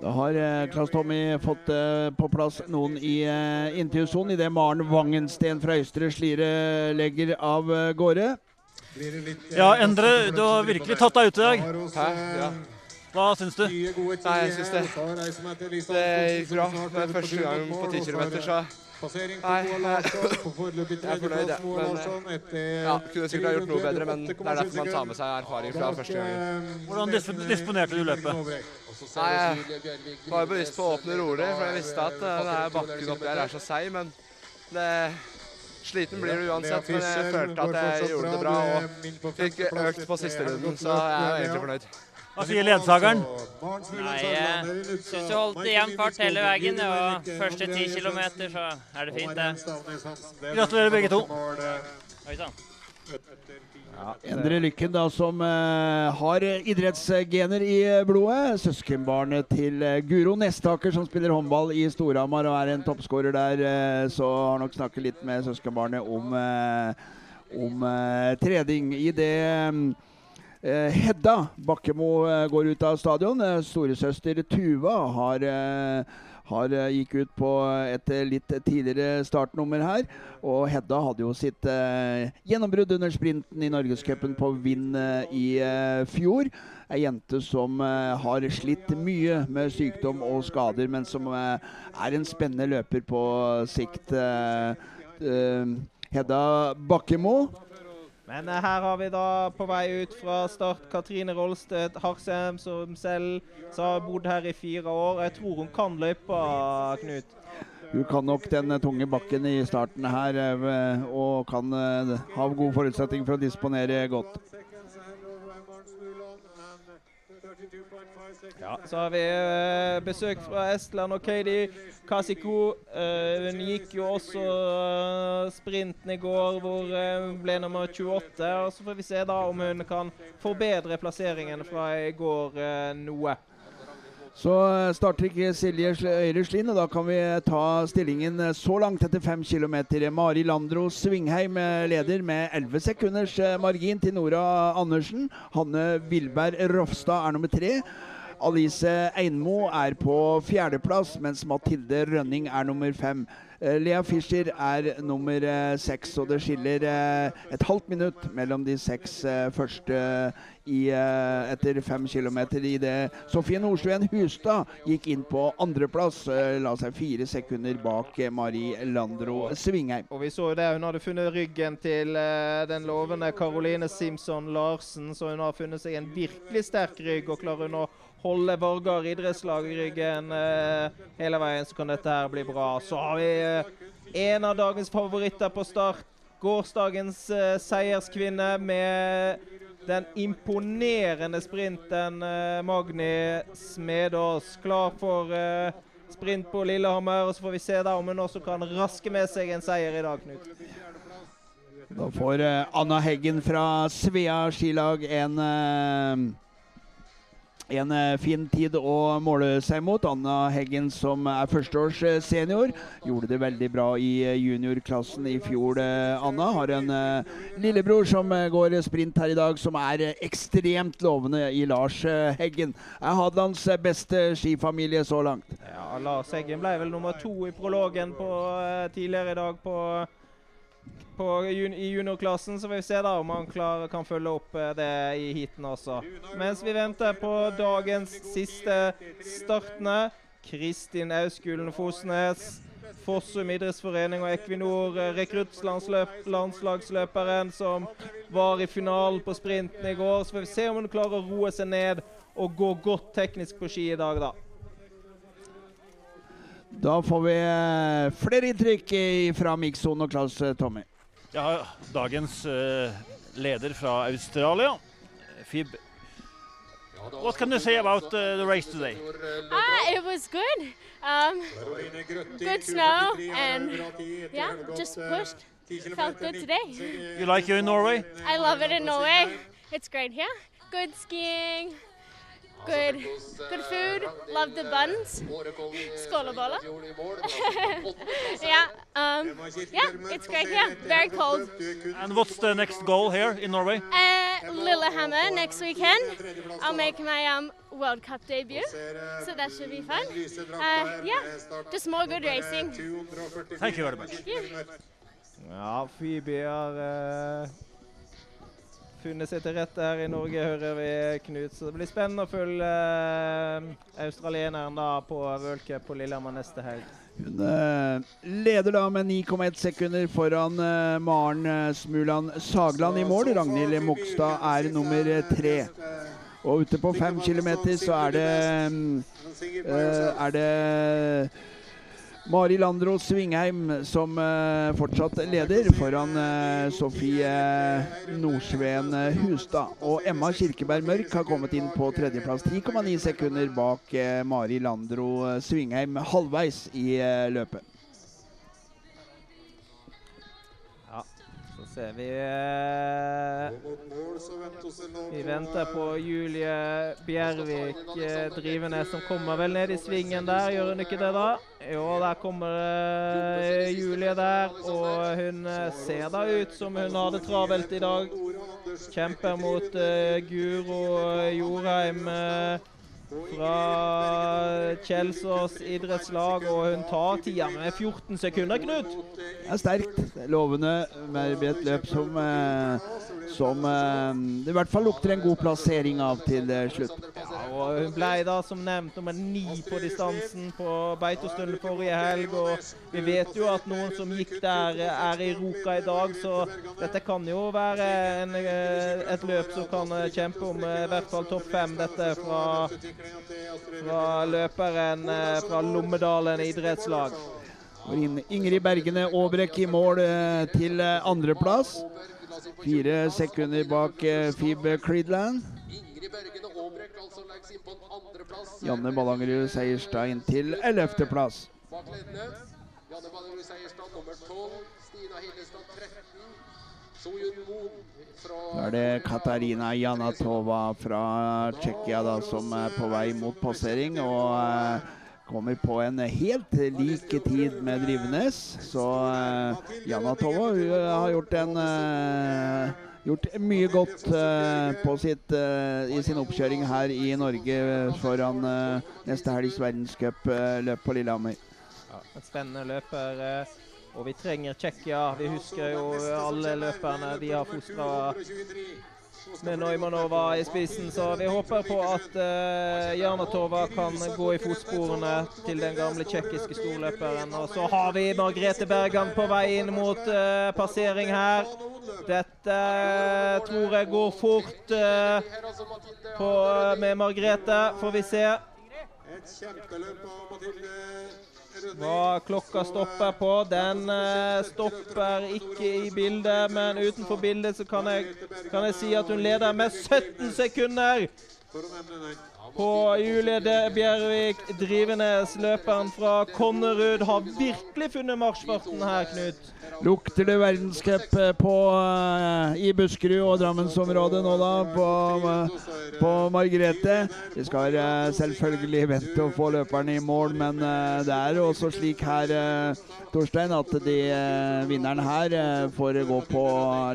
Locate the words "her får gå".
515.02-516.20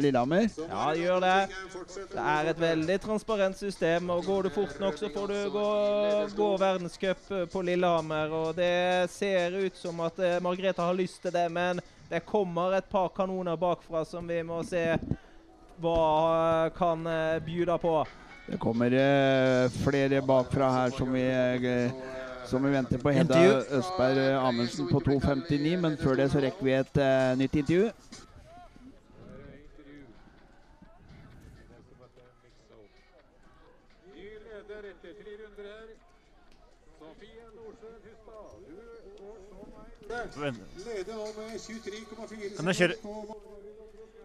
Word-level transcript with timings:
Lillehammer. 0.04 0.48
Ja, 0.70 0.92
de 0.94 1.02
gjør 1.04 1.24
det. 1.26 1.40
Det 2.14 2.22
er 2.22 2.52
et 2.52 2.62
veldig 2.62 3.00
transparent 3.04 3.58
system, 3.60 4.10
og 4.14 4.26
går 4.30 4.48
du 4.48 4.54
fort 4.56 4.80
nok, 4.80 5.00
så 5.00 5.10
får 5.14 5.34
du 5.34 5.45
gå, 5.54 5.68
gå 6.36 6.50
verdenscup 6.58 7.30
på 7.52 7.62
Lillehammer. 7.62 8.34
Og 8.34 8.56
det 8.56 9.12
ser 9.14 9.58
ut 9.60 9.78
som 9.78 10.00
at 10.06 10.20
eh, 10.20 10.40
Margrethe 10.44 10.82
har 10.82 10.98
lyst 10.98 11.22
til 11.26 11.34
det, 11.36 11.48
men 11.52 11.82
det 12.10 12.26
kommer 12.26 12.78
et 12.78 12.90
par 12.90 13.10
kanoner 13.16 13.58
bakfra 13.58 14.06
som 14.06 14.28
vi 14.28 14.44
må 14.46 14.62
se 14.68 14.86
hva 15.82 16.02
eh, 16.66 16.74
kan 16.78 17.08
eh, 17.08 17.40
bjuda 17.46 17.78
på. 17.78 17.96
Det 18.46 18.60
kommer 18.62 18.94
eh, 18.94 19.70
flere 19.84 20.22
bakfra 20.22 20.70
her 20.72 20.90
som 20.90 21.14
vi 21.14 21.26
som 22.46 22.64
vi 22.64 22.72
venter 22.72 22.98
på 22.98 23.10
Hedda 23.10 23.40
Østberg 23.74 24.36
Amundsen 24.38 24.88
på 24.88 25.00
2.59, 25.00 25.78
men 25.82 25.98
før 25.98 26.16
det 26.20 26.30
så 26.30 26.44
rekker 26.44 26.66
vi 26.66 26.76
et 26.78 27.00
uh, 27.02 27.34
nytt 27.40 27.56
intervju. 27.58 27.88
Ny 34.14 34.28
leder 34.46 34.86
etter 34.92 35.18
tre 35.24 35.34
runder 35.42 35.72
her. 35.72 35.90
Sofie 37.00 37.50
Nordsjø 37.58 37.96
Hustad. 38.06 38.48
Du 38.68 39.12
går 39.24 39.38
så 39.50 39.66
veien. 39.74 40.15
Vent. 40.36 40.60
Leder 40.86 41.14
23,4 41.58 42.56
Kan 42.58 42.68
jeg 42.68 42.76
kjøre 42.76 42.96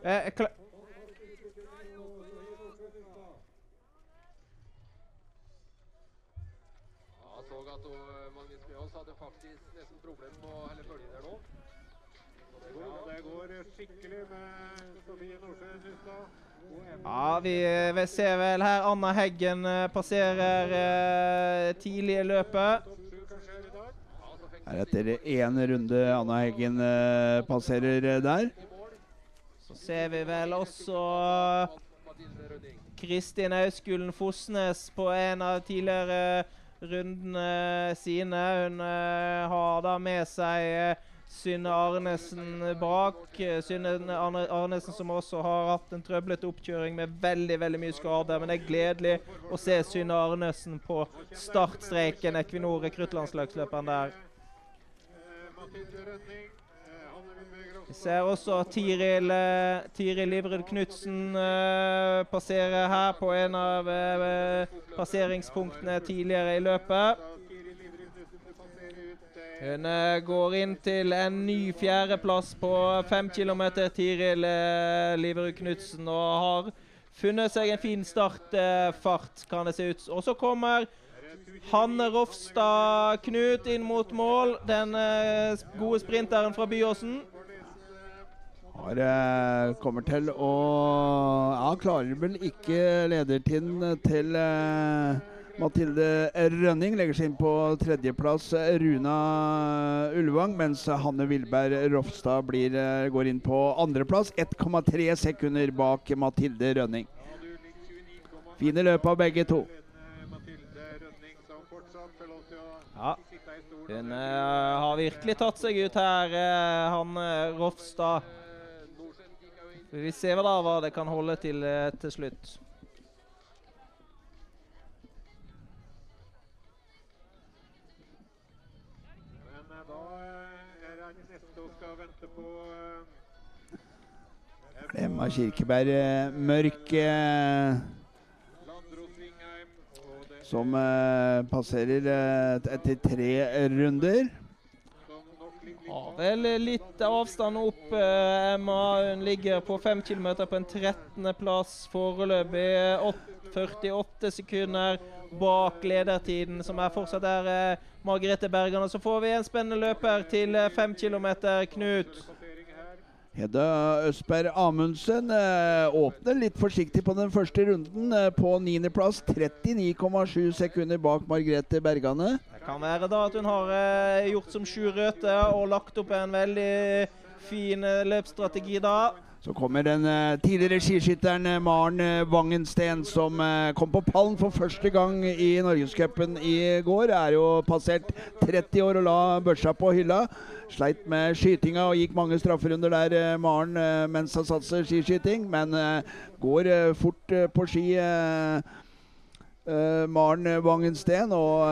Eh, 0.02 0.10
jeg 0.10 0.32
Ja, 7.20 7.42
så 7.48 7.56
at 7.74 7.84
Magnus 8.34 8.62
Mjøs 8.68 8.92
hadde 8.98 9.14
faktisk 9.24 9.62
nesten 9.76 9.98
problem 10.04 10.32
med 10.42 10.48
å 10.48 10.60
holde 10.66 10.84
følge 10.88 11.08
der 11.14 11.22
nå. 11.26 11.34
Ja, 12.80 12.92
det 13.08 13.18
går 13.26 13.52
skikkelig 13.76 14.22
med 14.30 14.46
Sofie 15.06 15.36
Nordsjø 15.42 15.70
Hustad. 15.84 16.24
Ja, 17.04 17.38
vi, 17.44 17.54
vi 18.00 18.06
ser 18.06 18.36
vel 18.40 18.62
her 18.62 18.88
Anna 18.92 19.12
Heggen 19.16 19.66
eh, 19.66 19.86
passerer 19.92 20.74
eh, 20.80 21.68
tidlig 21.82 22.18
i 22.20 22.26
løpet. 22.32 22.99
Her 24.70 24.84
etter 24.84 25.08
én 25.26 25.56
runde 25.66 26.00
Anna 26.14 26.44
Heggen 26.44 26.78
eh, 26.78 27.42
passerer 27.48 28.04
eh, 28.06 28.20
der. 28.22 28.50
Så 29.66 29.74
ser 29.74 30.08
vi 30.12 30.20
vel 30.28 30.54
også 30.54 31.00
Kristin 33.00 33.52
Auskulen 33.56 34.12
Fosnes 34.14 34.84
på 34.94 35.08
en 35.10 35.42
av 35.42 35.58
tidligere 35.66 36.44
rundene 36.80 37.96
sine. 37.98 38.44
Hun 38.62 38.78
eh, 38.86 39.50
har 39.50 39.82
da 39.88 39.96
med 39.98 40.22
seg 40.30 41.02
Synne 41.30 41.74
Arnesen 41.74 42.62
bak. 42.78 43.42
Synne 43.66 43.98
Arnesen 44.22 44.94
som 44.94 45.10
også 45.18 45.42
har 45.42 45.74
hatt 45.74 45.98
en 45.98 46.06
trøblete 46.06 46.46
oppkjøring 46.46 46.94
med 46.94 47.18
veldig 47.22 47.58
veldig 47.66 47.84
mye 47.88 47.98
skader. 47.98 48.38
Men 48.38 48.54
det 48.54 48.60
er 48.60 48.70
gledelig 48.70 49.18
å 49.50 49.58
se 49.58 49.82
Synne 49.82 50.14
Arnesen 50.30 50.78
på 50.86 51.02
startstreken. 51.34 52.38
Equinor 52.38 52.86
rekruttlandslagsløperen 52.86 53.94
der. 53.96 54.10
Mathilde 54.10 54.18
Rønning. 54.18 54.18
eh, 55.10 55.59
Hanne 55.59 55.59
Vindberg 55.59 55.59
Vi 57.90 57.94
ser 57.94 58.20
også 58.22 58.62
Tiril, 58.70 59.30
eh, 59.34 59.82
Tiril 59.94 60.28
Livrud 60.30 60.62
Knutsen 60.68 61.34
uh, 61.34 62.22
passere 62.30 62.84
her 62.90 63.16
på 63.18 63.32
en 63.34 63.56
av 63.58 63.88
uh, 63.90 64.78
passeringspunktene 64.94 65.96
tidligere 66.06 66.56
i 66.56 66.62
løpet. 66.62 67.24
Hun 69.60 69.84
uh, 69.90 70.20
går 70.24 70.54
inn 70.60 70.76
til 70.80 71.12
en 71.12 71.42
ny 71.48 71.58
fjerdeplass 71.76 72.54
på 72.62 72.72
fem 73.10 73.26
kilometer, 73.34 73.90
Tiril 73.92 74.46
eh, 74.46 75.18
Livrud 75.20 75.52
Knutsen, 75.58 76.06
og 76.08 76.30
har 76.44 76.70
funnet 77.20 77.52
seg 77.52 77.74
en 77.74 77.82
fin 77.82 78.06
startfart, 78.06 79.44
kan 79.50 79.66
det 79.68 79.74
se 79.76 79.90
ut. 79.90 80.06
Og 80.14 80.24
så 80.24 80.38
kommer 80.38 80.86
Hanne 81.70 82.08
Rofstad 82.10 83.22
Knut 83.22 83.66
inn 83.66 83.82
mot 83.86 84.12
mål. 84.12 84.56
Den 84.66 84.94
eh, 84.94 85.58
gode 85.78 86.00
sprinteren 86.02 86.54
fra 86.54 86.66
Byåsen. 86.66 87.20
Har, 88.80 88.96
eh, 88.96 89.74
kommer 89.82 90.02
til 90.06 90.30
å 90.32 90.52
Ja, 91.52 91.74
klarer 91.78 92.16
vel 92.18 92.38
ikke 92.40 92.80
ledertiden 93.12 94.00
til 94.02 94.34
eh, 94.34 95.20
Mathilde 95.60 96.08
Rønning. 96.56 96.96
Legger 96.98 97.18
seg 97.18 97.30
inn 97.30 97.38
på 97.38 97.52
tredjeplass 97.82 98.50
Runa 98.80 99.16
Ulvang, 100.16 100.56
mens 100.58 100.86
Hanne 100.88 101.28
Vilberg 101.28 101.76
Rofstad 101.92 102.48
blir, 102.48 102.74
går 103.12 103.30
inn 103.30 103.42
på 103.44 103.60
andreplass. 103.78 104.32
1,3 104.40 105.12
sekunder 105.28 105.70
bak 105.76 106.10
Mathilde 106.16 106.74
Rønning. 106.80 107.06
Fine 108.60 108.82
løp 108.84 109.06
av 109.06 109.20
begge 109.20 109.44
to. 109.48 109.62
Hun 113.90 114.12
eh, 114.12 114.78
har 114.78 114.96
virkelig 114.96 115.34
tatt 115.34 115.58
seg 115.58 115.74
ut 115.82 115.96
her, 115.98 116.30
uh, 116.30 116.92
Hanne 116.94 117.24
Rofstad. 117.58 118.22
Vi 119.90 120.12
ser 120.14 120.36
vel 120.38 120.46
da 120.46 120.52
hva 120.62 120.76
det 120.84 120.92
kan 120.94 121.08
holde 121.10 121.34
til 121.42 121.64
eh, 121.66 121.90
til 121.98 122.12
slutt. 122.14 122.52
Men 129.50 129.74
eh, 129.74 129.82
da 129.88 129.98
eh, 130.20 130.86
er 130.86 130.94
det 131.00 131.26
neste 131.32 131.58
og 131.64 131.74
skal 131.74 131.98
vente 131.98 132.30
på 132.36 132.46
eh, 132.78 133.02
Emma 135.02 135.26
Kirkeberg 135.34 135.90
eh, 135.96 136.30
Mørk 136.38 136.94
eh, 136.94 137.82
som 140.50 140.74
eh, 140.74 141.40
passerer 141.50 142.06
eh, 142.10 142.70
etter 142.74 142.96
tre 143.04 143.32
runder. 143.70 144.28
Har 145.90 146.12
vel 146.18 146.46
litt 146.62 147.00
avstand 147.02 147.58
opp, 147.58 147.86
eh, 147.94 148.54
Emma. 148.54 148.80
Hun 149.10 149.24
ligger 149.26 149.60
på 149.66 149.78
5 149.82 150.02
km 150.06 150.28
på 150.46 150.56
en 150.58 150.64
13.-plass 150.66 151.88
foreløpig. 151.92 152.68
åt- 153.02 153.26
48 153.50 154.30
sekunder 154.30 154.98
bak 155.40 155.82
ledertiden, 155.82 156.62
som 156.62 156.78
er 156.78 156.92
fortsatt 156.94 157.24
er 157.26 157.48
eh, 157.50 157.80
Margrethe 158.06 158.48
Bergan. 158.48 158.84
Og 158.86 158.90
så 158.92 159.00
får 159.02 159.20
vi 159.24 159.32
en 159.34 159.46
spennende 159.46 159.80
løper 159.80 160.22
til 160.30 160.54
5 160.76 160.94
km, 160.94 161.26
Knut. 161.72 162.20
Hedda 163.30 163.64
Østberg 164.08 164.50
Amundsen 164.58 165.30
eh, 165.30 165.94
åpner 165.94 166.34
litt 166.34 166.56
forsiktig 166.58 167.04
på 167.06 167.14
den 167.14 167.30
første 167.30 167.62
runden 167.68 168.10
eh, 168.16 168.26
på 168.34 168.56
niendeplass. 168.58 169.20
39,7 169.28 170.50
sekunder 170.58 170.98
bak 170.98 171.28
Margrethe 171.30 171.78
Bergane. 171.80 172.32
Det 172.50 172.62
kan 172.66 172.82
være 172.82 173.06
da 173.10 173.22
at 173.28 173.38
hun 173.38 173.46
har 173.46 173.70
eh, 173.76 174.32
gjort 174.32 174.50
som 174.50 174.66
sju 174.66 174.90
Røthe 174.96 175.36
og 175.54 175.68
lagt 175.70 176.02
opp 176.02 176.10
en 176.16 176.34
veldig 176.34 176.72
fin 177.46 177.86
løpsstrategi 178.10 178.82
da. 178.82 178.96
Så 179.40 179.54
kommer 179.56 179.82
den 179.82 180.04
eh, 180.04 180.36
tidligere 180.36 180.80
skiskytteren 180.84 181.46
eh, 181.46 181.60
Maren 181.64 182.00
eh, 182.00 182.26
Wangensten, 182.28 183.04
som 183.08 183.40
kom 183.74 183.88
på 183.88 184.00
pallen 184.04 184.34
for 184.36 184.52
første 184.52 184.90
gang 184.92 185.22
i 185.24 185.62
Norgescupen 185.64 186.36
i 186.44 186.82
går. 186.84 187.08
Er 187.08 187.32
jo 187.32 187.44
passert 187.64 188.10
30 188.42 188.82
år 188.84 188.98
og 189.00 189.06
la 189.06 189.38
børsa 189.40 189.72
på 189.72 189.94
hylla. 189.96 190.26
Sleit 190.68 191.06
med 191.08 191.38
skytinga 191.40 191.86
og 191.88 191.96
gikk 191.96 192.12
mange 192.14 192.36
strafferunder 192.38 192.92
der, 192.92 193.38
Maren, 193.40 193.72
mens 194.12 194.34
han 194.36 194.44
satser 194.44 194.84
skiskyting. 194.84 195.48
Men 195.50 195.72
går 196.40 196.92
fort 197.00 197.32
på 197.54 197.66
ski, 197.66 197.94
Maren 199.64 200.50
Wangensten. 200.66 201.32
Og 201.32 201.64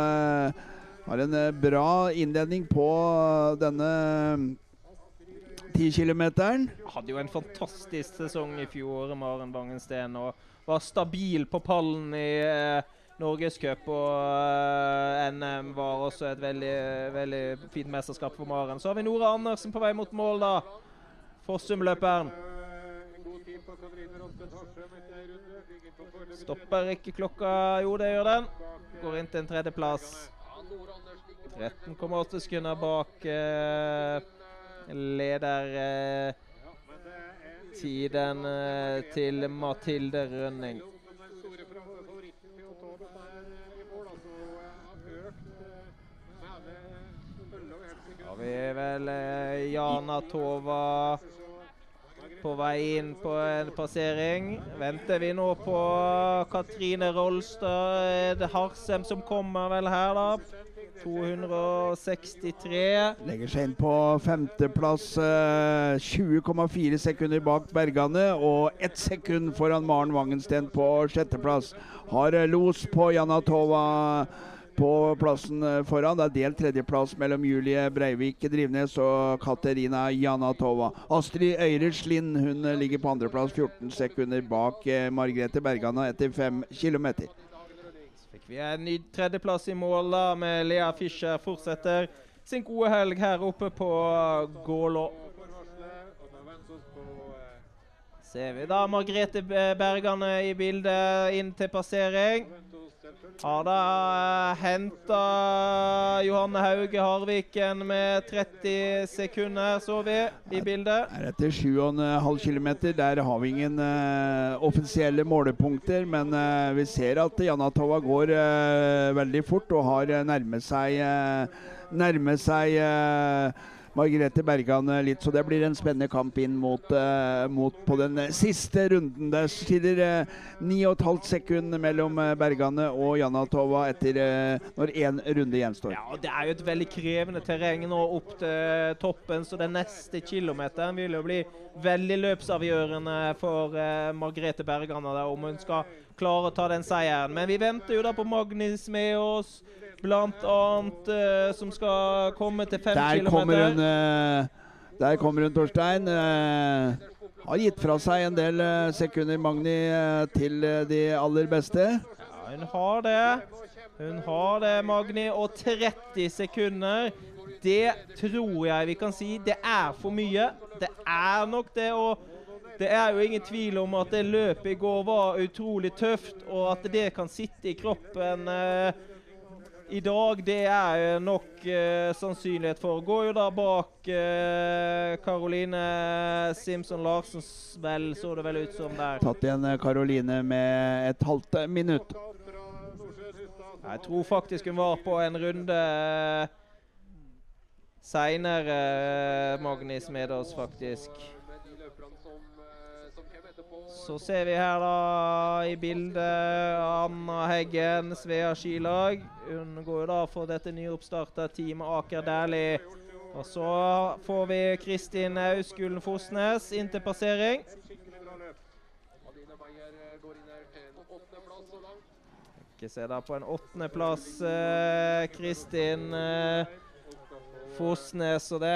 har 1.05 1.25
en 1.27 1.37
bra 1.61 2.09
innledning 2.17 2.65
på 2.69 2.89
denne 3.61 3.93
10 5.79 5.93
kilometeren. 5.93 6.65
Hadde 6.91 7.13
jo 7.13 7.19
en 7.21 7.29
fantastisk 7.31 8.17
sesong 8.19 8.57
i 8.59 8.65
fjor, 8.67 9.13
Maren 9.15 9.53
Vangensten, 9.55 10.17
og 10.19 10.35
var 10.67 10.81
stabil 10.83 11.45
på 11.47 11.61
pallen 11.63 12.09
i 12.19 12.31
eh, 12.43 12.89
Norgescup. 13.23 13.85
Og 13.87 14.17
eh, 14.19 15.29
NM 15.37 15.69
var 15.77 16.03
også 16.09 16.33
et 16.33 16.41
veldig, 16.43 16.73
veldig 17.15 17.43
fint 17.71 17.93
mesterskap 17.95 18.35
for 18.35 18.51
Maren. 18.51 18.83
Så 18.83 18.91
har 18.91 18.99
vi 18.99 19.05
Nora 19.07 19.31
Andersen 19.37 19.71
på 19.71 19.83
vei 19.85 19.93
mot 19.95 20.11
mål, 20.11 20.43
da. 20.43 20.51
Fossum-løperen. 21.47 22.33
Stopper 26.41 26.91
ikke 26.97 27.15
klokka? 27.21 27.53
Jo, 27.87 27.95
det 28.03 28.11
gjør 28.17 28.33
den. 28.33 28.51
Går 29.05 29.21
inn 29.21 29.31
til 29.31 29.45
en 29.45 29.53
tredjeplass. 29.53 30.11
13,8 31.59 32.43
sekunder 32.43 32.75
bak 32.83 33.31
eh, 33.31 34.27
leder 34.95 35.67
eh, 35.77 36.35
tiden 37.81 38.45
eh, 38.45 39.03
til 39.15 39.51
Mathilde 39.51 40.29
Rønning. 40.33 40.81
Har 48.25 48.37
vi 48.37 48.55
vel 48.75 49.09
eh, 49.09 49.73
Jana 49.73 50.21
Tova 50.31 51.19
på 52.39 52.55
vei 52.55 52.99
inn 52.99 53.15
på 53.19 53.33
en 53.35 53.73
passering. 53.75 54.53
Venter 54.79 55.19
vi 55.19 55.33
nå 55.35 55.49
på 55.65 55.81
Katrine 56.53 57.11
Rolstad. 57.13 58.45
Harsem 58.53 59.05
som 59.05 59.23
kommer 59.27 59.69
vel 59.75 59.91
her, 59.91 60.15
da? 60.15 60.58
263. 61.03 62.83
Legger 63.29 63.53
seg 63.53 63.69
inn 63.69 63.75
på 63.79 63.93
femteplass. 64.25 65.07
Eh, 65.21 65.97
20,4 66.03 66.99
sekunder 67.03 67.41
bak 67.45 67.71
Bergane 67.75 68.29
og 68.35 68.71
ett 68.83 68.99
sekund 68.99 69.55
foran 69.59 69.87
Maren 69.89 70.15
Wangensten 70.17 70.69
på 70.73 71.09
sjetteplass. 71.13 71.75
Har 72.13 72.35
eh, 72.35 72.49
los 72.51 72.87
på 72.93 73.13
Janatova 73.17 74.27
på 74.79 75.17
plassen 75.19 75.63
eh, 75.63 75.83
foran. 75.87 76.19
Det 76.19 76.27
er 76.29 76.35
delt 76.37 76.59
tredjeplass 76.61 77.17
mellom 77.19 77.45
Julie 77.47 77.89
Breivik 77.91 78.47
Drivnes 78.51 78.95
og 79.03 79.41
Katerina 79.43 80.07
Janatova. 80.15 80.93
Astrid 81.11 81.59
Øyres 81.59 82.05
Lind 82.07 82.39
hun 82.39 82.65
eh, 82.65 82.79
ligger 82.79 83.03
på 83.03 83.11
andreplass, 83.11 83.55
14 83.57 83.91
sekunder 83.95 84.45
bak 84.47 84.87
eh, 84.87 85.09
Margrethe 85.11 85.63
Bergana 85.65 86.09
etter 86.13 86.31
fem 86.35 86.63
kilometer. 86.71 87.27
Vi 88.49 88.57
en 88.59 88.85
ny 88.85 88.99
tredjeplass 89.13 89.69
i 89.69 89.75
mål 89.75 90.11
da 90.11 90.35
med 90.35 90.67
Lea 90.67 90.93
Fischer. 90.97 91.37
Fortsetter 91.39 92.07
sin 92.49 92.63
gode 92.65 92.89
helg 92.89 93.19
her 93.21 93.43
oppe 93.45 93.69
på 93.71 93.89
Gålå. 94.65 95.03
Ser 98.25 98.57
vi 98.57 98.65
da 98.71 98.79
Margrethe 98.89 99.43
Bergane 99.77 100.31
i 100.49 100.55
bildet 100.57 101.37
inn 101.37 101.53
til 101.61 101.69
passering. 101.69 102.49
Har 103.39 103.63
da 103.65 104.55
henta 104.59 105.19
Johanne 106.27 106.59
Hauge 106.59 106.99
Harviken 106.99 107.85
med 107.87 108.27
30 108.27 109.07
sekunder, 109.07 109.79
så 109.79 110.01
vi 110.03 110.17
i 110.51 110.63
bildet. 110.65 111.07
Er 111.15 111.29
etter 111.31 111.55
7,5 111.55 112.41
km. 112.43 112.69
Der 112.99 113.23
har 113.23 113.39
vi 113.39 113.53
ingen 113.55 113.79
uh, 113.79 114.59
offisielle 114.67 115.25
målepunkter, 115.25 116.05
men 116.05 116.35
uh, 116.35 116.75
vi 116.77 116.85
ser 116.91 117.23
at 117.23 117.39
Janatova 117.47 118.01
går 118.03 118.35
uh, 118.35 119.17
veldig 119.21 119.45
fort 119.47 119.71
og 119.73 119.87
har 119.87 120.15
nærmet 120.27 120.67
seg, 120.67 120.99
nærmet 121.95 122.43
seg 122.43 122.75
eh, 122.83 123.69
Margrethe 123.99 124.45
Bergan 124.47 124.89
eh, 124.93 125.03
litt, 125.11 125.23
så 125.25 125.33
det 125.35 125.43
blir 125.47 125.65
en 125.67 125.75
spennende 125.77 126.09
kamp 126.11 126.39
inn 126.39 126.55
mot, 126.59 126.85
eh, 126.95 127.45
mot 127.51 127.75
på 127.87 127.99
den 127.99 128.19
eh, 128.23 128.33
siste 128.35 128.87
runden. 128.95 129.31
Det 129.33 129.45
skiller 129.53 130.03
eh, 130.05 130.37
9,5 130.63 131.21
sekunder 131.33 131.83
mellom 131.83 132.21
eh, 132.23 132.35
Bergane 132.39 132.89
og 132.95 133.17
Janatova 133.19 133.87
etter 133.91 134.21
når 134.79 134.93
én 134.95 135.23
runde 135.39 135.61
gjenstår. 135.61 135.95
Ja, 135.97 136.05
og 136.13 136.23
Det 136.23 136.31
er 136.31 136.49
jo 136.49 136.57
et 136.57 136.67
veldig 136.67 136.89
krevende 136.93 137.43
terreng 137.45 137.87
nå 137.91 138.03
opp 138.19 138.37
til 138.41 138.99
toppen, 139.03 139.47
så 139.47 139.59
den 139.61 139.75
neste 139.77 140.23
kilometeren 140.25 140.97
vil 140.99 141.19
jo 141.19 141.25
bli 141.27 141.43
veldig 141.83 142.19
løpsavgjørende 142.19 143.17
for 143.39 143.75
uh, 143.77 144.11
Margrethe 144.17 144.67
Bergane 144.67 145.15
der, 145.15 145.31
om 145.31 145.47
hun 145.47 145.59
skal 145.61 145.87
klare 146.19 146.51
å 146.51 146.55
ta 146.55 146.67
den 146.73 146.85
seieren. 146.87 147.35
Men 147.35 147.49
vi 147.51 147.59
venter 147.61 147.95
jo 147.95 148.03
da 148.05 148.13
på 148.17 148.27
Magnus 148.27 148.89
med 148.91 149.15
oss, 149.19 149.61
blant 150.03 150.45
annet, 150.45 151.11
uh, 151.11 151.53
som 151.59 151.71
skal 151.75 152.33
komme 152.39 152.67
til 152.69 152.81
fem 152.83 152.97
Der 152.97 153.31
kommer 153.31 153.55
kilometer. 153.55 153.69
hun, 153.69 153.79
uh, 153.79 155.01
der 155.01 155.17
kommer 155.17 155.43
hun 155.43 155.55
Torstein. 155.55 156.09
Uh, 156.09 156.95
har 157.49 157.63
gitt 157.63 157.81
fra 157.81 157.97
seg 158.03 158.27
en 158.27 158.37
del 158.37 158.63
sekunder, 158.93 159.39
Magni, 159.41 159.77
til 160.35 160.61
de 160.91 160.99
aller 161.17 161.47
beste. 161.49 161.87
Ja, 161.97 162.43
hun 162.51 162.67
har 162.73 163.01
det. 163.07 163.23
Hun 163.99 164.19
har 164.27 164.59
det, 164.61 164.75
Magni. 164.85 165.29
Og 165.33 165.55
30 165.57 166.29
sekunder, 166.31 167.09
det 167.63 167.95
tror 168.19 168.67
jeg 168.67 168.91
vi 168.91 168.99
kan 169.01 169.15
si, 169.17 169.39
det 169.47 169.57
er 169.65 169.95
for 169.97 170.13
mye. 170.13 170.51
Det 170.79 170.91
er 171.07 171.47
nok 171.47 171.73
det. 171.75 171.93
og 171.93 172.19
det 172.79 172.93
er 172.93 173.11
jo 173.11 173.19
ingen 173.19 173.43
tvil 173.43 173.79
om 173.81 173.95
at 173.99 174.13
det 174.15 174.27
løpet 174.27 174.71
i 174.71 174.79
går 174.79 175.01
var 175.03 175.41
utrolig 175.43 175.91
tøft, 175.99 176.45
og 176.47 176.71
at 176.73 176.85
det 176.93 177.09
kan 177.15 177.29
sitte 177.29 177.73
i 177.73 177.75
kroppen 177.79 178.47
eh, 178.49 178.93
i 179.91 180.01
dag, 180.01 180.41
det 180.45 180.65
er 180.69 181.19
nok 181.21 181.65
eh, 181.67 182.11
sannsynlighet 182.17 182.81
for. 182.81 183.01
Går 183.05 183.29
jo 183.29 183.35
da 183.37 183.47
bak 183.55 184.09
eh, 184.13 185.15
Caroline 185.25 185.81
Simpson 186.57 187.03
Larsen, 187.03 187.45
vel, 187.81 188.11
så 188.17 188.35
det 188.37 188.45
vel 188.45 188.61
ut 188.67 188.77
som 188.77 188.93
der. 188.99 189.23
Tatt 189.23 189.47
igjen 189.47 189.65
eh, 189.65 189.79
Karoline 189.81 190.43
med 190.45 191.09
et 191.09 191.25
halvt 191.25 191.63
eh, 191.63 191.71
minutt. 191.73 192.13
Jeg 193.89 194.05
tror 194.05 194.29
faktisk 194.29 194.69
hun 194.69 194.77
var 194.77 195.01
på 195.01 195.17
en 195.25 195.41
runde 195.41 195.81
seinere, 198.05 198.79
Magnis 199.65 200.11
med 200.13 200.33
oss, 200.37 200.53
faktisk. 200.57 201.17
Så 203.99 204.19
ser 204.19 204.45
vi 204.45 204.55
her 204.55 204.79
da 204.81 205.65
i 205.67 205.75
bildet 205.77 206.79
Anna 206.81 207.47
Heggen, 207.51 208.15
Svea 208.17 208.55
skilag. 208.55 209.25
Hun 209.49 209.83
går 209.85 210.01
jo 210.01 210.07
da 210.07 210.19
for 210.31 210.47
dette 210.47 210.73
nyoppstarta 210.73 211.49
teamet 211.51 211.91
Aker 211.99 212.23
Dæhlie. 212.23 212.79
Og 213.35 213.45
så 213.47 213.73
får 214.25 214.47
vi 214.47 214.61
Kristin 214.85 215.37
Auskulen 215.39 216.01
Fosnes 216.01 216.71
inn 216.73 216.89
til 216.89 217.03
passering. 217.05 217.67
Ikke 222.79 222.89
se 222.95 223.07
da 223.11 223.19
på 223.21 223.35
en 223.35 223.43
åttendeplass, 223.43 224.27
eh, 224.47 225.27
Kristin 225.35 226.13
eh, 226.15 226.67
Fosnes. 227.75 228.53
Og 228.55 228.63
det 228.63 228.75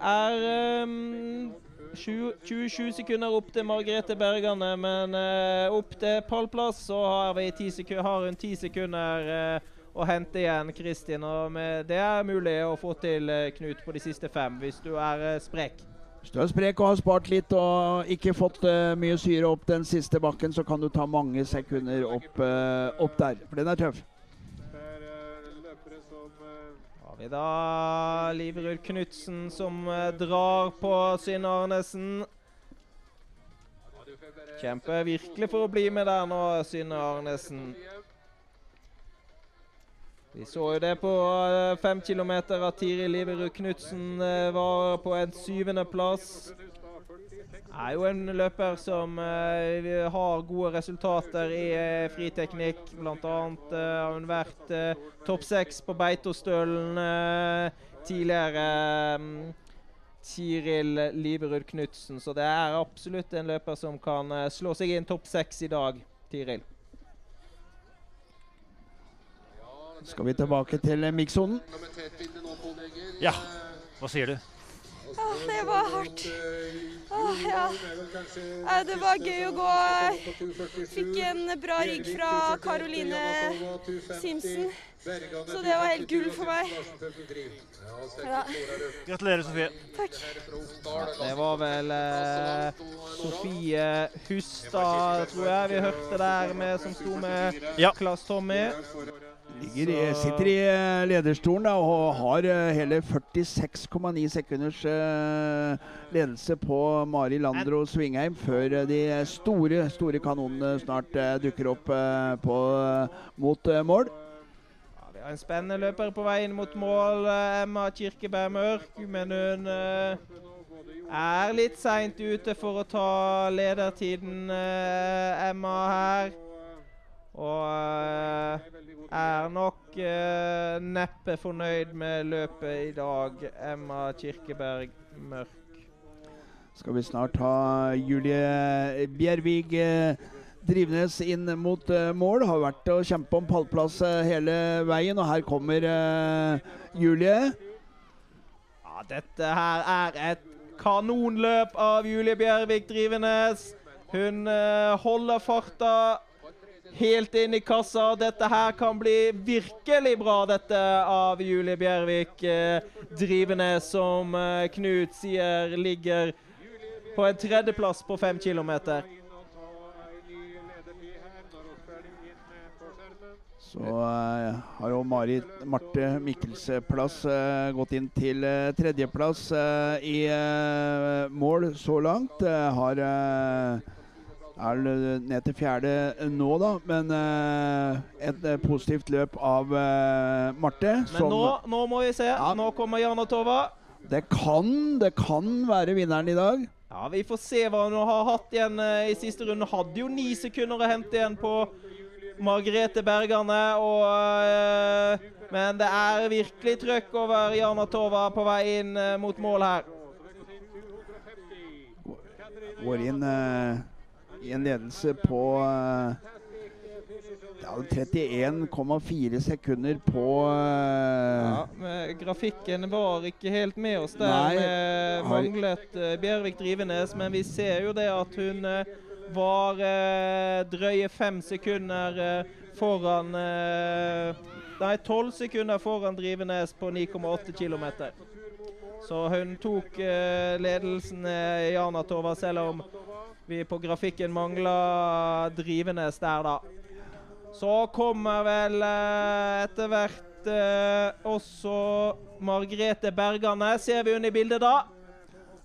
er 0.00 0.84
um, 0.88 1.52
20, 1.52 1.67
27 1.94 2.92
sekunder 2.92 3.32
opp 3.32 3.52
til 3.52 3.64
Margrethe 3.66 4.16
Bergane, 4.18 4.70
men 4.80 5.16
uh, 5.16 5.74
opp 5.76 5.94
til 6.00 6.20
pallplass 6.28 6.84
så 6.88 6.98
har, 7.04 7.40
10 7.58 7.84
har 7.94 8.24
hun 8.26 8.36
ti 8.36 8.54
sekunder 8.56 9.28
uh, 9.28 9.68
å 9.94 10.06
hente 10.08 10.42
igjen, 10.42 10.72
Kristin. 10.76 11.24
Og 11.24 11.52
med, 11.52 11.86
det 11.88 12.00
er 12.02 12.26
mulig 12.26 12.56
å 12.66 12.76
få 12.80 12.92
til, 13.00 13.30
uh, 13.30 13.48
Knut, 13.56 13.80
på 13.84 13.94
de 13.96 14.02
siste 14.02 14.28
fem, 14.32 14.58
hvis 14.62 14.82
du 14.84 14.94
er 14.96 15.38
sprek. 15.44 15.80
Hvis 16.20 16.34
du 16.34 16.42
er 16.42 16.50
sprek 16.50 16.80
og 16.80 16.92
har 16.92 17.00
spart 17.00 17.30
litt 17.30 17.54
og 17.54 18.10
ikke 18.10 18.34
fått 18.34 18.64
mye 18.98 19.16
syre 19.22 19.48
opp 19.48 19.62
den 19.68 19.86
siste 19.86 20.18
bakken, 20.20 20.52
så 20.52 20.64
kan 20.66 20.82
du 20.82 20.88
ta 20.92 21.06
mange 21.06 21.44
sekunder 21.46 22.04
opp, 22.04 22.42
opp 22.98 23.18
der. 23.22 23.38
For 23.46 23.62
den 23.62 23.70
er 23.70 23.78
tøff. 23.78 24.02
Har 27.18 27.22
vi 27.22 27.28
da 27.28 28.32
Liverud 28.32 28.82
Knutsen 28.82 29.50
som 29.50 29.88
eh, 29.88 30.14
drar 30.14 30.70
på 30.70 31.18
Synne 31.18 31.48
Arnesen. 31.48 32.24
Kjemper 34.60 35.02
virkelig 35.02 35.48
for 35.50 35.66
å 35.66 35.70
bli 35.72 35.88
med 35.90 36.06
der 36.06 36.28
nå, 36.30 36.38
Synne 36.62 37.00
Arnesen. 37.02 37.72
Vi 40.30 40.46
så 40.46 40.68
jo 40.76 40.84
det 40.86 40.94
på 41.02 41.10
eh, 41.50 41.74
fem 41.82 41.98
kilometer 42.06 42.62
at 42.68 42.78
Tiril 42.78 43.10
Liverud 43.10 43.50
Knutsen 43.56 44.22
eh, 44.22 44.54
var 44.54 45.02
på 45.02 45.18
en 45.18 45.34
syvendeplass. 45.34 46.52
Er 47.78 47.92
jo 47.94 48.04
en 48.08 48.26
løper 48.36 48.76
som 48.80 49.18
uh, 49.20 50.08
har 50.12 50.42
gode 50.48 50.72
resultater 50.74 51.52
i 51.54 51.66
uh, 51.76 52.08
friteknikk. 52.14 52.80
Blant 52.98 53.24
annet 53.28 53.72
uh, 53.72 53.78
har 53.78 54.16
hun 54.16 54.26
vært 54.28 54.72
topp 55.26 55.46
seks 55.46 55.80
på 55.84 55.94
Beitostølen 55.98 56.98
tidligere. 58.08 58.66
Um, 59.18 59.54
Tiril 60.28 60.98
Liverud 61.14 61.64
Knutsen. 61.68 62.18
Så 62.20 62.34
det 62.36 62.44
er 62.44 62.76
absolutt 62.76 63.32
en 63.38 63.48
løper 63.48 63.78
som 63.78 63.96
kan 64.02 64.34
slå 64.52 64.74
seg 64.76 64.92
inn 64.96 65.06
topp 65.08 65.28
seks 65.30 65.62
i 65.64 65.70
dag, 65.72 66.02
Tiril. 66.32 66.64
Skal 70.04 70.28
vi 70.28 70.34
tilbake 70.36 70.78
til 70.82 71.08
mikssonen? 71.14 71.62
Ja, 73.22 73.32
hva 74.02 74.10
sier 74.10 74.34
du? 74.34 74.57
Åh, 75.16 75.34
det 75.46 75.62
var 75.66 75.90
hardt. 75.90 76.26
Åh, 77.10 77.42
ja. 77.48 77.72
ja. 78.66 78.84
Det 78.84 78.96
var 79.00 79.16
gøy 79.16 79.46
å 79.48 79.52
gå. 79.56 79.70
Fikk 80.92 81.16
en 81.30 81.42
bra 81.60 81.78
rigg 81.88 82.10
fra 82.12 82.30
Caroline 82.62 83.22
Simpson. 84.20 84.70
Så 85.46 85.62
det 85.62 85.76
var 85.78 85.86
helt 85.86 86.08
gull 86.10 86.30
for 86.34 86.44
meg. 86.44 86.72
Ja. 88.24 88.42
Gratulerer, 89.06 89.42
Sofie. 89.46 89.70
Takk. 89.96 90.18
Det 91.20 91.30
var 91.38 91.56
vel 91.62 91.94
eh, 91.94 92.82
Sofie 93.16 93.86
Hustad, 94.28 95.24
tror 95.32 95.48
jeg 95.48 95.72
vi 95.72 95.80
hørte 95.86 96.20
der, 96.24 96.54
med, 96.54 96.80
som 96.82 96.98
sto 96.98 97.16
med 97.16 97.62
Ja. 97.78 97.94
Klass 97.98 98.26
Tommy. 98.28 98.68
Ligger 99.58 100.14
sitter 100.14 100.46
i 100.46 100.56
eh, 100.62 101.08
lederstolen 101.10 101.64
da, 101.66 101.72
og 101.82 102.14
har 102.14 102.46
eh, 102.46 102.76
hele 102.76 103.00
46,9 103.02 104.28
sekunders 104.30 104.84
eh, 104.86 105.88
ledelse 106.14 106.56
på 106.62 106.78
Mari 107.10 107.40
Landro 107.42 107.82
Svingheim 107.86 108.36
før 108.38 108.84
de 108.86 109.00
store 109.26 109.88
store 109.90 110.22
kanonene 110.22 110.78
snart 110.78 111.10
dukker 111.42 111.72
opp 111.74 111.90
på, 112.44 112.56
mot 113.36 113.66
mål. 113.66 113.84
mål. 113.84 114.10
Vi 115.12 115.22
har 115.24 115.34
en 115.34 115.40
spennende 115.40 115.80
løper 115.82 116.14
på 116.14 116.22
vei 116.22 116.44
inn 116.46 116.54
mot 116.54 116.74
mål, 116.78 117.26
Emma 117.64 117.88
Kirkeberg 117.90 118.52
Mørk. 118.54 118.90
Men 119.10 119.34
hun 119.34 119.66
er 121.10 121.56
litt 121.56 121.80
seint 121.80 122.20
ute 122.20 122.54
for 122.54 122.84
å 122.84 122.86
ta 122.86 123.08
ledertiden, 123.50 124.52
Emma 124.54 125.78
her. 125.90 126.36
Og 127.38 127.60
eh, 127.70 128.66
er 129.14 129.52
nok 129.54 129.94
eh, 129.94 130.80
neppe 130.82 131.36
fornøyd 131.38 131.94
med 131.94 132.26
løpet 132.32 132.88
i 132.88 132.96
dag, 132.96 133.44
Emma 133.72 134.08
Kirkeberg 134.18 134.90
Mørk. 135.30 135.54
Skal 136.74 136.94
vi 136.94 137.02
snart 137.02 137.38
ha 137.42 137.94
Julie 137.94 139.06
Bjervig 139.18 139.78
eh, 139.78 140.18
Drivnes 140.68 141.20
inn 141.24 141.46
mot 141.56 141.90
eh, 141.94 142.10
mål. 142.12 142.44
Har 142.48 142.60
vært 142.66 142.90
å 142.92 143.00
kjempe 143.06 143.38
om 143.38 143.46
pallplass 143.48 144.00
eh, 144.04 144.20
hele 144.26 144.54
veien, 144.88 145.18
og 145.18 145.30
her 145.30 145.44
kommer 145.46 145.86
eh, 145.86 146.68
Julie. 146.98 147.52
Ja, 148.84 149.04
dette 149.08 149.52
her 149.58 149.86
er 149.94 150.22
et 150.32 150.46
kanonløp 150.78 151.78
av 151.78 152.06
Julie 152.06 152.36
Bjervik 152.38 152.90
Drivenes. 152.90 153.70
Hun 154.12 154.46
holder 155.02 155.42
farta 155.44 155.92
helt 156.94 157.34
inn 157.34 157.54
i 157.54 157.60
kassa. 157.60 158.14
Dette 158.16 158.48
her 158.48 158.72
kan 158.78 158.98
bli 158.98 159.32
virkelig 159.32 160.14
bra, 160.18 160.46
dette 160.46 160.80
av 161.04 161.42
Julie 161.42 161.76
Bjervik 161.76 162.42
eh, 162.42 162.80
Drivenes, 163.18 163.90
som 163.90 164.34
eh, 164.34 164.68
Knut 164.74 165.14
sier 165.14 165.76
ligger 165.76 166.34
på 167.16 167.26
en 167.26 167.38
tredjeplass 167.38 168.02
på 168.06 168.16
fem 168.16 168.38
kilometer. 168.38 169.06
Så 173.68 173.84
eh, 173.84 174.54
har 174.78 174.90
jo 174.90 175.02
Marit 175.04 175.64
Marte 175.68 176.14
Mikkelsplass 176.24 177.18
eh, 177.28 177.68
gått 177.76 177.92
inn 177.98 178.06
til 178.14 178.46
eh, 178.46 178.70
tredjeplass 178.78 179.42
eh, 179.52 180.06
i 180.08 180.18
mål 181.28 181.68
så 181.76 181.98
langt. 182.00 182.40
Har 182.78 183.02
er 184.58 184.80
ned 185.22 185.44
til 185.46 185.54
fjerde 185.56 185.92
nå, 186.34 186.50
da. 186.60 186.70
Men 186.88 187.12
eh, 187.14 188.00
et 188.30 188.46
eh, 188.52 188.58
positivt 188.62 189.10
løp 189.14 189.36
av 189.38 189.70
eh, 189.70 190.56
Marte. 190.58 190.94
Men 191.14 191.30
nå, 191.30 191.42
nå 191.66 191.84
må 191.90 192.02
vi 192.06 192.14
se. 192.16 192.28
Nå 192.58 192.70
kommer 192.78 193.02
Jana 193.02 193.26
Tova. 193.28 193.60
Det 194.08 194.24
kan, 194.30 194.98
det 194.98 195.12
kan 195.18 195.46
være 195.68 195.94
vinneren 195.98 196.28
i 196.30 196.36
dag. 196.36 196.66
Ja, 196.90 197.08
Vi 197.12 197.20
får 197.28 197.36
se 197.42 197.66
hva 197.68 197.84
hun 197.84 197.96
har 197.98 198.24
hatt 198.30 198.54
igjen 198.54 198.78
eh, 198.80 199.10
i 199.12 199.16
siste 199.18 199.44
runde. 199.44 199.68
Hadde 199.68 200.00
jo 200.00 200.08
ni 200.08 200.30
sekunder 200.38 200.80
å 200.80 200.88
hente 200.88 201.18
igjen 201.18 201.36
på 201.36 201.52
Margrethe 202.40 203.02
Bergane. 203.04 203.60
Og, 203.82 204.00
eh, 204.48 205.28
men 205.52 205.78
det 205.80 205.90
er 205.90 206.30
virkelig 206.32 206.78
trøkk 206.80 207.14
over 207.26 207.54
Jana 207.58 207.84
Tova 207.90 208.24
på 208.32 208.46
vei 208.48 208.62
inn 208.78 208.96
eh, 208.96 209.14
mot 209.20 209.36
mål 209.36 209.66
her. 209.66 209.94
Går 212.78 213.06
inn 213.10 213.22
eh, 213.26 213.84
en 214.52 214.64
ledelse 214.64 215.14
på 215.14 215.60
eh, 215.60 216.12
ja, 217.62 217.76
31,4 217.90 219.40
sekunder 219.40 219.98
på 220.04 220.48
eh, 220.50 221.50
Ja, 221.50 221.68
men 221.78 222.18
Grafikken 222.18 222.90
var 222.90 223.26
ikke 223.26 223.50
helt 223.50 223.76
med 223.76 223.98
oss 224.00 224.14
der. 224.18 224.30
Nei, 224.30 224.54
med 224.56 225.28
manglet 225.32 225.96
eh, 225.96 226.14
Bjervik 226.20 226.58
Drivenes, 226.58 227.14
men 227.14 227.32
vi 227.32 227.42
ser 227.44 227.82
jo 227.88 227.92
det 227.96 228.08
at 228.12 228.38
hun 228.38 228.64
var 229.28 229.76
drøye 230.72 231.08
fem 231.12 231.42
sekunder 231.44 232.16
foran 232.78 233.34
Nei, 234.78 234.94
tolv 235.04 235.34
sekunder 235.36 235.76
foran 235.82 236.16
Drivenes 236.16 236.72
på 236.72 236.88
9,8 236.88 237.52
km. 237.52 237.84
Så 239.04 239.20
hun 239.28 239.52
tok 239.60 240.00
ledelsen, 240.64 241.28
Jana 241.74 242.02
Tova, 242.08 242.32
selv 242.40 242.64
om 242.70 242.82
vi 243.48 243.64
på 243.64 243.78
grafikken 243.80 244.32
mangler 244.32 245.50
Drivenes 245.56 246.18
der, 246.20 246.42
da. 246.44 246.58
Så 247.56 247.86
kommer 247.94 248.44
vel 248.46 248.76
eh, 248.84 249.62
etter 249.64 249.88
hvert 249.90 250.50
eh, 250.52 251.26
også 251.26 251.78
Margrethe 252.44 253.12
Bergane. 253.14 253.72
Ser 253.80 254.04
vi 254.04 254.14
hun 254.14 254.28
i 254.28 254.32
bildet 254.34 254.60
da? 254.62 254.74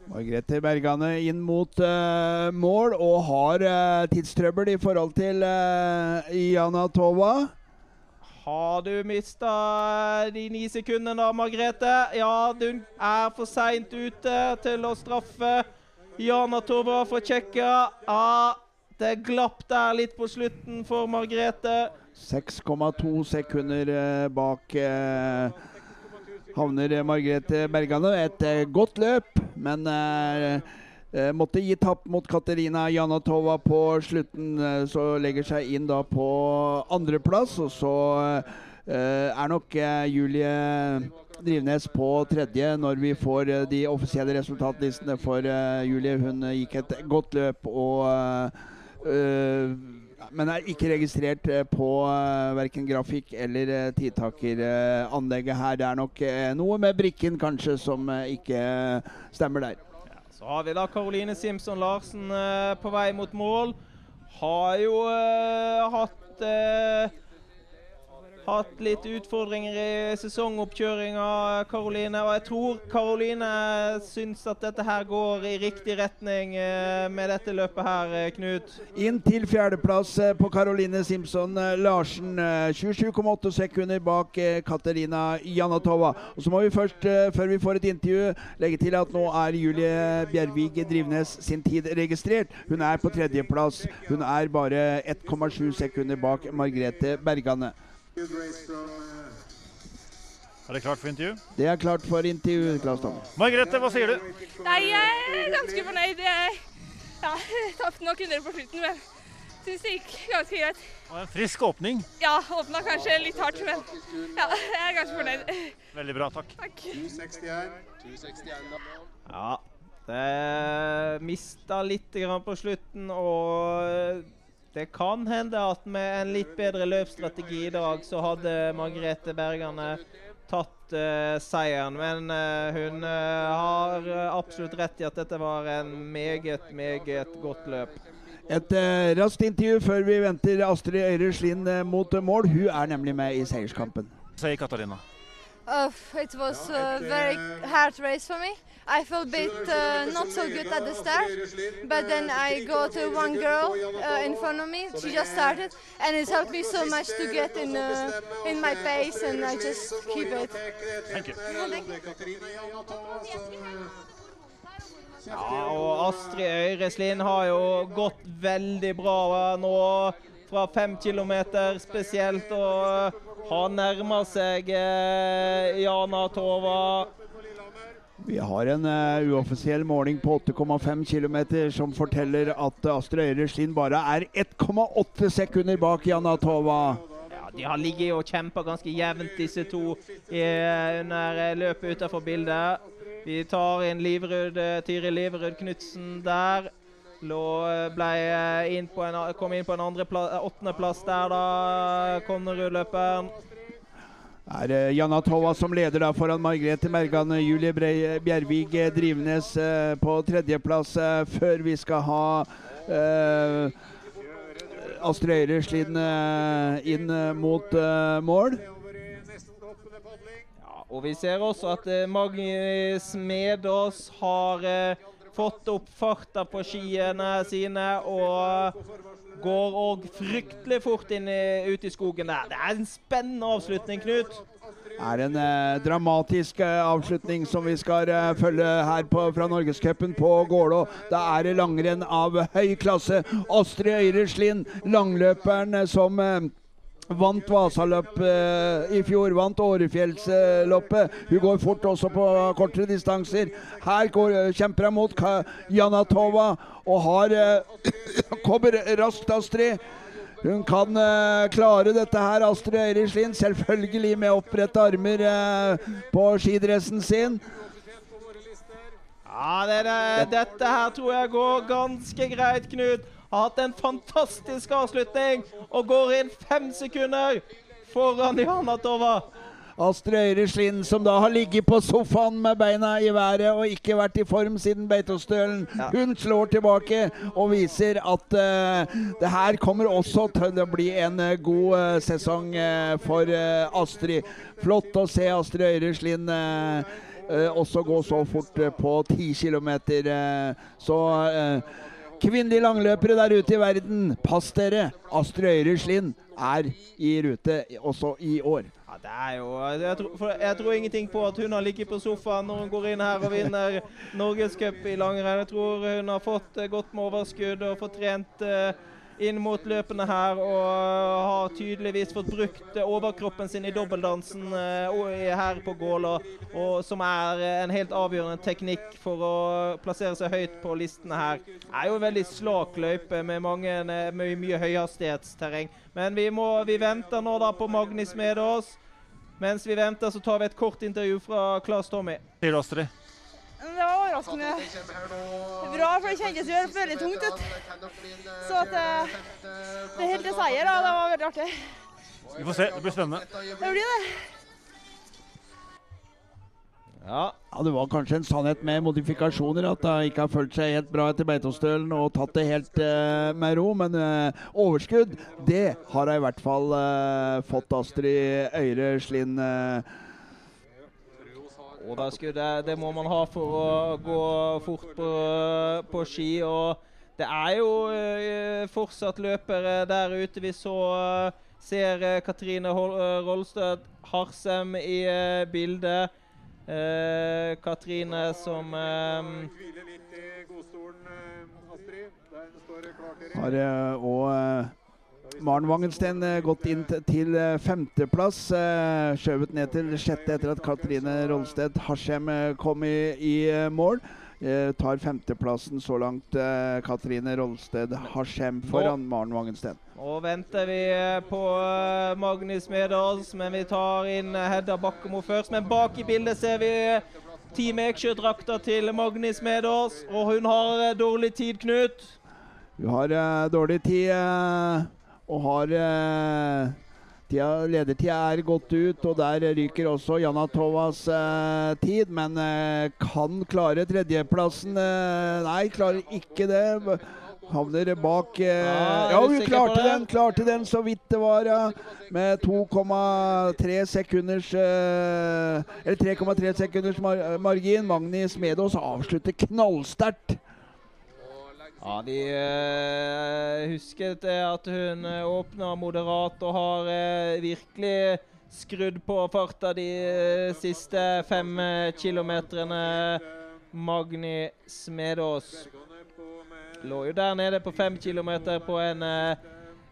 Margrethe 0.07 0.61
Bergane 0.63 1.11
inn 1.23 1.39
mot 1.43 1.79
uh, 1.79 2.49
mål 2.51 2.95
og 2.97 3.21
har 3.27 3.63
uh, 3.63 4.07
tidstrøbbel 4.11 4.73
i 4.73 4.79
forhold 4.79 5.13
til 5.15 5.45
uh, 5.47 6.27
Jana 6.27 6.88
Tova. 6.91 7.34
Har 8.43 8.81
du 8.84 8.91
mista 9.07 9.53
de 10.36 10.49
ni 10.51 10.65
sekundene 10.67 11.15
da, 11.21 11.29
Margrethe? 11.31 11.93
Ja, 12.19 12.51
du 12.51 12.67
er 12.99 13.31
for 13.38 13.47
seint 13.47 13.95
ute 13.95 14.41
til 14.65 14.84
å 14.84 14.91
straffe 14.99 15.61
Jana 16.18 16.61
Tova 16.61 17.05
for 17.05 17.20
Tsjekkia. 17.20 17.89
Ah, 18.07 18.55
det 18.99 19.16
glapp 19.26 19.64
der 19.70 19.95
litt 19.97 20.16
på 20.18 20.28
slutten 20.30 20.84
for 20.86 21.07
Margrethe. 21.09 21.89
6,2 22.14 23.24
sekunder 23.26 23.89
eh, 23.89 24.28
bak 24.30 24.76
eh, 24.78 25.49
havner 26.53 26.93
Margrethe 27.03 27.66
Bergane. 27.74 28.14
Et 28.28 28.45
eh, 28.45 28.61
godt 28.70 29.01
løp, 29.01 29.41
men 29.57 29.88
eh, 29.89 30.59
eh, 31.14 31.32
måtte 31.34 31.64
gi 31.64 31.74
tapp 31.82 32.05
mot 32.05 32.28
Katerina 32.30 32.86
Janatova 32.93 33.57
på 33.57 33.82
slutten. 34.05 34.53
eh, 34.59 34.84
så 34.86 35.16
legger 35.18 35.49
seg 35.49 35.74
inn 35.74 35.89
da 35.89 36.03
på 36.05 36.28
andreplass, 36.93 37.57
og 37.64 37.74
så 37.74 37.95
er 38.84 39.47
nok 39.47 39.72
Julie 40.11 40.49
Drivnes 41.41 41.88
på 41.89 42.07
tredje 42.29 42.75
når 42.77 42.99
vi 43.01 43.13
får 43.17 43.49
eh, 43.49 43.65
de 43.69 43.81
offisielle 43.89 44.36
resultatlistene 44.38 45.17
for 45.21 45.45
eh, 45.45 45.84
Julie. 45.89 46.19
Hun 46.21 46.43
eh, 46.45 46.59
gikk 46.61 46.77
et 46.81 46.95
godt 47.09 47.34
løp 47.38 47.67
og 47.67 48.05
eh, 49.07 49.73
men 50.34 50.49
er 50.49 50.69
ikke 50.71 50.88
registrert 50.93 51.43
på 51.69 51.88
uh, 52.07 52.55
verken 52.55 52.86
grafikk 52.88 53.34
eller 53.36 53.69
uh, 53.69 53.89
tidtakeranlegget 53.93 55.57
her. 55.59 55.75
Det 55.77 55.86
er 55.86 55.97
nok 55.99 56.21
noe 56.55 56.77
med 56.79 56.95
brikken 56.97 57.36
kanskje 57.38 57.75
som 57.77 58.07
ikke 58.23 58.61
stemmer 59.36 59.65
der. 59.67 59.81
Så 60.31 60.47
har 60.47 60.63
vi 60.63 60.77
da 60.77 60.88
Caroline 60.88 61.36
Simpson 61.36 61.84
Larsen 61.84 62.31
på 62.81 62.93
vei 62.95 63.11
mot 63.13 63.36
mål. 63.36 63.75
Har 64.39 64.79
jo 64.81 64.95
hatt 65.97 66.47
Hatt 68.44 68.82
litt 68.84 69.06
utfordringer 69.08 69.76
i 69.80 70.16
sesongoppkjøringa, 70.20 71.64
Karoline. 71.72 72.20
Og 72.26 72.34
jeg 72.36 72.41
tror 72.50 72.80
Karoline 72.91 73.52
syns 74.04 74.41
at 74.52 74.60
dette 74.66 74.84
her 74.84 75.06
går 75.08 75.46
i 75.48 75.54
riktig 75.62 75.96
retning 75.96 76.58
eh, 76.60 77.06
med 77.08 77.32
dette 77.32 77.54
løpet 77.56 77.88
her, 77.88 78.12
eh, 78.20 78.32
Knut. 78.36 78.74
Inn 79.00 79.22
til 79.24 79.48
fjerdeplass 79.48 80.12
eh, 80.20 80.34
på 80.36 80.50
Karoline 80.52 81.06
Simpson 81.08 81.56
Larsen. 81.80 82.34
eh, 82.36 82.74
27,8 82.76 83.54
sekunder 83.62 84.04
bak 84.04 84.36
Katerina 84.68 85.38
Janatova. 85.39 86.12
Og 86.36 86.44
så 86.44 86.52
må 86.52 86.66
vi 86.66 86.74
først, 86.76 87.08
før 87.38 87.48
vi 87.54 87.62
får 87.64 87.80
et 87.80 87.89
intervju, 87.94 88.36
legge 88.60 88.82
til 88.84 89.00
at 89.00 89.16
nå 89.16 89.24
er 89.46 89.60
Julie 89.62 90.28
Bjervig 90.34 90.84
Drivnes 90.89 91.38
sin 91.39 91.64
tid 91.64 91.88
registrert. 91.96 92.52
Hun 92.68 92.84
er 92.84 93.00
på 93.00 93.14
tredjeplass. 93.14 93.86
Hun 94.10 94.20
er 94.20 94.52
bare 94.52 94.86
1,7 95.16 95.72
sekunder 95.80 96.20
bak 96.20 96.52
Margrethe 96.52 97.16
Bergane. 97.24 97.72
Er 98.14 98.22
det 100.74 100.82
klart 100.82 100.97
for 100.97 101.07
intervju? 101.07 101.36
Det 101.57 101.66
er 101.66 101.76
klart 101.76 102.01
for 102.01 102.20
intervju, 102.20 102.80
Klaus 102.80 102.99
Tommer. 103.01 103.22
Margrethe, 103.41 103.80
hva 103.82 103.89
sier 103.89 104.07
du? 104.14 104.18
Nei, 104.68 104.82
jeg 104.91 105.09
er 105.39 105.49
ganske 105.55 105.84
fornøyd. 105.88 106.18
Jeg 106.22 106.49
ja, 107.24 107.32
tapte 107.80 108.03
nok 108.05 108.22
100 108.22 108.43
på 108.45 108.51
slutten, 108.53 108.80
men 108.86 108.95
syns 109.66 109.82
det 109.82 109.91
gikk 109.95 110.11
ganske 110.30 110.55
greit. 110.61 110.78
Og 111.09 111.18
en 111.24 111.32
frisk 111.34 111.57
åpning. 111.66 112.05
Ja, 112.22 112.38
åpna 112.59 112.84
kanskje 112.86 113.18
litt 113.24 113.39
hardt, 113.41 113.57
men 113.66 113.82
ja, 114.38 114.45
jeg 114.61 114.84
er 114.84 114.93
ganske 114.99 115.16
fornøyd. 115.18 115.41
Veldig 115.97 116.16
bra, 116.20 116.28
takk. 116.38 116.49
Takk. 116.61 116.78
261. 116.86 117.74
Ja, 119.34 119.57
det 120.05 121.18
mista 121.26 121.82
litt 121.88 122.11
grann 122.14 122.45
på 122.45 122.53
slutten, 122.61 123.09
og 123.09 124.22
det 124.74 124.88
kan 124.93 125.28
hende 125.28 125.59
at 125.59 125.86
med 125.86 126.21
en 126.21 126.34
litt 126.34 126.55
bedre 126.57 126.86
løpsstrategi 126.89 127.67
i 127.67 127.74
dag, 127.74 128.01
så 128.05 128.21
hadde 128.26 128.53
Margrethe 128.78 129.36
Bergane 129.38 129.97
tatt 130.49 130.95
uh, 130.95 131.38
seieren. 131.41 131.97
Men 131.99 132.34
uh, 132.34 132.74
hun 132.74 133.05
uh, 133.05 133.53
har 133.53 134.09
absolutt 134.34 134.74
rett 134.80 135.03
i 135.03 135.07
at 135.07 135.21
dette 135.21 135.39
var 135.41 135.69
en 135.80 135.93
meget, 136.13 136.71
meget 136.74 137.38
godt 137.41 137.69
løp. 137.69 137.93
Et 138.51 138.74
raskt 139.15 139.45
intervju 139.47 139.80
før 139.86 140.01
vi 140.03 140.17
venter 140.19 140.65
Astrid 140.67 140.99
Øyre 140.99 141.32
Slind 141.32 141.69
mot 141.88 142.11
mål. 142.19 142.49
Hun 142.51 142.67
er 142.67 142.91
nemlig 142.91 143.15
med 143.15 143.38
i 143.39 143.45
seierskampen. 143.47 144.09
Sier 144.36 144.59
Katarina. 144.59 144.97
Uh, 145.65 145.88
it 146.21 146.36
was 146.36 146.69
a 146.69 146.99
very 146.99 147.38
hard 147.63 147.99
race 147.99 148.28
for 148.28 148.36
me. 148.36 148.51
I 148.88 149.03
felt 149.03 149.27
a 149.27 149.31
bit 149.31 149.69
uh, 149.69 150.05
not 150.11 150.27
so 150.29 150.47
good 150.47 150.67
at 150.67 150.86
the 150.86 150.93
start, 150.93 151.31
but 151.86 152.07
then 152.07 152.29
I 152.29 152.63
got 152.65 152.97
uh, 152.97 153.09
one 153.09 153.34
girl 153.36 153.73
uh, 153.73 154.19
in 154.25 154.36
front 154.36 154.59
of 154.59 154.69
me. 154.69 154.89
She 154.99 155.11
just 155.11 155.31
started, 155.31 155.73
and 156.01 156.15
it 156.15 156.29
helped 156.29 156.51
me 156.51 156.63
so 156.63 156.86
much 156.86 157.07
to 157.07 157.31
get 157.31 157.55
in 157.55 157.75
uh, 157.75 158.19
in 158.45 158.59
my 158.59 158.75
pace, 158.75 159.23
and 159.23 159.45
I 159.45 159.55
just 159.55 159.93
keep 160.13 160.27
it. 160.27 160.49
Thank 161.11 161.27
you. 161.27 161.36
Ja, 165.25 165.39
og 165.71 166.07
Astrid 166.09 166.45
Øyreslien 166.45 167.21
har 167.23 167.45
jo 167.47 167.86
gått 167.95 168.25
veldig 168.43 168.89
bra 168.97 169.19
nå 169.55 169.77
fra 170.49 170.65
fem 170.73 170.97
kilometer 170.99 171.79
spesielt, 171.79 172.51
og 172.51 173.15
har 173.47 173.69
nærma 173.71 174.19
seg 174.27 174.67
eh, 174.75 175.79
Jana 175.79 176.27
Tova. 176.36 177.07
Vi 178.16 178.38
har 178.38 178.66
en 178.66 178.86
uh, 178.86 179.34
uoffisiell 179.34 179.84
måling 179.84 180.20
på 180.22 180.39
8,5 180.39 181.05
km 181.05 181.38
som 181.72 181.93
forteller 181.93 182.53
at 182.53 182.86
Astrid 182.86 183.34
Øyre 183.34 183.47
Slinn 183.49 183.74
bare 183.74 183.99
er 184.16 184.28
1,8 184.38 185.30
sekunder 185.30 185.78
bak 185.78 186.05
Janatova. 186.07 186.95
Ja, 187.32 187.49
de 187.57 187.64
har 187.64 187.78
ligget 187.78 188.14
og 188.14 188.24
kjempa 188.26 188.61
ganske 188.64 188.93
jevnt, 188.93 189.34
disse 189.38 189.64
to, 189.64 189.97
i, 190.30 190.43
under 191.01 191.55
løpet 191.55 191.97
utenfor 191.97 192.20
bildet. 192.20 192.78
Vi 193.26 193.43
tar 193.49 193.84
inn 193.88 194.03
Livrud, 194.03 194.59
Tiril 194.86 195.14
Livrud 195.18 195.57
Knutsen 195.59 196.22
der. 196.24 196.70
Lå, 197.24 197.43
inn 198.68 198.89
en, 198.91 199.18
kom 199.39 199.53
inn 199.55 199.66
på 199.66 199.74
en 199.74 199.86
åttendeplass 199.88 201.05
der, 201.07 201.32
da. 201.32 201.43
Konnerud-løperen. 202.28 203.32
Er 204.44 204.91
Janatova 204.91 205.54
som 205.56 205.72
leder 205.72 206.04
da 206.04 206.10
foran 206.12 206.41
Margrethe 206.41 206.89
Mergan. 206.91 207.30
Julie 207.39 207.72
Bjervig 208.20 208.74
Drivnes 208.91 209.56
eh, 209.56 209.96
på 209.96 210.18
tredjeplass 210.28 210.98
eh, 211.00 211.24
før 211.39 211.64
vi 211.64 211.76
skal 211.80 212.02
ha 212.04 212.44
eh, 212.91 213.72
Astrid 215.00 215.48
Øyre 215.48 215.64
Slinn 215.64 215.96
eh, 215.96 216.84
inn 216.91 217.08
mot 217.39 217.72
eh, 217.72 218.20
mål. 218.20 218.60
Ja, 220.60 220.76
og 220.91 221.04
vi 221.08 221.16
ser 221.16 221.39
også 221.39 221.78
at 221.78 221.88
eh, 221.88 222.04
Magnus 222.12 223.14
Medås 223.16 224.10
har 224.20 224.60
fått 225.36 225.69
opp 225.71 225.89
farta 225.97 226.45
på 226.45 226.63
skiene 226.67 227.36
sine 227.49 227.88
og 228.05 228.79
går 229.43 229.77
òg 229.84 230.07
fryktelig 230.15 230.79
fort 230.84 231.11
inn 231.11 231.27
i, 231.27 231.43
ut 231.73 231.84
i 231.84 231.91
skogen 231.91 232.29
der. 232.31 232.49
Det 232.51 232.59
er 232.59 232.75
en 232.77 232.88
spennende 232.88 233.53
avslutning, 233.57 234.01
Knut. 234.03 234.41
Det 234.93 235.01
er 235.01 235.21
en 235.25 235.36
eh, 235.41 235.79
dramatisk 235.84 236.59
eh, 236.61 236.79
avslutning 236.86 237.47
som 237.49 237.65
vi 237.65 237.73
skal 237.81 238.09
eh, 238.13 238.29
følge 238.38 238.67
her 238.86 239.07
på, 239.09 239.23
fra 239.34 239.47
Norgescupen 239.49 240.13
på 240.13 240.31
Gålå. 240.49 240.84
Da 241.09 241.23
er 241.34 241.47
det 241.47 241.55
langrenn 241.57 242.05
av 242.05 242.38
høy 242.53 242.75
klasse. 242.79 243.23
Astrid 243.49 243.97
Øyre 243.97 244.27
Slind, 244.29 244.69
langløperen 244.86 245.81
eh, 245.81 245.89
som 245.89 246.21
eh, 246.21 246.45
Vant 247.10 247.49
Vasaløp 247.49 248.16
eh, 248.24 248.93
i 248.97 249.01
fjor, 249.04 249.34
vant 249.36 249.60
Årefjellsloppet. 249.60 251.18
Hun 251.30 251.41
går 251.43 251.58
fort 251.62 251.86
også 251.86 252.10
på 252.14 252.28
kortere 252.58 252.88
distanser. 252.89 253.51
Her 253.84 254.08
går, 254.14 254.54
kjemper 254.56 254.88
hun 254.88 254.97
mot 255.01 255.26
Janatova 255.70 256.54
og 256.86 257.04
har 257.08 257.36
eh, 257.36 257.91
kommer 258.47 258.80
raskt, 258.99 259.30
Astrid. 259.32 259.84
Hun 260.43 260.64
kan 260.68 260.97
eh, 260.99 261.49
klare 261.51 261.93
dette 261.95 262.20
her, 262.20 262.43
Astrid 262.47 262.80
Øyrislin. 262.80 263.36
Selvfølgelig 263.36 264.18
med 264.20 264.39
opprette 264.39 264.80
armer 264.80 265.24
eh, 265.28 265.91
på 266.12 266.26
skidressen 266.39 267.01
sin. 267.01 267.39
Ja, 269.34 269.64
det, 269.68 269.80
det, 269.88 270.32
dette 270.32 270.72
her 270.76 270.89
tror 270.93 271.14
jeg 271.14 271.30
går 271.34 271.68
ganske 271.68 272.30
greit, 272.36 272.70
Knut 272.70 273.12
har 273.34 273.49
hatt 273.49 273.63
en 273.63 273.73
fantastisk 273.73 274.71
avslutning 274.71 275.41
og 275.69 275.88
går 275.89 276.13
inn 276.19 276.34
fem 276.47 276.69
sekunder 276.75 277.41
foran 277.93 278.38
Janatova. 278.39 279.21
Astrid 279.81 280.13
Øyre 280.13 280.47
Slind, 280.47 280.84
som 280.86 281.01
da 281.03 281.15
har 281.17 281.31
ligget 281.34 281.65
på 281.65 281.79
sofaen 281.81 282.36
med 282.41 282.55
beina 282.55 282.91
i 283.01 283.09
været 283.13 283.47
og 283.51 283.67
ikke 283.67 283.97
vært 283.97 284.19
i 284.21 284.25
form 284.29 284.57
siden 284.61 284.86
Beitostølen. 284.89 285.63
Ja. 285.77 285.88
Hun 285.89 286.15
slår 286.15 286.45
tilbake 286.45 287.07
og 287.36 287.51
viser 287.51 287.97
at 287.97 288.36
uh, 288.38 288.99
det 289.21 289.29
her 289.29 289.57
kommer 289.57 289.89
også 289.89 290.27
til 290.36 290.61
å 290.61 290.67
bli 290.69 290.91
en 290.93 291.17
uh, 291.19 291.34
god 291.41 291.73
uh, 291.73 291.97
sesong 292.05 292.53
for 293.01 293.34
Astrid. 293.81 294.29
Flott 294.61 294.93
å 294.93 295.07
se 295.09 295.25
Astrid 295.34 295.65
Øyre 295.65 295.93
Slind 295.97 296.29
også 297.34 297.81
gå 297.88 298.01
så 298.03 298.19
fort 298.27 298.59
på 298.77 298.93
10 299.09 299.34
km. 299.34 299.69
så 300.77 300.99
Kvinnelige 302.24 302.63
langløpere 302.63 303.15
der 303.19 303.34
ute 303.36 303.53
i 303.53 303.57
verden, 303.59 304.03
pass 304.24 304.53
dere! 304.55 304.91
Astrid 305.11 305.49
Øyre 305.67 305.78
Slind 305.78 306.13
er 306.39 306.69
i 306.97 307.09
rute 307.26 307.57
også 307.84 308.13
i 308.19 308.38
år. 308.41 308.63
Ja, 308.88 308.95
det 309.01 309.11
er 309.11 309.34
jo, 309.38 309.47
jeg 309.82 309.97
tror, 309.97 310.32
jeg 310.41 310.57
tror, 310.57 310.71
ingenting 310.71 311.09
på 311.11 311.26
at 311.28 311.38
hun 311.38 311.51
har 311.51 311.61
ligget 311.61 311.88
på 311.89 311.99
sofaen 311.99 312.47
når 312.47 312.61
hun 312.61 312.71
går 312.71 312.88
inn 312.93 313.03
her 313.03 313.26
og 313.28 313.32
vinner 313.34 313.80
Norgescup 314.15 314.88
i 314.88 314.95
langrenn. 314.95 315.41
Jeg 315.43 315.49
tror 315.51 315.84
hun 315.84 316.13
har 316.13 316.24
fått 316.24 316.63
godt 316.71 316.95
med 316.95 317.03
overskudd 317.09 317.67
og 317.67 317.78
fått 317.84 317.99
trent 317.99 318.47
uh, 318.47 318.71
inn 319.22 319.39
mot 319.41 319.66
løpene 319.68 320.05
her 320.09 320.39
og 320.41 320.64
har 320.64 321.53
tydeligvis 321.57 322.14
fått 322.16 322.32
brukt 322.34 322.78
overkroppen 322.84 323.49
sin 323.51 323.66
i 323.66 323.74
dobbeltdansen 323.76 324.47
uh, 324.53 325.11
her 325.38 325.61
på 325.66 325.76
Gål, 325.80 326.07
og 326.53 326.80
som 326.86 327.01
er 327.05 327.41
en 327.64 327.74
helt 327.74 327.93
avgjørende 327.95 328.41
teknikk 328.43 328.97
for 329.03 329.26
å 329.26 329.34
plassere 329.84 330.16
seg 330.20 330.34
høyt 330.34 330.59
på 330.64 330.78
listene 330.80 331.20
her. 331.20 331.43
Det 331.45 331.72
er 331.72 331.89
jo 331.89 331.97
en 331.97 332.05
veldig 332.07 332.26
slak 332.30 332.80
løype 332.80 333.24
med, 333.26 333.43
mange, 333.43 333.76
med 333.86 334.39
mye 334.41 334.61
høyhastighetsterreng. 334.61 335.72
Men 335.93 336.18
vi, 336.18 336.30
må, 336.34 336.47
vi 336.68 336.80
venter 336.82 337.22
nå 337.22 337.38
da 337.41 337.53
på 337.55 337.70
Magnus 337.72 338.16
med 338.18 338.41
oss. 338.41 338.76
Mens 339.41 339.68
vi 339.68 339.76
venter, 339.76 340.09
så 340.14 340.20
tar 340.24 340.39
vi 340.39 340.45
et 340.45 340.55
kort 340.55 340.84
intervju 340.86 341.20
fra 341.26 341.59
Claes 341.66 341.89
Tommy. 341.91 342.20
Astrid? 343.64 343.76
Det 343.76 343.84
var 343.84 343.95
overraskende 344.01 344.51
bra, 345.78 345.99
for 345.99 346.07
det 346.09 346.18
kjentes 346.20 346.47
jo 346.51 346.59
veldig 346.80 346.97
tungt 346.99 347.24
ut. 347.24 347.39
Så 348.47 348.59
at 348.59 348.70
det, 348.74 348.89
det 349.97 350.11
helt 350.11 350.28
til 350.28 350.36
seier, 350.36 350.68
da. 350.68 350.76
Det 350.84 350.91
var 350.97 351.09
veldig 351.16 351.28
artig. 351.32 351.49
Vi 352.38 352.43
får 352.43 352.53
se. 352.59 352.70
Det 352.76 352.82
blir 352.82 352.91
spennende. 352.91 353.20
Det 353.32 353.72
blir 353.72 353.91
det. 353.93 354.03
Ja. 357.07 357.24
ja. 357.51 357.64
Det 357.64 357.74
var 357.76 357.88
kanskje 357.91 358.16
en 358.20 358.28
sannhet 358.28 358.64
med 358.64 358.84
modifikasjoner. 358.84 359.72
At 359.72 359.84
hun 359.88 360.09
ikke 360.09 360.26
har 360.26 360.32
følt 360.36 360.55
seg 360.55 360.78
helt 360.78 360.91
bra 360.91 361.09
etter 361.11 361.28
Beitostølen 361.28 361.91
og 361.95 362.14
tatt 362.16 362.36
det 362.36 362.47
helt 362.49 362.80
uh, 362.80 363.32
med 363.38 363.57
ro. 363.59 363.74
Men 363.78 363.95
uh, 363.95 364.45
overskudd, 364.53 365.16
det 365.47 365.76
har 365.93 366.07
hun 366.07 366.16
i 366.16 366.24
hvert 366.28 366.43
fall 366.43 366.72
uh, 366.74 367.43
fått 367.47 367.76
Astrid 367.80 368.55
Øyre 368.59 368.95
Slind. 369.03 369.39
Overskudd, 371.84 372.36
det, 372.38 372.65
det, 372.67 372.77
må 372.79 372.91
man 372.95 373.09
ha 373.11 373.21
for 373.27 373.55
å 373.59 373.69
gå 373.99 374.23
fort 374.65 374.89
på, 374.95 375.11
på 375.91 376.03
ski. 376.07 376.31
og 376.47 376.79
det 377.19 377.27
er 377.27 377.57
jo 377.59 377.69
fortsatt 378.73 379.19
løpere 379.21 379.84
der 379.86 380.15
ute. 380.15 380.41
Vi 380.41 380.53
så 380.55 380.77
ser 381.61 382.21
Katrine 382.25 382.71
Rolstød 382.73 383.84
Harsem 384.09 384.75
i 384.79 385.03
bildet. 385.51 386.15
Eh, 386.67 387.57
Katrine 387.59 388.34
som 388.34 388.73
eh, 388.73 389.23
Har 393.36 393.51
òg 393.99 394.29
eh, 394.31 394.82
Maren 395.41 395.67
Wangensten 395.69 396.23
eh, 396.23 396.41
gått 396.43 396.65
inn 396.69 396.84
til 396.86 397.38
eh, 397.38 397.55
femteplass. 397.61 398.45
Skjøvet 399.21 399.53
ned 399.55 399.71
til 399.73 399.93
sjette 399.97 400.36
etter 400.36 400.53
at 400.53 400.61
Katrine 400.65 401.15
Rolstedt 401.31 401.79
Hashem 401.88 402.29
kom 402.61 402.84
i, 402.88 402.97
i 403.17 403.36
mål. 403.71 404.01
Tar 404.43 404.97
femteplassen 404.99 405.79
så 405.79 405.95
langt, 406.01 406.36
Katrine 406.84 407.38
Rolsted 407.39 407.93
Hashem 408.11 408.59
foran 408.67 409.05
Maren 409.07 409.31
Wangensten. 409.31 409.79
Nå 410.03 410.19
venter 410.19 410.65
vi 410.65 410.79
eh, 410.91 411.19
på 411.29 411.39
eh, 411.63 412.17
Magnus 412.19 412.69
Medals, 412.69 413.29
men 413.34 413.53
vi 413.53 413.61
tar 413.63 414.07
inn 414.11 414.34
eh, 414.36 414.49
Hedda 414.51 414.75
Bakkemo 414.77 415.21
først. 415.23 415.51
Men 415.53 415.63
bak 415.69 415.95
i 415.95 416.03
bildet 416.03 416.41
ser 416.41 416.57
vi 416.59 416.71
Team 417.55 417.79
Eksjø-drakta 417.79 418.57
til 418.65 418.91
Magnus 418.91 419.39
Medals, 419.41 420.01
og 420.09 420.34
hun 420.34 420.49
har 420.49 420.97
dårlig 420.99 421.31
tid, 421.38 421.61
Knut. 421.61 422.03
Hun 422.81 422.89
har 422.89 423.47
dårlig 423.53 423.80
tid 423.85 424.11
og 425.28 425.41
har 425.48 425.74
eh, 425.80 426.72
tida, 427.32 427.50
Ledertida 427.72 428.20
er 428.34 428.44
gått 428.45 428.74
ut, 428.74 429.06
og 429.10 429.18
der 429.18 429.48
ryker 429.58 429.90
også 429.94 430.20
Janatovas 430.24 431.06
eh, 431.08 431.74
tid. 431.84 432.12
Men 432.14 432.40
kan 433.02 433.44
klare 433.50 433.88
tredjeplassen. 433.90 434.76
nei, 434.76 435.68
klarer 435.74 436.04
ikke 436.22 436.50
det. 436.50 436.64
Havner 437.52 437.95
bak 437.95 438.40
eh, 438.40 438.48
Ja, 438.48 439.12
ja 439.12 439.20
hun 439.22 439.41
klarte 439.45 439.82
den, 439.84 440.06
klarte 440.06 440.45
den 440.48 440.66
så 440.66 440.82
vidt 440.82 441.02
det 441.12 441.20
var, 441.20 441.45
ja. 441.45 441.72
Med 442.14 442.41
2,3 442.45 443.84
sekunders 443.90 444.54
eh, 444.54 445.64
Eller 445.84 446.00
3,3 446.00 446.54
sekunders 446.58 447.02
mar 447.04 447.38
margin. 447.38 447.86
Magni 447.86 448.28
Smedås 448.30 448.76
avslutter 448.76 449.36
knallsterkt. 449.45 450.38
Ja, 451.85 452.01
de 452.01 452.15
eh, 452.31 453.69
husket 453.73 454.23
at 454.23 454.68
hun 454.72 455.05
eh, 455.05 455.26
åpna 455.27 455.73
moderat 455.76 456.39
og 456.39 456.53
har 456.55 456.85
eh, 456.88 457.41
virkelig 457.43 458.19
skrudd 458.55 459.01
på 459.03 459.18
farta 459.34 459.73
de 459.76 459.88
eh, 459.99 460.53
siste 460.55 461.01
fem 461.27 461.60
kilometerne. 461.99 463.19
Magni 463.76 464.47
Smedås 464.69 465.65
lå 466.88 466.99
jo 467.10 467.15
der 467.18 467.35
nede 467.35 467.60
på 467.60 467.73
fem 467.76 467.97
kilometer 467.99 468.61
på 468.64 468.77
en 468.80 469.03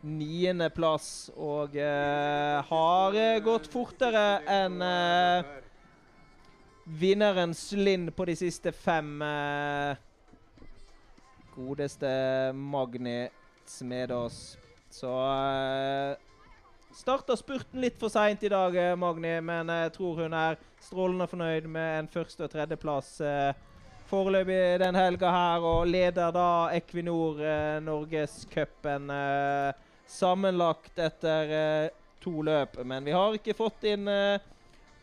niendeplass. 0.01 1.31
Og 1.35 1.75
har 1.75 3.17
gått 3.43 3.67
fortere 3.73 4.23
enn 4.47 4.77
vinnerens 6.85 7.65
Linn 7.75 8.07
på 8.15 8.29
de 8.31 8.37
siste 8.39 8.71
fem. 8.71 9.11
Eh, 9.25 9.99
godeste 11.55 12.11
Magni 12.53 13.29
Smedås. 13.65 14.57
Så 14.91 15.11
uh, 15.11 16.15
starta 16.95 17.37
spurten 17.39 17.81
litt 17.81 17.99
for 17.99 18.11
seint 18.11 18.43
i 18.43 18.51
dag, 18.51 18.75
eh, 18.75 18.95
Magni, 18.99 19.37
men 19.41 19.69
jeg 19.71 19.93
tror 19.95 20.23
hun 20.23 20.33
er 20.35 20.59
strålende 20.83 21.27
fornøyd 21.31 21.67
med 21.71 21.99
en 21.99 22.09
første- 22.11 22.43
og 22.45 22.51
tredjeplass 22.51 23.13
eh, 23.23 23.53
foreløpig 24.11 24.79
den 24.81 24.97
helga 24.99 25.31
her, 25.31 25.63
og 25.63 25.87
leder 25.87 26.33
da 26.35 26.49
Equinor 26.75 27.39
eh, 27.39 27.79
Norgescupen 27.85 29.09
eh, 29.15 29.71
sammenlagt 30.11 30.99
etter 30.99 31.55
eh, 31.55 31.89
to 32.21 32.41
løp. 32.43 32.81
Men 32.85 33.07
vi 33.07 33.15
har 33.15 33.37
ikke 33.37 33.55
fått 33.57 33.87
inn 33.87 34.07
eh, 34.11 34.50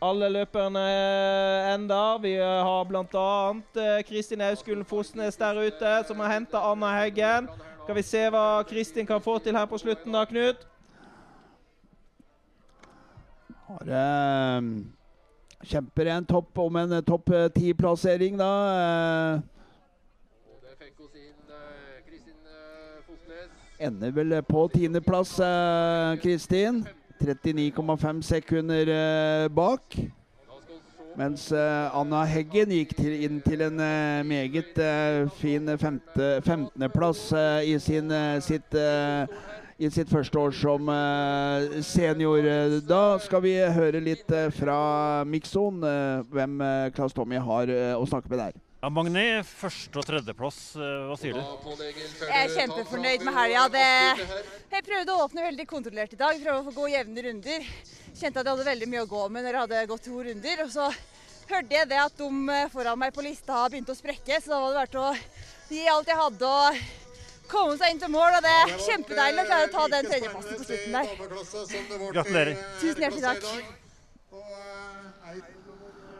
alle 0.02 0.28
løperne 0.28 0.78
ender. 0.78 1.74
enda. 1.74 2.18
Vi 2.18 2.34
eh, 2.34 2.64
har 2.64 2.84
bl.a. 2.84 3.54
Eh, 3.76 4.04
Kristin 4.08 4.40
Auskulen 4.40 4.84
Fosnes 4.84 5.36
der 5.36 5.66
ute, 5.66 6.04
som 6.06 6.20
har 6.20 6.32
henta 6.32 6.58
Anna 6.58 6.92
Heggen. 7.00 7.48
Skal 7.84 7.94
vi 7.96 8.02
se 8.02 8.28
hva 8.30 8.62
Kristin 8.68 9.06
kan 9.06 9.20
få 9.20 9.38
til 9.38 9.56
her 9.56 9.66
på 9.66 9.78
slutten, 9.78 10.12
da, 10.12 10.24
Knut? 10.24 10.66
Har 13.68 13.92
eh, 14.00 14.62
kjemper 15.64 16.12
en 16.16 16.26
topp 16.26 16.58
om 16.58 16.76
en 16.76 16.98
topp 17.04 17.30
eh, 17.30 17.48
ti-plassering, 17.54 18.38
da. 18.38 18.50
eh. 18.74 19.40
Ender 23.78 24.10
vel 24.10 24.42
på 24.42 24.68
tiendeplass, 24.74 25.38
eh, 25.40 26.16
Kristin. 26.22 26.82
39,5 27.20 28.22
sekunder 28.22 28.88
eh, 28.88 29.48
bak. 29.48 29.96
Mens 31.18 31.48
eh, 31.52 31.96
Anna 31.98 32.22
Heggen 32.28 32.70
gikk 32.70 32.94
til, 32.96 33.14
inn 33.26 33.40
til 33.42 33.64
en 33.66 33.80
eh, 33.82 34.22
meget 34.26 34.78
fin 35.40 35.68
15.-plass 35.68 37.24
i 37.66 37.78
sin, 37.82 38.12
sitt 38.44 38.78
i 39.78 39.86
sitt 39.94 40.10
første 40.10 40.38
år 40.38 40.54
som 40.58 40.88
senior. 41.86 42.46
Da 42.82 43.02
skal 43.22 43.42
vi 43.44 43.54
høre 43.62 44.02
litt 44.02 44.32
fra 44.58 44.78
Mikson 45.22 45.78
hvem 46.32 46.58
Klaus 46.96 47.14
Tommy 47.14 47.38
har 47.38 47.70
å 47.94 48.06
snakke 48.10 48.30
med 48.32 48.42
der. 48.42 48.67
Ja, 48.80 48.88
Magni, 48.94 49.42
første- 49.42 49.98
og 49.98 50.04
tredjeplass. 50.06 50.76
eh, 50.76 51.08
Hva 51.08 51.16
sier 51.18 51.32
du? 51.34 51.40
Jeg 51.40 52.44
er 52.44 52.48
kjempefornøyd 52.54 53.24
med 53.24 53.34
helga. 53.34 54.16
Jeg 54.70 54.84
prøvde 54.86 55.08
å 55.16 55.24
åpne 55.26 55.42
veldig 55.50 55.66
kontrollert 55.66 56.12
i 56.12 56.16
dag. 56.16 56.38
Prøvde 56.38 56.60
å 56.62 56.64
få 56.68 56.74
gå 56.76 56.86
jevne 56.92 57.24
runder. 57.26 57.60
Kjente 58.14 58.36
at 58.38 58.44
jeg 58.46 58.54
hadde 58.54 58.64
veldig 58.70 58.88
mye 58.88 59.02
å 59.02 59.08
gå 59.08 59.30
med 59.30 59.44
når 59.44 59.52
jeg 59.52 59.60
hadde 59.64 59.86
gått 59.88 60.04
to 60.04 60.22
runder. 60.22 60.62
Og 60.62 60.70
så 60.70 60.94
hørte 61.50 61.70
jeg 61.74 61.88
det 61.88 61.98
at 61.98 62.16
de 62.16 62.28
eh, 62.50 62.68
foran 62.68 62.98
meg 62.98 63.12
på 63.14 63.22
lista 63.22 63.68
begynte 63.68 63.90
å 63.90 63.98
sprekke, 63.98 64.38
så 64.42 64.46
da 64.48 64.60
var 64.60 64.70
det 64.70 64.80
verdt 64.80 64.94
å 65.02 65.18
gi 65.74 65.88
alt 65.88 66.06
jeg 66.06 66.16
hadde 66.16 66.42
og 66.46 66.76
komme 67.48 67.76
seg 67.78 67.90
inn 67.90 67.98
til 67.98 68.08
mål. 68.14 68.30
Og 68.38 68.42
det 68.46 68.54
er 68.62 68.78
kjempedeilig 68.78 69.42
å 69.42 69.46
klare 69.50 69.66
å 69.66 69.72
ta 69.74 69.88
den 69.88 70.06
tredjeplassen 70.06 70.54
på 70.54 70.64
slutten 70.70 70.92
der. 70.92 71.06
Gratulerer. 72.14 72.54
Tusen 72.78 73.02
hjertelig 73.02 73.26
takk. 73.26 73.42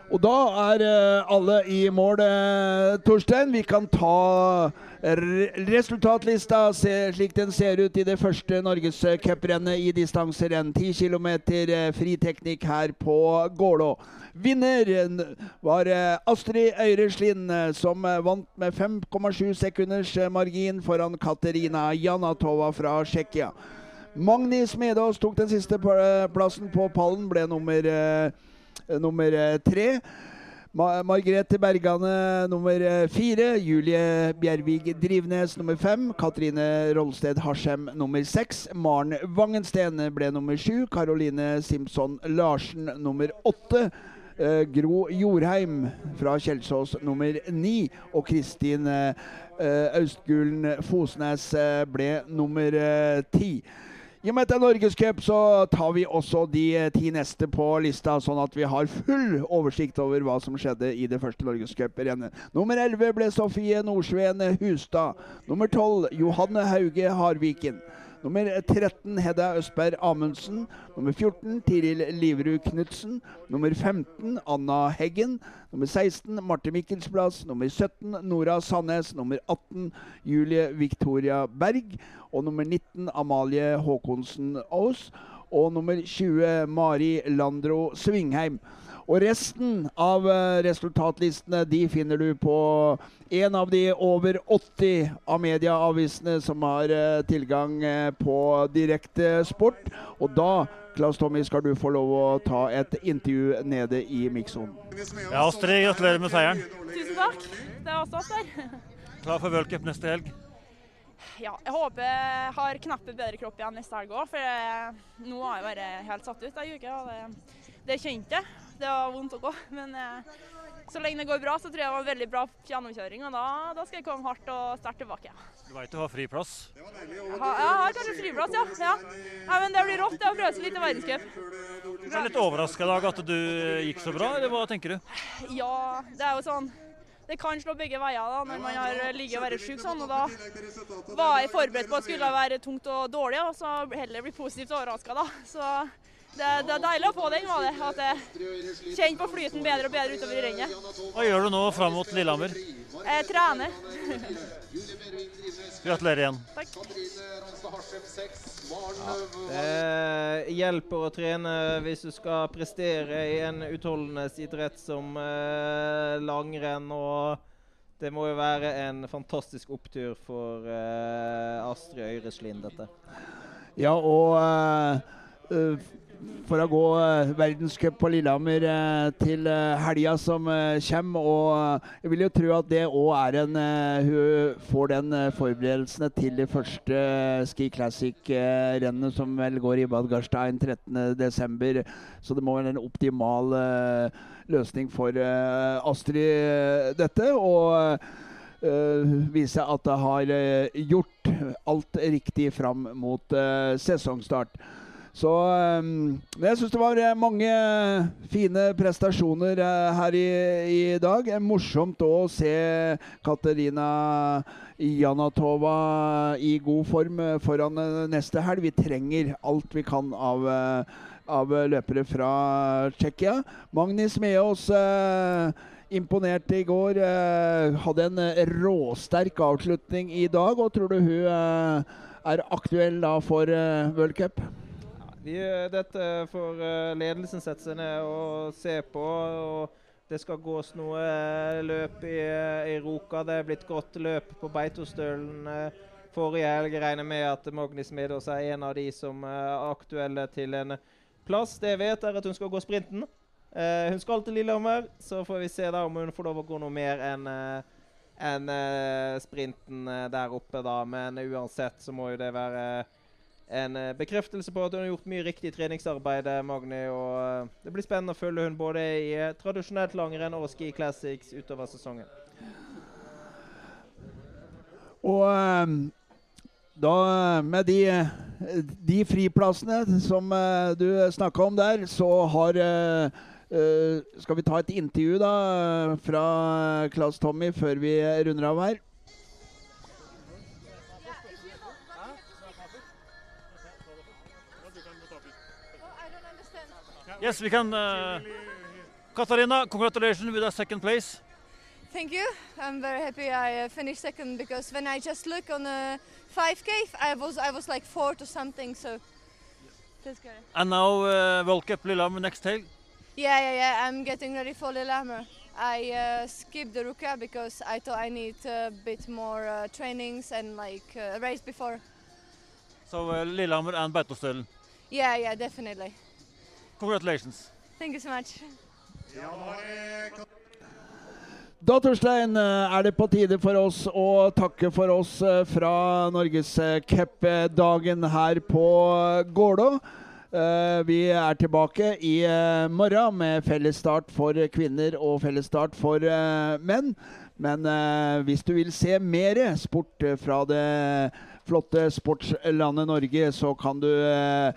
Og 0.09 0.21
da 0.25 0.37
er 0.73 0.83
eh, 0.87 1.33
alle 1.35 1.59
i 1.69 1.79
mål, 1.93 2.21
eh, 2.25 2.95
Torstein. 3.05 3.53
Vi 3.53 3.61
kan 3.63 3.85
ta 3.93 4.71
resultatlista 5.69 6.73
se, 6.73 7.13
slik 7.13 7.35
den 7.37 7.53
ser 7.53 7.79
ut 7.85 7.97
i 7.97 8.05
det 8.09 8.17
første 8.19 8.63
norgescuprennet 8.65 9.79
i 9.79 9.93
distanserenn. 9.93 10.73
10 10.73 10.95
km 10.97 11.27
eh, 11.53 11.93
friteknikk 11.93 12.65
her 12.65 12.97
på 12.97 13.19
Gålå. 13.59 13.99
Vinneren 14.33 15.21
var 15.63 15.87
eh, 15.87 16.17
Astrid 16.27 16.73
Øyreslind, 16.81 17.51
eh, 17.51 17.73
som 17.73 18.05
eh, 18.05 18.25
vant 18.25 18.49
med 18.57 18.73
5,7 18.73 19.53
sekunders 19.55 20.17
eh, 20.17 20.31
margin 20.31 20.83
foran 20.83 21.19
Katerina 21.19 21.93
Janatova 21.93 22.73
fra 22.73 23.05
Tsjekkia. 23.05 23.53
Magni 24.17 24.67
Smedås 24.67 25.19
tok 25.19 25.37
den 25.37 25.49
siste 25.49 25.79
plassen 26.33 26.71
på 26.73 26.89
pallen, 26.89 27.29
ble 27.29 27.47
nummer, 27.47 27.85
eh, 27.85 28.31
nummer 28.97 29.33
eh, 29.33 29.59
tre. 29.59 30.01
Ma 30.73 31.03
Margrethe 31.03 31.59
Bergane 31.59 32.47
nummer 32.49 32.81
eh, 32.81 33.09
fire. 33.09 33.57
Julie 33.59 34.33
Bjervig 34.41 34.95
Drivnes 35.01 35.57
nummer 35.57 35.77
fem. 35.77 36.13
Katrine 36.13 36.93
Rollsted 36.95 37.39
Harsem 37.39 37.91
nummer 37.95 38.25
seks. 38.25 38.69
Maren 38.75 39.17
Wangensten 39.37 40.01
ble 40.15 40.31
nummer 40.31 40.57
sju. 40.57 40.87
Karoline 40.87 41.63
Simpson 41.63 42.19
Larsen 42.25 42.93
nummer 42.99 43.33
åtte. 43.45 43.91
Eh, 44.39 44.63
Gro 44.71 45.09
Jorheim 45.11 45.89
fra 46.17 46.37
Kjelsås 46.39 46.95
nummer 47.03 47.41
ni. 47.51 47.91
Og 48.13 48.27
Kristin 48.29 48.87
eh, 48.87 49.15
eh, 49.59 49.99
Austgulen 49.99 50.77
Fosnes 50.87 51.49
eh, 51.55 51.83
ble 51.91 52.23
nummer 52.29 52.77
eh, 52.77 53.23
ti. 53.33 53.63
I 54.29 54.31
og 54.31 54.35
med 54.35 54.45
at 54.45 54.51
det 54.51 54.57
er 54.57 54.61
Norgescup, 54.61 55.21
så 55.25 55.65
tar 55.73 55.93
vi 55.97 56.03
også 56.05 56.43
de 56.53 56.77
eh, 56.77 56.91
ti 56.93 57.09
neste 57.09 57.47
på 57.49 57.65
lista, 57.81 58.19
sånn 58.21 58.37
at 58.43 58.53
vi 58.53 58.67
har 58.69 58.91
full 58.93 59.39
oversikt 59.49 59.97
over 60.05 60.21
hva 60.27 60.35
som 60.45 60.59
skjedde 60.61 60.91
i 60.93 61.07
det 61.09 61.17
første 61.23 61.47
norgescuprennet. 61.49 62.37
Nummer 62.53 62.77
11 62.77 63.15
ble 63.17 63.31
Sofie 63.33 63.81
Nordsveen 63.81 64.45
Hustad. 64.61 65.17
Nummer 65.49 65.73
12 65.73 66.13
Johanne 66.21 66.67
Hauge 66.69 67.09
Harviken. 67.09 67.81
Nummer 68.23 68.61
13 68.61 69.19
Hedda 69.19 69.57
Østberg 69.57 69.95
Amundsen. 70.03 70.67
Nummer 70.97 71.13
14 71.13 71.61
Tiril 71.63 72.03
Liverud 72.19 72.59
Knutsen. 72.59 73.23
Nummer 73.49 73.71
15 73.75 74.39
Anna 74.47 74.89
Heggen. 74.89 75.41
Nummer 75.73 75.87
16 75.87 76.41
Marte 76.43 76.71
Mikkelsplass. 76.71 77.47
Nummer 77.47 77.69
17 77.69 78.17
Nora 78.23 78.61
Sandnes. 78.61 79.15
Nummer 79.15 79.39
18 79.49 79.93
Julie 80.25 80.73
Victoria 80.73 81.47
Berg. 81.47 81.95
Og 82.33 82.45
nummer 82.45 82.65
19 82.65 83.09
Amalie 83.15 83.77
Håkonsen 83.77 84.57
Aas. 84.73 85.13
Og 85.53 85.73
nummer 85.73 86.03
20 86.05 86.67
Mari 86.67 87.21
Landro 87.27 87.95
Svingheim. 87.95 88.59
Og 89.09 89.23
resten 89.25 89.87
av 89.97 90.27
eh, 90.29 90.59
resultatlistene 90.67 91.63
de 91.65 91.81
finner 91.89 92.21
du 92.21 92.35
på 92.37 92.57
en 93.41 93.55
av 93.57 93.71
de 93.73 93.87
over 93.95 94.37
80 94.45 95.15
av 95.25 95.41
medieavisene 95.41 96.35
som 96.45 96.67
har 96.69 96.93
eh, 96.93 97.23
tilgang 97.29 97.79
eh, 97.85 98.11
på 98.21 98.37
direkte 98.75 99.39
sport. 99.49 99.89
Og 100.21 100.37
da 100.37 100.67
Klaus 100.99 101.17
Tommy, 101.17 101.41
skal 101.47 101.63
du 101.65 101.71
få 101.79 101.95
lov 101.95 102.13
å 102.19 102.27
ta 102.45 102.67
et 102.75 102.99
intervju 103.01 103.63
nede 103.65 104.03
i 104.03 104.27
mikssonen. 104.35 104.75
Ja, 105.31 105.47
Astrid, 105.47 105.87
gratulerer 105.87 106.21
med 106.21 106.35
seieren. 106.35 106.63
Tusen 106.91 107.17
takk. 107.17 107.49
Det 107.87 107.93
er 107.95 108.01
også 108.03 108.21
Astrid. 108.21 108.79
Klar 109.25 109.41
for 109.41 109.55
v-cup 109.55 109.89
neste 109.89 110.11
helg. 110.11 110.33
Ja, 111.39 111.55
jeg 111.65 111.73
håper 111.73 112.03
jeg 112.03 112.55
har 112.59 112.81
knappet 112.83 113.15
bedre 113.15 113.41
kropp 113.41 113.61
igjen 113.63 113.79
neste 113.79 113.95
helg 113.95 114.13
òg, 114.13 114.27
for 114.31 115.29
nå 115.31 115.43
har 115.47 115.61
jeg 115.61 115.69
vært 115.71 116.09
helt 116.11 116.29
satt 116.29 116.43
ut 116.43 116.65
ei 116.65 116.73
uke. 116.75 116.97
og 116.99 117.13
Det, 117.13 117.77
det 117.89 118.03
kjente 118.03 118.43
jeg. 118.43 118.68
Det 118.79 118.87
var 118.87 119.13
vondt 119.13 119.35
å 119.35 119.41
gå. 119.43 119.53
Men 119.75 119.95
eh, 119.99 120.35
så 120.89 121.03
lenge 121.03 121.21
det 121.21 121.29
går 121.29 121.41
bra, 121.43 121.59
så 121.59 121.69
tror 121.69 121.83
jeg 121.83 121.89
det 121.89 121.95
var 121.95 122.05
en 122.05 122.09
veldig 122.09 122.29
bra 122.33 122.45
gjennomkjøring. 122.71 123.25
Og 123.29 123.35
da, 123.35 123.45
da 123.77 123.85
skal 123.85 124.01
jeg 124.01 124.07
komme 124.07 124.25
hardt 124.29 124.51
og 124.55 124.81
sterkt 124.81 125.03
tilbake. 125.03 125.33
Du 125.69 125.75
veit 125.77 125.93
du 125.93 125.99
har 126.01 126.09
fri 126.13 126.25
plass. 126.31 126.53
Jeg 126.79 126.87
har, 127.43 127.61
jeg 127.61 127.73
har 127.83 127.97
kanskje 127.99 128.17
friplass, 128.23 128.55
ja. 128.57 128.65
ja. 128.81 128.93
ja. 129.45 129.61
Men 129.65 129.75
det 129.77 129.87
blir 129.91 130.01
rått 130.01 130.19
det 130.21 130.31
å 130.31 130.37
prøve 130.39 130.53
seg 130.57 130.69
litt 130.69 130.79
i 130.79 130.85
verdenscup. 130.85 131.27
Du 131.85 132.07
er 132.09 132.29
litt 132.29 132.39
overraska 132.41 132.87
i 132.87 132.91
dag 132.95 133.09
at 133.11 133.25
du 133.29 133.39
gikk 133.89 134.05
så 134.05 134.15
bra, 134.17 134.35
eller 134.39 134.53
hva 134.53 134.65
tenker 134.71 134.95
du? 134.95 135.17
Ja, 135.53 136.05
det 136.15 136.25
er 136.25 136.39
jo 136.39 136.47
sånn 136.47 136.71
det 137.29 137.37
kan 137.37 137.61
slå 137.61 137.75
begge 137.77 137.99
veier 138.01 138.25
da, 138.25 138.39
når 138.49 138.61
man 138.63 138.73
har 138.73 139.13
ligget 139.13 139.37
og 139.37 139.43
vært 139.45 139.61
syk 139.61 139.83
sånn. 139.83 139.99
og 140.01 140.09
Da 140.09 140.23
var 141.13 141.43
jeg 141.43 141.51
forberedt 141.53 141.91
på 141.91 141.99
at 141.99 142.07
det 142.07 142.15
skulle 142.15 142.31
være 142.33 142.59
tungt 142.65 142.89
og 142.89 143.11
dårlig, 143.13 143.43
og 143.45 143.53
så 143.59 143.73
heller 143.93 144.25
bli 144.25 144.33
positivt 144.33 144.73
overraska. 144.73 145.27
Så 145.45 145.67
det, 146.39 146.51
det 146.69 146.75
er 146.77 146.83
deilig 146.85 147.09
å 147.11 147.17
få 147.17 147.27
den, 147.35 147.45
var 147.49 147.61
det. 147.67 147.73
At 147.89 147.99
jeg 148.05 148.17
kjenner 148.97 149.19
på 149.21 149.27
flyten 149.35 149.61
bedre 149.65 149.87
og 149.91 149.95
bedre 149.95 150.13
utover 150.19 150.37
i 150.39 150.45
rennet. 150.47 150.69
Hva 151.15 151.23
gjør 151.27 151.41
du 151.47 151.49
nå 151.55 151.63
fram 151.77 151.93
mot 151.99 152.09
Lillehammer? 152.15 152.51
Jeg 152.99 153.23
trener. 153.29 153.71
Gratulerer 155.87 156.21
igjen. 156.25 156.39
Takk. 156.55 156.69
Det 159.49 160.53
hjelper 160.53 160.99
å 161.07 161.11
trene 161.15 161.53
hvis 161.85 162.03
du 162.05 162.11
skal 162.13 162.49
prestere 162.53 163.19
i 163.31 163.39
en 163.47 163.63
utholdenhetsidrett 163.69 164.79
som 164.81 165.17
eh, 165.21 166.19
langrenn. 166.21 166.91
Og 166.93 167.39
det 168.03 168.11
må 168.15 168.27
jo 168.29 168.37
være 168.39 168.69
en 168.85 169.09
fantastisk 169.11 169.71
opptur 169.75 170.15
for 170.27 170.69
eh, 170.69 171.65
Astrid 171.65 172.05
Øyreslind, 172.05 172.63
dette. 172.67 172.87
Ja, 173.79 173.95
og 173.95 174.37
eh, 174.43 174.95
eh, 175.55 175.79
for 176.49 176.63
å 176.63 176.67
gå 176.71 176.83
uh, 176.97 177.31
verdenscup 177.37 177.99
på 178.01 178.09
Lillehammer 178.11 178.65
uh, 178.65 179.09
til 179.21 179.45
uh, 179.47 179.77
helga 179.85 180.15
som 180.21 180.49
uh, 180.49 180.79
kommer. 180.83 181.27
Og 181.33 181.89
jeg 182.03 182.13
vil 182.13 182.25
jo 182.25 182.31
tro 182.35 182.53
at 182.57 182.71
det 182.71 182.85
òg 182.87 183.11
er 183.19 183.39
en 183.43 183.59
Hun 184.09 184.63
får 184.71 184.91
den 184.95 185.17
forberedelsene 185.37 186.09
til 186.17 186.39
de 186.39 186.47
første 186.49 187.03
Ski 187.51 187.69
Classic-rennene 187.75 189.11
som 189.15 189.37
vel 189.39 189.59
går 189.63 189.83
i 189.83 189.89
Bad 189.91 190.09
Garstein 190.11 190.61
13.12. 190.61 191.83
Så 192.23 192.37
det 192.37 192.45
må 192.45 192.57
være 192.57 192.73
en 192.75 192.81
optimal 192.81 193.53
løsning 194.49 194.89
for 194.93 195.13
Astrid, 195.19 196.97
dette. 196.99 197.31
Og 197.35 197.99
vise 199.35 199.63
at 199.63 199.85
det 199.87 199.99
har 200.03 200.33
gjort 200.95 201.33
alt 201.69 202.03
riktig 202.17 202.51
fram 202.57 202.89
mot 202.99 203.39
sesongstart. 203.79 204.57
Så 205.19 205.31
um, 205.83 206.19
jeg 206.39 206.59
syns 206.61 206.71
det 206.71 206.79
var 206.79 207.01
eh, 207.03 207.17
mange 207.19 207.49
fine 208.31 208.69
prestasjoner 208.79 209.59
uh, 209.59 209.89
her 209.99 210.15
i, 210.15 210.27
i 210.71 210.83
dag. 211.03 211.33
Morsomt 211.43 212.05
å 212.07 212.29
se 212.31 212.53
Katerina 213.27 213.89
Janatova 214.79 216.37
i 216.39 216.55
god 216.63 216.87
form 216.87 217.23
foran 217.43 217.83
neste 218.13 218.45
helg. 218.47 218.69
Vi 218.69 218.77
trenger 218.77 219.35
alt 219.43 219.75
vi 219.75 219.83
kan 219.83 220.13
av, 220.15 220.47
av 221.27 221.57
løpere 221.75 222.07
fra 222.07 222.31
Tsjekkia. 222.95 223.41
Magnus 223.75 224.21
Meås 224.23 224.69
imponerte 225.91 226.57
i 226.57 226.65
går. 226.65 227.01
Eh, 227.01 227.77
hadde 227.85 228.07
en 228.09 228.23
råsterk 228.63 229.41
avslutning 229.41 230.13
i 230.13 230.27
dag. 230.29 230.59
Og 230.59 230.73
tror 230.73 230.93
du 230.93 231.01
hun 231.01 231.27
eh, 231.27 231.99
er 232.33 232.47
aktuell 232.51 233.01
da 233.05 233.19
for 233.25 233.49
eh, 233.49 233.93
World 233.97 234.17
Cup? 234.19 234.41
Vi, 235.23 235.35
dette 235.73 236.27
får 236.31 236.61
eh, 236.63 236.95
ledelsen 236.95 237.43
sette 237.43 237.65
seg 237.65 237.79
ned 237.79 238.07
og 238.07 238.55
se 238.55 238.79
på. 238.93 239.03
og 239.03 240.09
Det 240.09 240.21
skal 240.23 240.41
gås 240.43 240.71
noe 240.79 241.01
eh, 241.03 241.61
løp 241.67 242.05
i, 242.07 242.17
eh, 242.23 242.71
i 242.75 242.79
Roka. 242.85 243.25
Det 243.27 243.39
er 243.41 243.49
blitt 243.49 243.67
godt 243.67 243.99
løp 243.99 244.31
på 244.39 244.51
Beitostølen 244.53 245.49
forrige 246.15 246.53
helg. 246.53 246.77
Regner 246.81 247.07
med 247.07 247.25
at 247.33 247.49
Magnus 247.55 247.91
Medås 247.93 248.29
er 248.31 248.53
en 248.53 248.67
av 248.69 248.77
de 248.79 248.87
som 248.95 249.25
er 249.27 249.71
aktuelle 249.73 250.27
til 250.35 250.55
en 250.55 250.77
plass. 251.27 251.57
Det 251.59 251.75
jeg 251.75 251.83
vet, 251.83 252.05
er 252.05 252.21
at 252.21 252.29
hun 252.29 252.37
skal 252.39 252.53
gå 252.53 252.63
sprinten. 252.63 253.03
Hun 253.59 253.99
skal 253.99 254.23
til 254.23 254.37
Lillehammer, 254.37 254.85
så 255.01 255.23
får 255.25 255.41
vi 255.41 255.49
se 255.51 255.67
da 255.73 255.81
om 255.87 255.97
hun 255.97 256.13
får 256.15 256.27
lov 256.29 256.43
å 256.43 256.45
gå 256.47 256.59
noe 256.61 256.71
mer 256.71 257.01
enn 257.03 257.25
enn 258.19 258.51
en, 258.51 259.21
sprinten 259.23 259.89
der 260.13 260.35
oppe, 260.37 260.61
da. 260.63 260.83
Men 260.85 261.19
uansett 261.23 261.81
så 261.83 261.95
må 261.97 262.11
jo 262.13 262.21
det 262.21 262.29
være 262.37 262.63
en 263.49 263.77
eh, 263.77 263.93
bekreftelse 263.97 264.53
på 264.53 264.65
at 264.65 264.75
hun 264.75 264.83
har 264.83 264.91
gjort 264.91 265.09
mye 265.09 265.25
riktig 265.25 265.53
treningsarbeid. 265.57 266.29
Magne 266.45 266.83
og 266.93 267.13
eh, 267.21 267.51
Det 267.65 267.73
blir 267.73 267.87
spennende 267.87 268.13
å 268.13 268.19
følge 268.19 268.45
hun 268.45 268.59
både 268.59 268.83
i 269.01 269.13
tradisjonelt 269.41 269.97
langrenn 269.97 270.37
og 270.37 270.49
Ski 270.53 270.71
Classics 270.77 271.33
utover 271.33 271.71
sesongen. 271.71 272.09
Og 274.99 275.25
da 276.79 276.95
med 277.47 277.69
de, 277.71 277.79
de 278.85 278.99
friplassene 279.07 280.01
som 280.03 280.33
du 280.77 280.89
snakka 281.15 281.47
om 281.47 281.57
der, 281.57 281.87
så 281.87 282.09
har 282.27 282.59
Skal 284.19 284.37
vi 284.37 284.45
ta 284.45 284.59
et 284.59 284.75
intervju 284.75 285.21
da 285.23 285.33
fra 286.05 286.25
Claes 286.93 287.23
Tommy 287.23 287.53
før 287.55 287.79
vi 287.81 287.95
runder 288.27 288.51
av 288.51 288.61
her? 288.67 288.83
Yes, 297.21 297.41
we 297.41 297.51
can. 297.51 297.75
Uh, 297.75 298.21
Katarina, 299.15 299.67
congratulations 299.67 300.33
with 300.33 300.45
a 300.45 300.53
second 300.53 300.81
place. 300.81 301.21
Thank 301.93 302.13
you. 302.13 302.27
I'm 302.61 302.81
very 302.81 303.01
happy 303.01 303.29
I 303.31 303.65
uh, 303.65 303.69
finished 303.69 304.01
second 304.03 304.39
because 304.39 304.73
when 304.73 304.87
I 304.87 305.01
just 305.01 305.27
look 305.27 305.51
on 305.51 305.65
the 305.65 305.99
5K, 306.37 306.69
I 307.01 307.15
was 307.15 307.37
I 307.39 307.51
was 307.51 307.67
like 307.69 307.85
fourth 307.85 308.23
or 308.23 308.27
something. 308.27 308.75
So 308.77 309.01
that's 310.05 310.21
good. 310.21 310.39
And 310.55 310.71
now 310.71 311.03
uh, 311.03 311.45
World 311.45 311.67
Cup 311.67 311.85
Lillehammer 311.85 312.21
next 312.21 312.41
tail. 312.41 312.61
Yeah, 313.17 313.41
yeah, 313.41 313.55
yeah. 313.55 313.89
I'm 313.89 314.05
getting 314.05 314.35
ready 314.35 314.53
for 314.53 314.73
Lillehammer. 314.73 315.27
I 315.59 315.91
uh, 315.91 316.27
skipped 316.29 316.73
the 316.75 316.85
Ruka 316.85 317.19
because 317.19 317.63
I 317.67 317.81
thought 317.81 317.99
I 317.99 318.11
need 318.11 318.37
a 318.47 318.71
bit 318.85 319.09
more 319.09 319.49
uh, 319.49 319.67
trainings 319.73 320.31
and 320.31 320.57
like 320.57 320.95
uh, 320.97 321.17
a 321.17 321.21
race 321.21 321.41
before. 321.41 321.81
So 322.87 323.11
uh, 323.11 323.25
Lillehammer 323.25 323.75
and 323.75 323.93
Beitostølen. 323.93 324.47
Yeah, 324.91 325.17
yeah, 325.17 325.35
definitely. 325.35 325.95
Congratulations. 326.79 327.51
Thank 327.79 327.95
you 327.95 328.01
so 328.01 328.11
much. 328.11 328.41
Da 331.61 331.81
Torstein, 331.81 332.37
eh, 332.37 332.77
er 332.79 332.83
det 332.83 332.97
på 332.97 333.07
tide 333.11 333.39
for 333.43 333.57
oss 333.59 333.81
å 333.91 334.31
takke 334.31 334.71
for 334.71 334.93
oss 334.95 335.17
eh, 335.23 335.43
fra 335.45 336.07
Norgescupdagen 336.15 338.07
her 338.13 338.39
på 338.47 338.67
Gålå. 339.35 339.81
Eh, 340.31 340.83
vi 340.87 341.01
er 341.11 341.35
tilbake 341.35 341.97
i 341.99 342.23
morgen 342.71 343.19
med 343.19 343.43
fellesstart 343.43 344.13
for 344.15 344.39
kvinner 344.55 344.95
og 345.01 345.23
fellesstart 345.25 345.75
for 345.75 345.99
menn. 346.63 346.95
Men 347.39 347.67
hvis 348.27 348.43
du 348.43 348.53
vil 348.55 348.71
se 348.75 348.99
mer 348.99 349.39
sport 349.57 350.03
fra 350.19 350.45
det 350.47 351.11
flotte 351.47 351.91
sportslandet 351.95 352.87
Norge, 352.87 353.33
så 353.33 353.55
kan 353.59 353.79
du 353.83 353.89
Eh, 353.89 354.53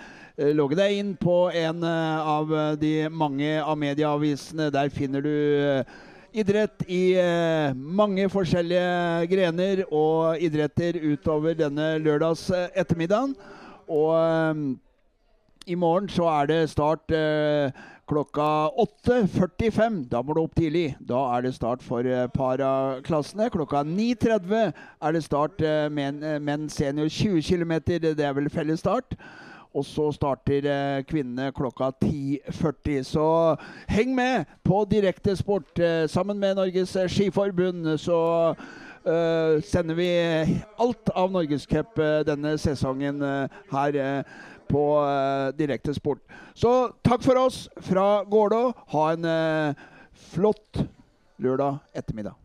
logge 0.56 0.78
deg 0.80 0.98
inn 0.98 1.12
på 1.20 1.50
en 1.54 1.84
eh, 1.86 2.30
av 2.34 2.54
de 2.82 2.94
mange 3.14 3.52
av 3.62 3.78
medieavisene. 3.78 4.70
Der 4.74 4.90
finner 4.94 5.22
du 5.22 5.32
eh, 5.32 6.00
idrett 6.32 6.86
i 6.88 7.20
mange 7.76 8.30
forskjellige 8.32 9.28
grener 9.28 9.82
og 9.92 10.40
idretter 10.40 10.96
utover 11.04 11.58
denne 11.60 11.98
lørdags 12.00 12.46
ettermiddagen. 12.72 13.34
Og 13.92 14.16
i 15.68 15.76
morgen 15.76 16.08
så 16.08 16.30
er 16.32 16.48
det 16.48 16.62
start 16.72 17.12
klokka 18.08 18.48
8.45. 18.80 20.00
Da 20.08 20.24
må 20.24 20.38
du 20.38 20.46
opp 20.46 20.56
tidlig. 20.56 20.96
Da 21.04 21.20
er 21.36 21.44
det 21.44 21.54
start 21.58 21.84
for 21.84 22.08
paraklassene. 22.32 23.52
Klokka 23.52 23.84
9.30 23.84 24.72
er 24.72 25.12
det 25.12 25.26
start 25.28 25.60
menn 25.92 26.24
en 26.24 26.72
senior 26.72 27.12
20 27.12 27.44
km. 27.44 27.76
Det 27.92 28.16
er 28.24 28.40
vel 28.40 28.48
felles 28.56 28.80
start. 28.88 29.20
Og 29.72 29.86
så 29.88 30.10
starter 30.12 30.66
eh, 30.68 31.04
kvinnene 31.08 31.54
klokka 31.56 31.94
10.40. 32.04 33.04
Så 33.08 33.26
heng 33.88 34.12
med 34.16 34.50
på 34.68 34.84
Direktesport. 34.92 35.80
Eh, 35.80 36.08
sammen 36.12 36.40
med 36.40 36.58
Norges 36.60 36.96
eh, 37.00 37.08
Skiforbund 37.08 37.88
så 38.00 38.20
eh, 38.52 39.62
sender 39.64 39.96
vi 39.96 40.10
alt 40.76 41.14
av 41.16 41.32
Norgescup 41.32 42.00
eh, 42.04 42.20
denne 42.28 42.58
sesongen 42.60 43.24
eh, 43.24 43.62
her 43.72 44.02
på 44.72 44.84
Direktesport. 45.58 46.22
Så 46.56 46.92
takk 47.04 47.24
for 47.24 47.40
oss 47.42 47.66
fra 47.84 48.24
Gålå. 48.24 48.62
Ha 48.94 49.10
en 49.12 49.28
flott 50.32 50.80
lørdag 51.44 51.82
ettermiddag. 51.92 52.38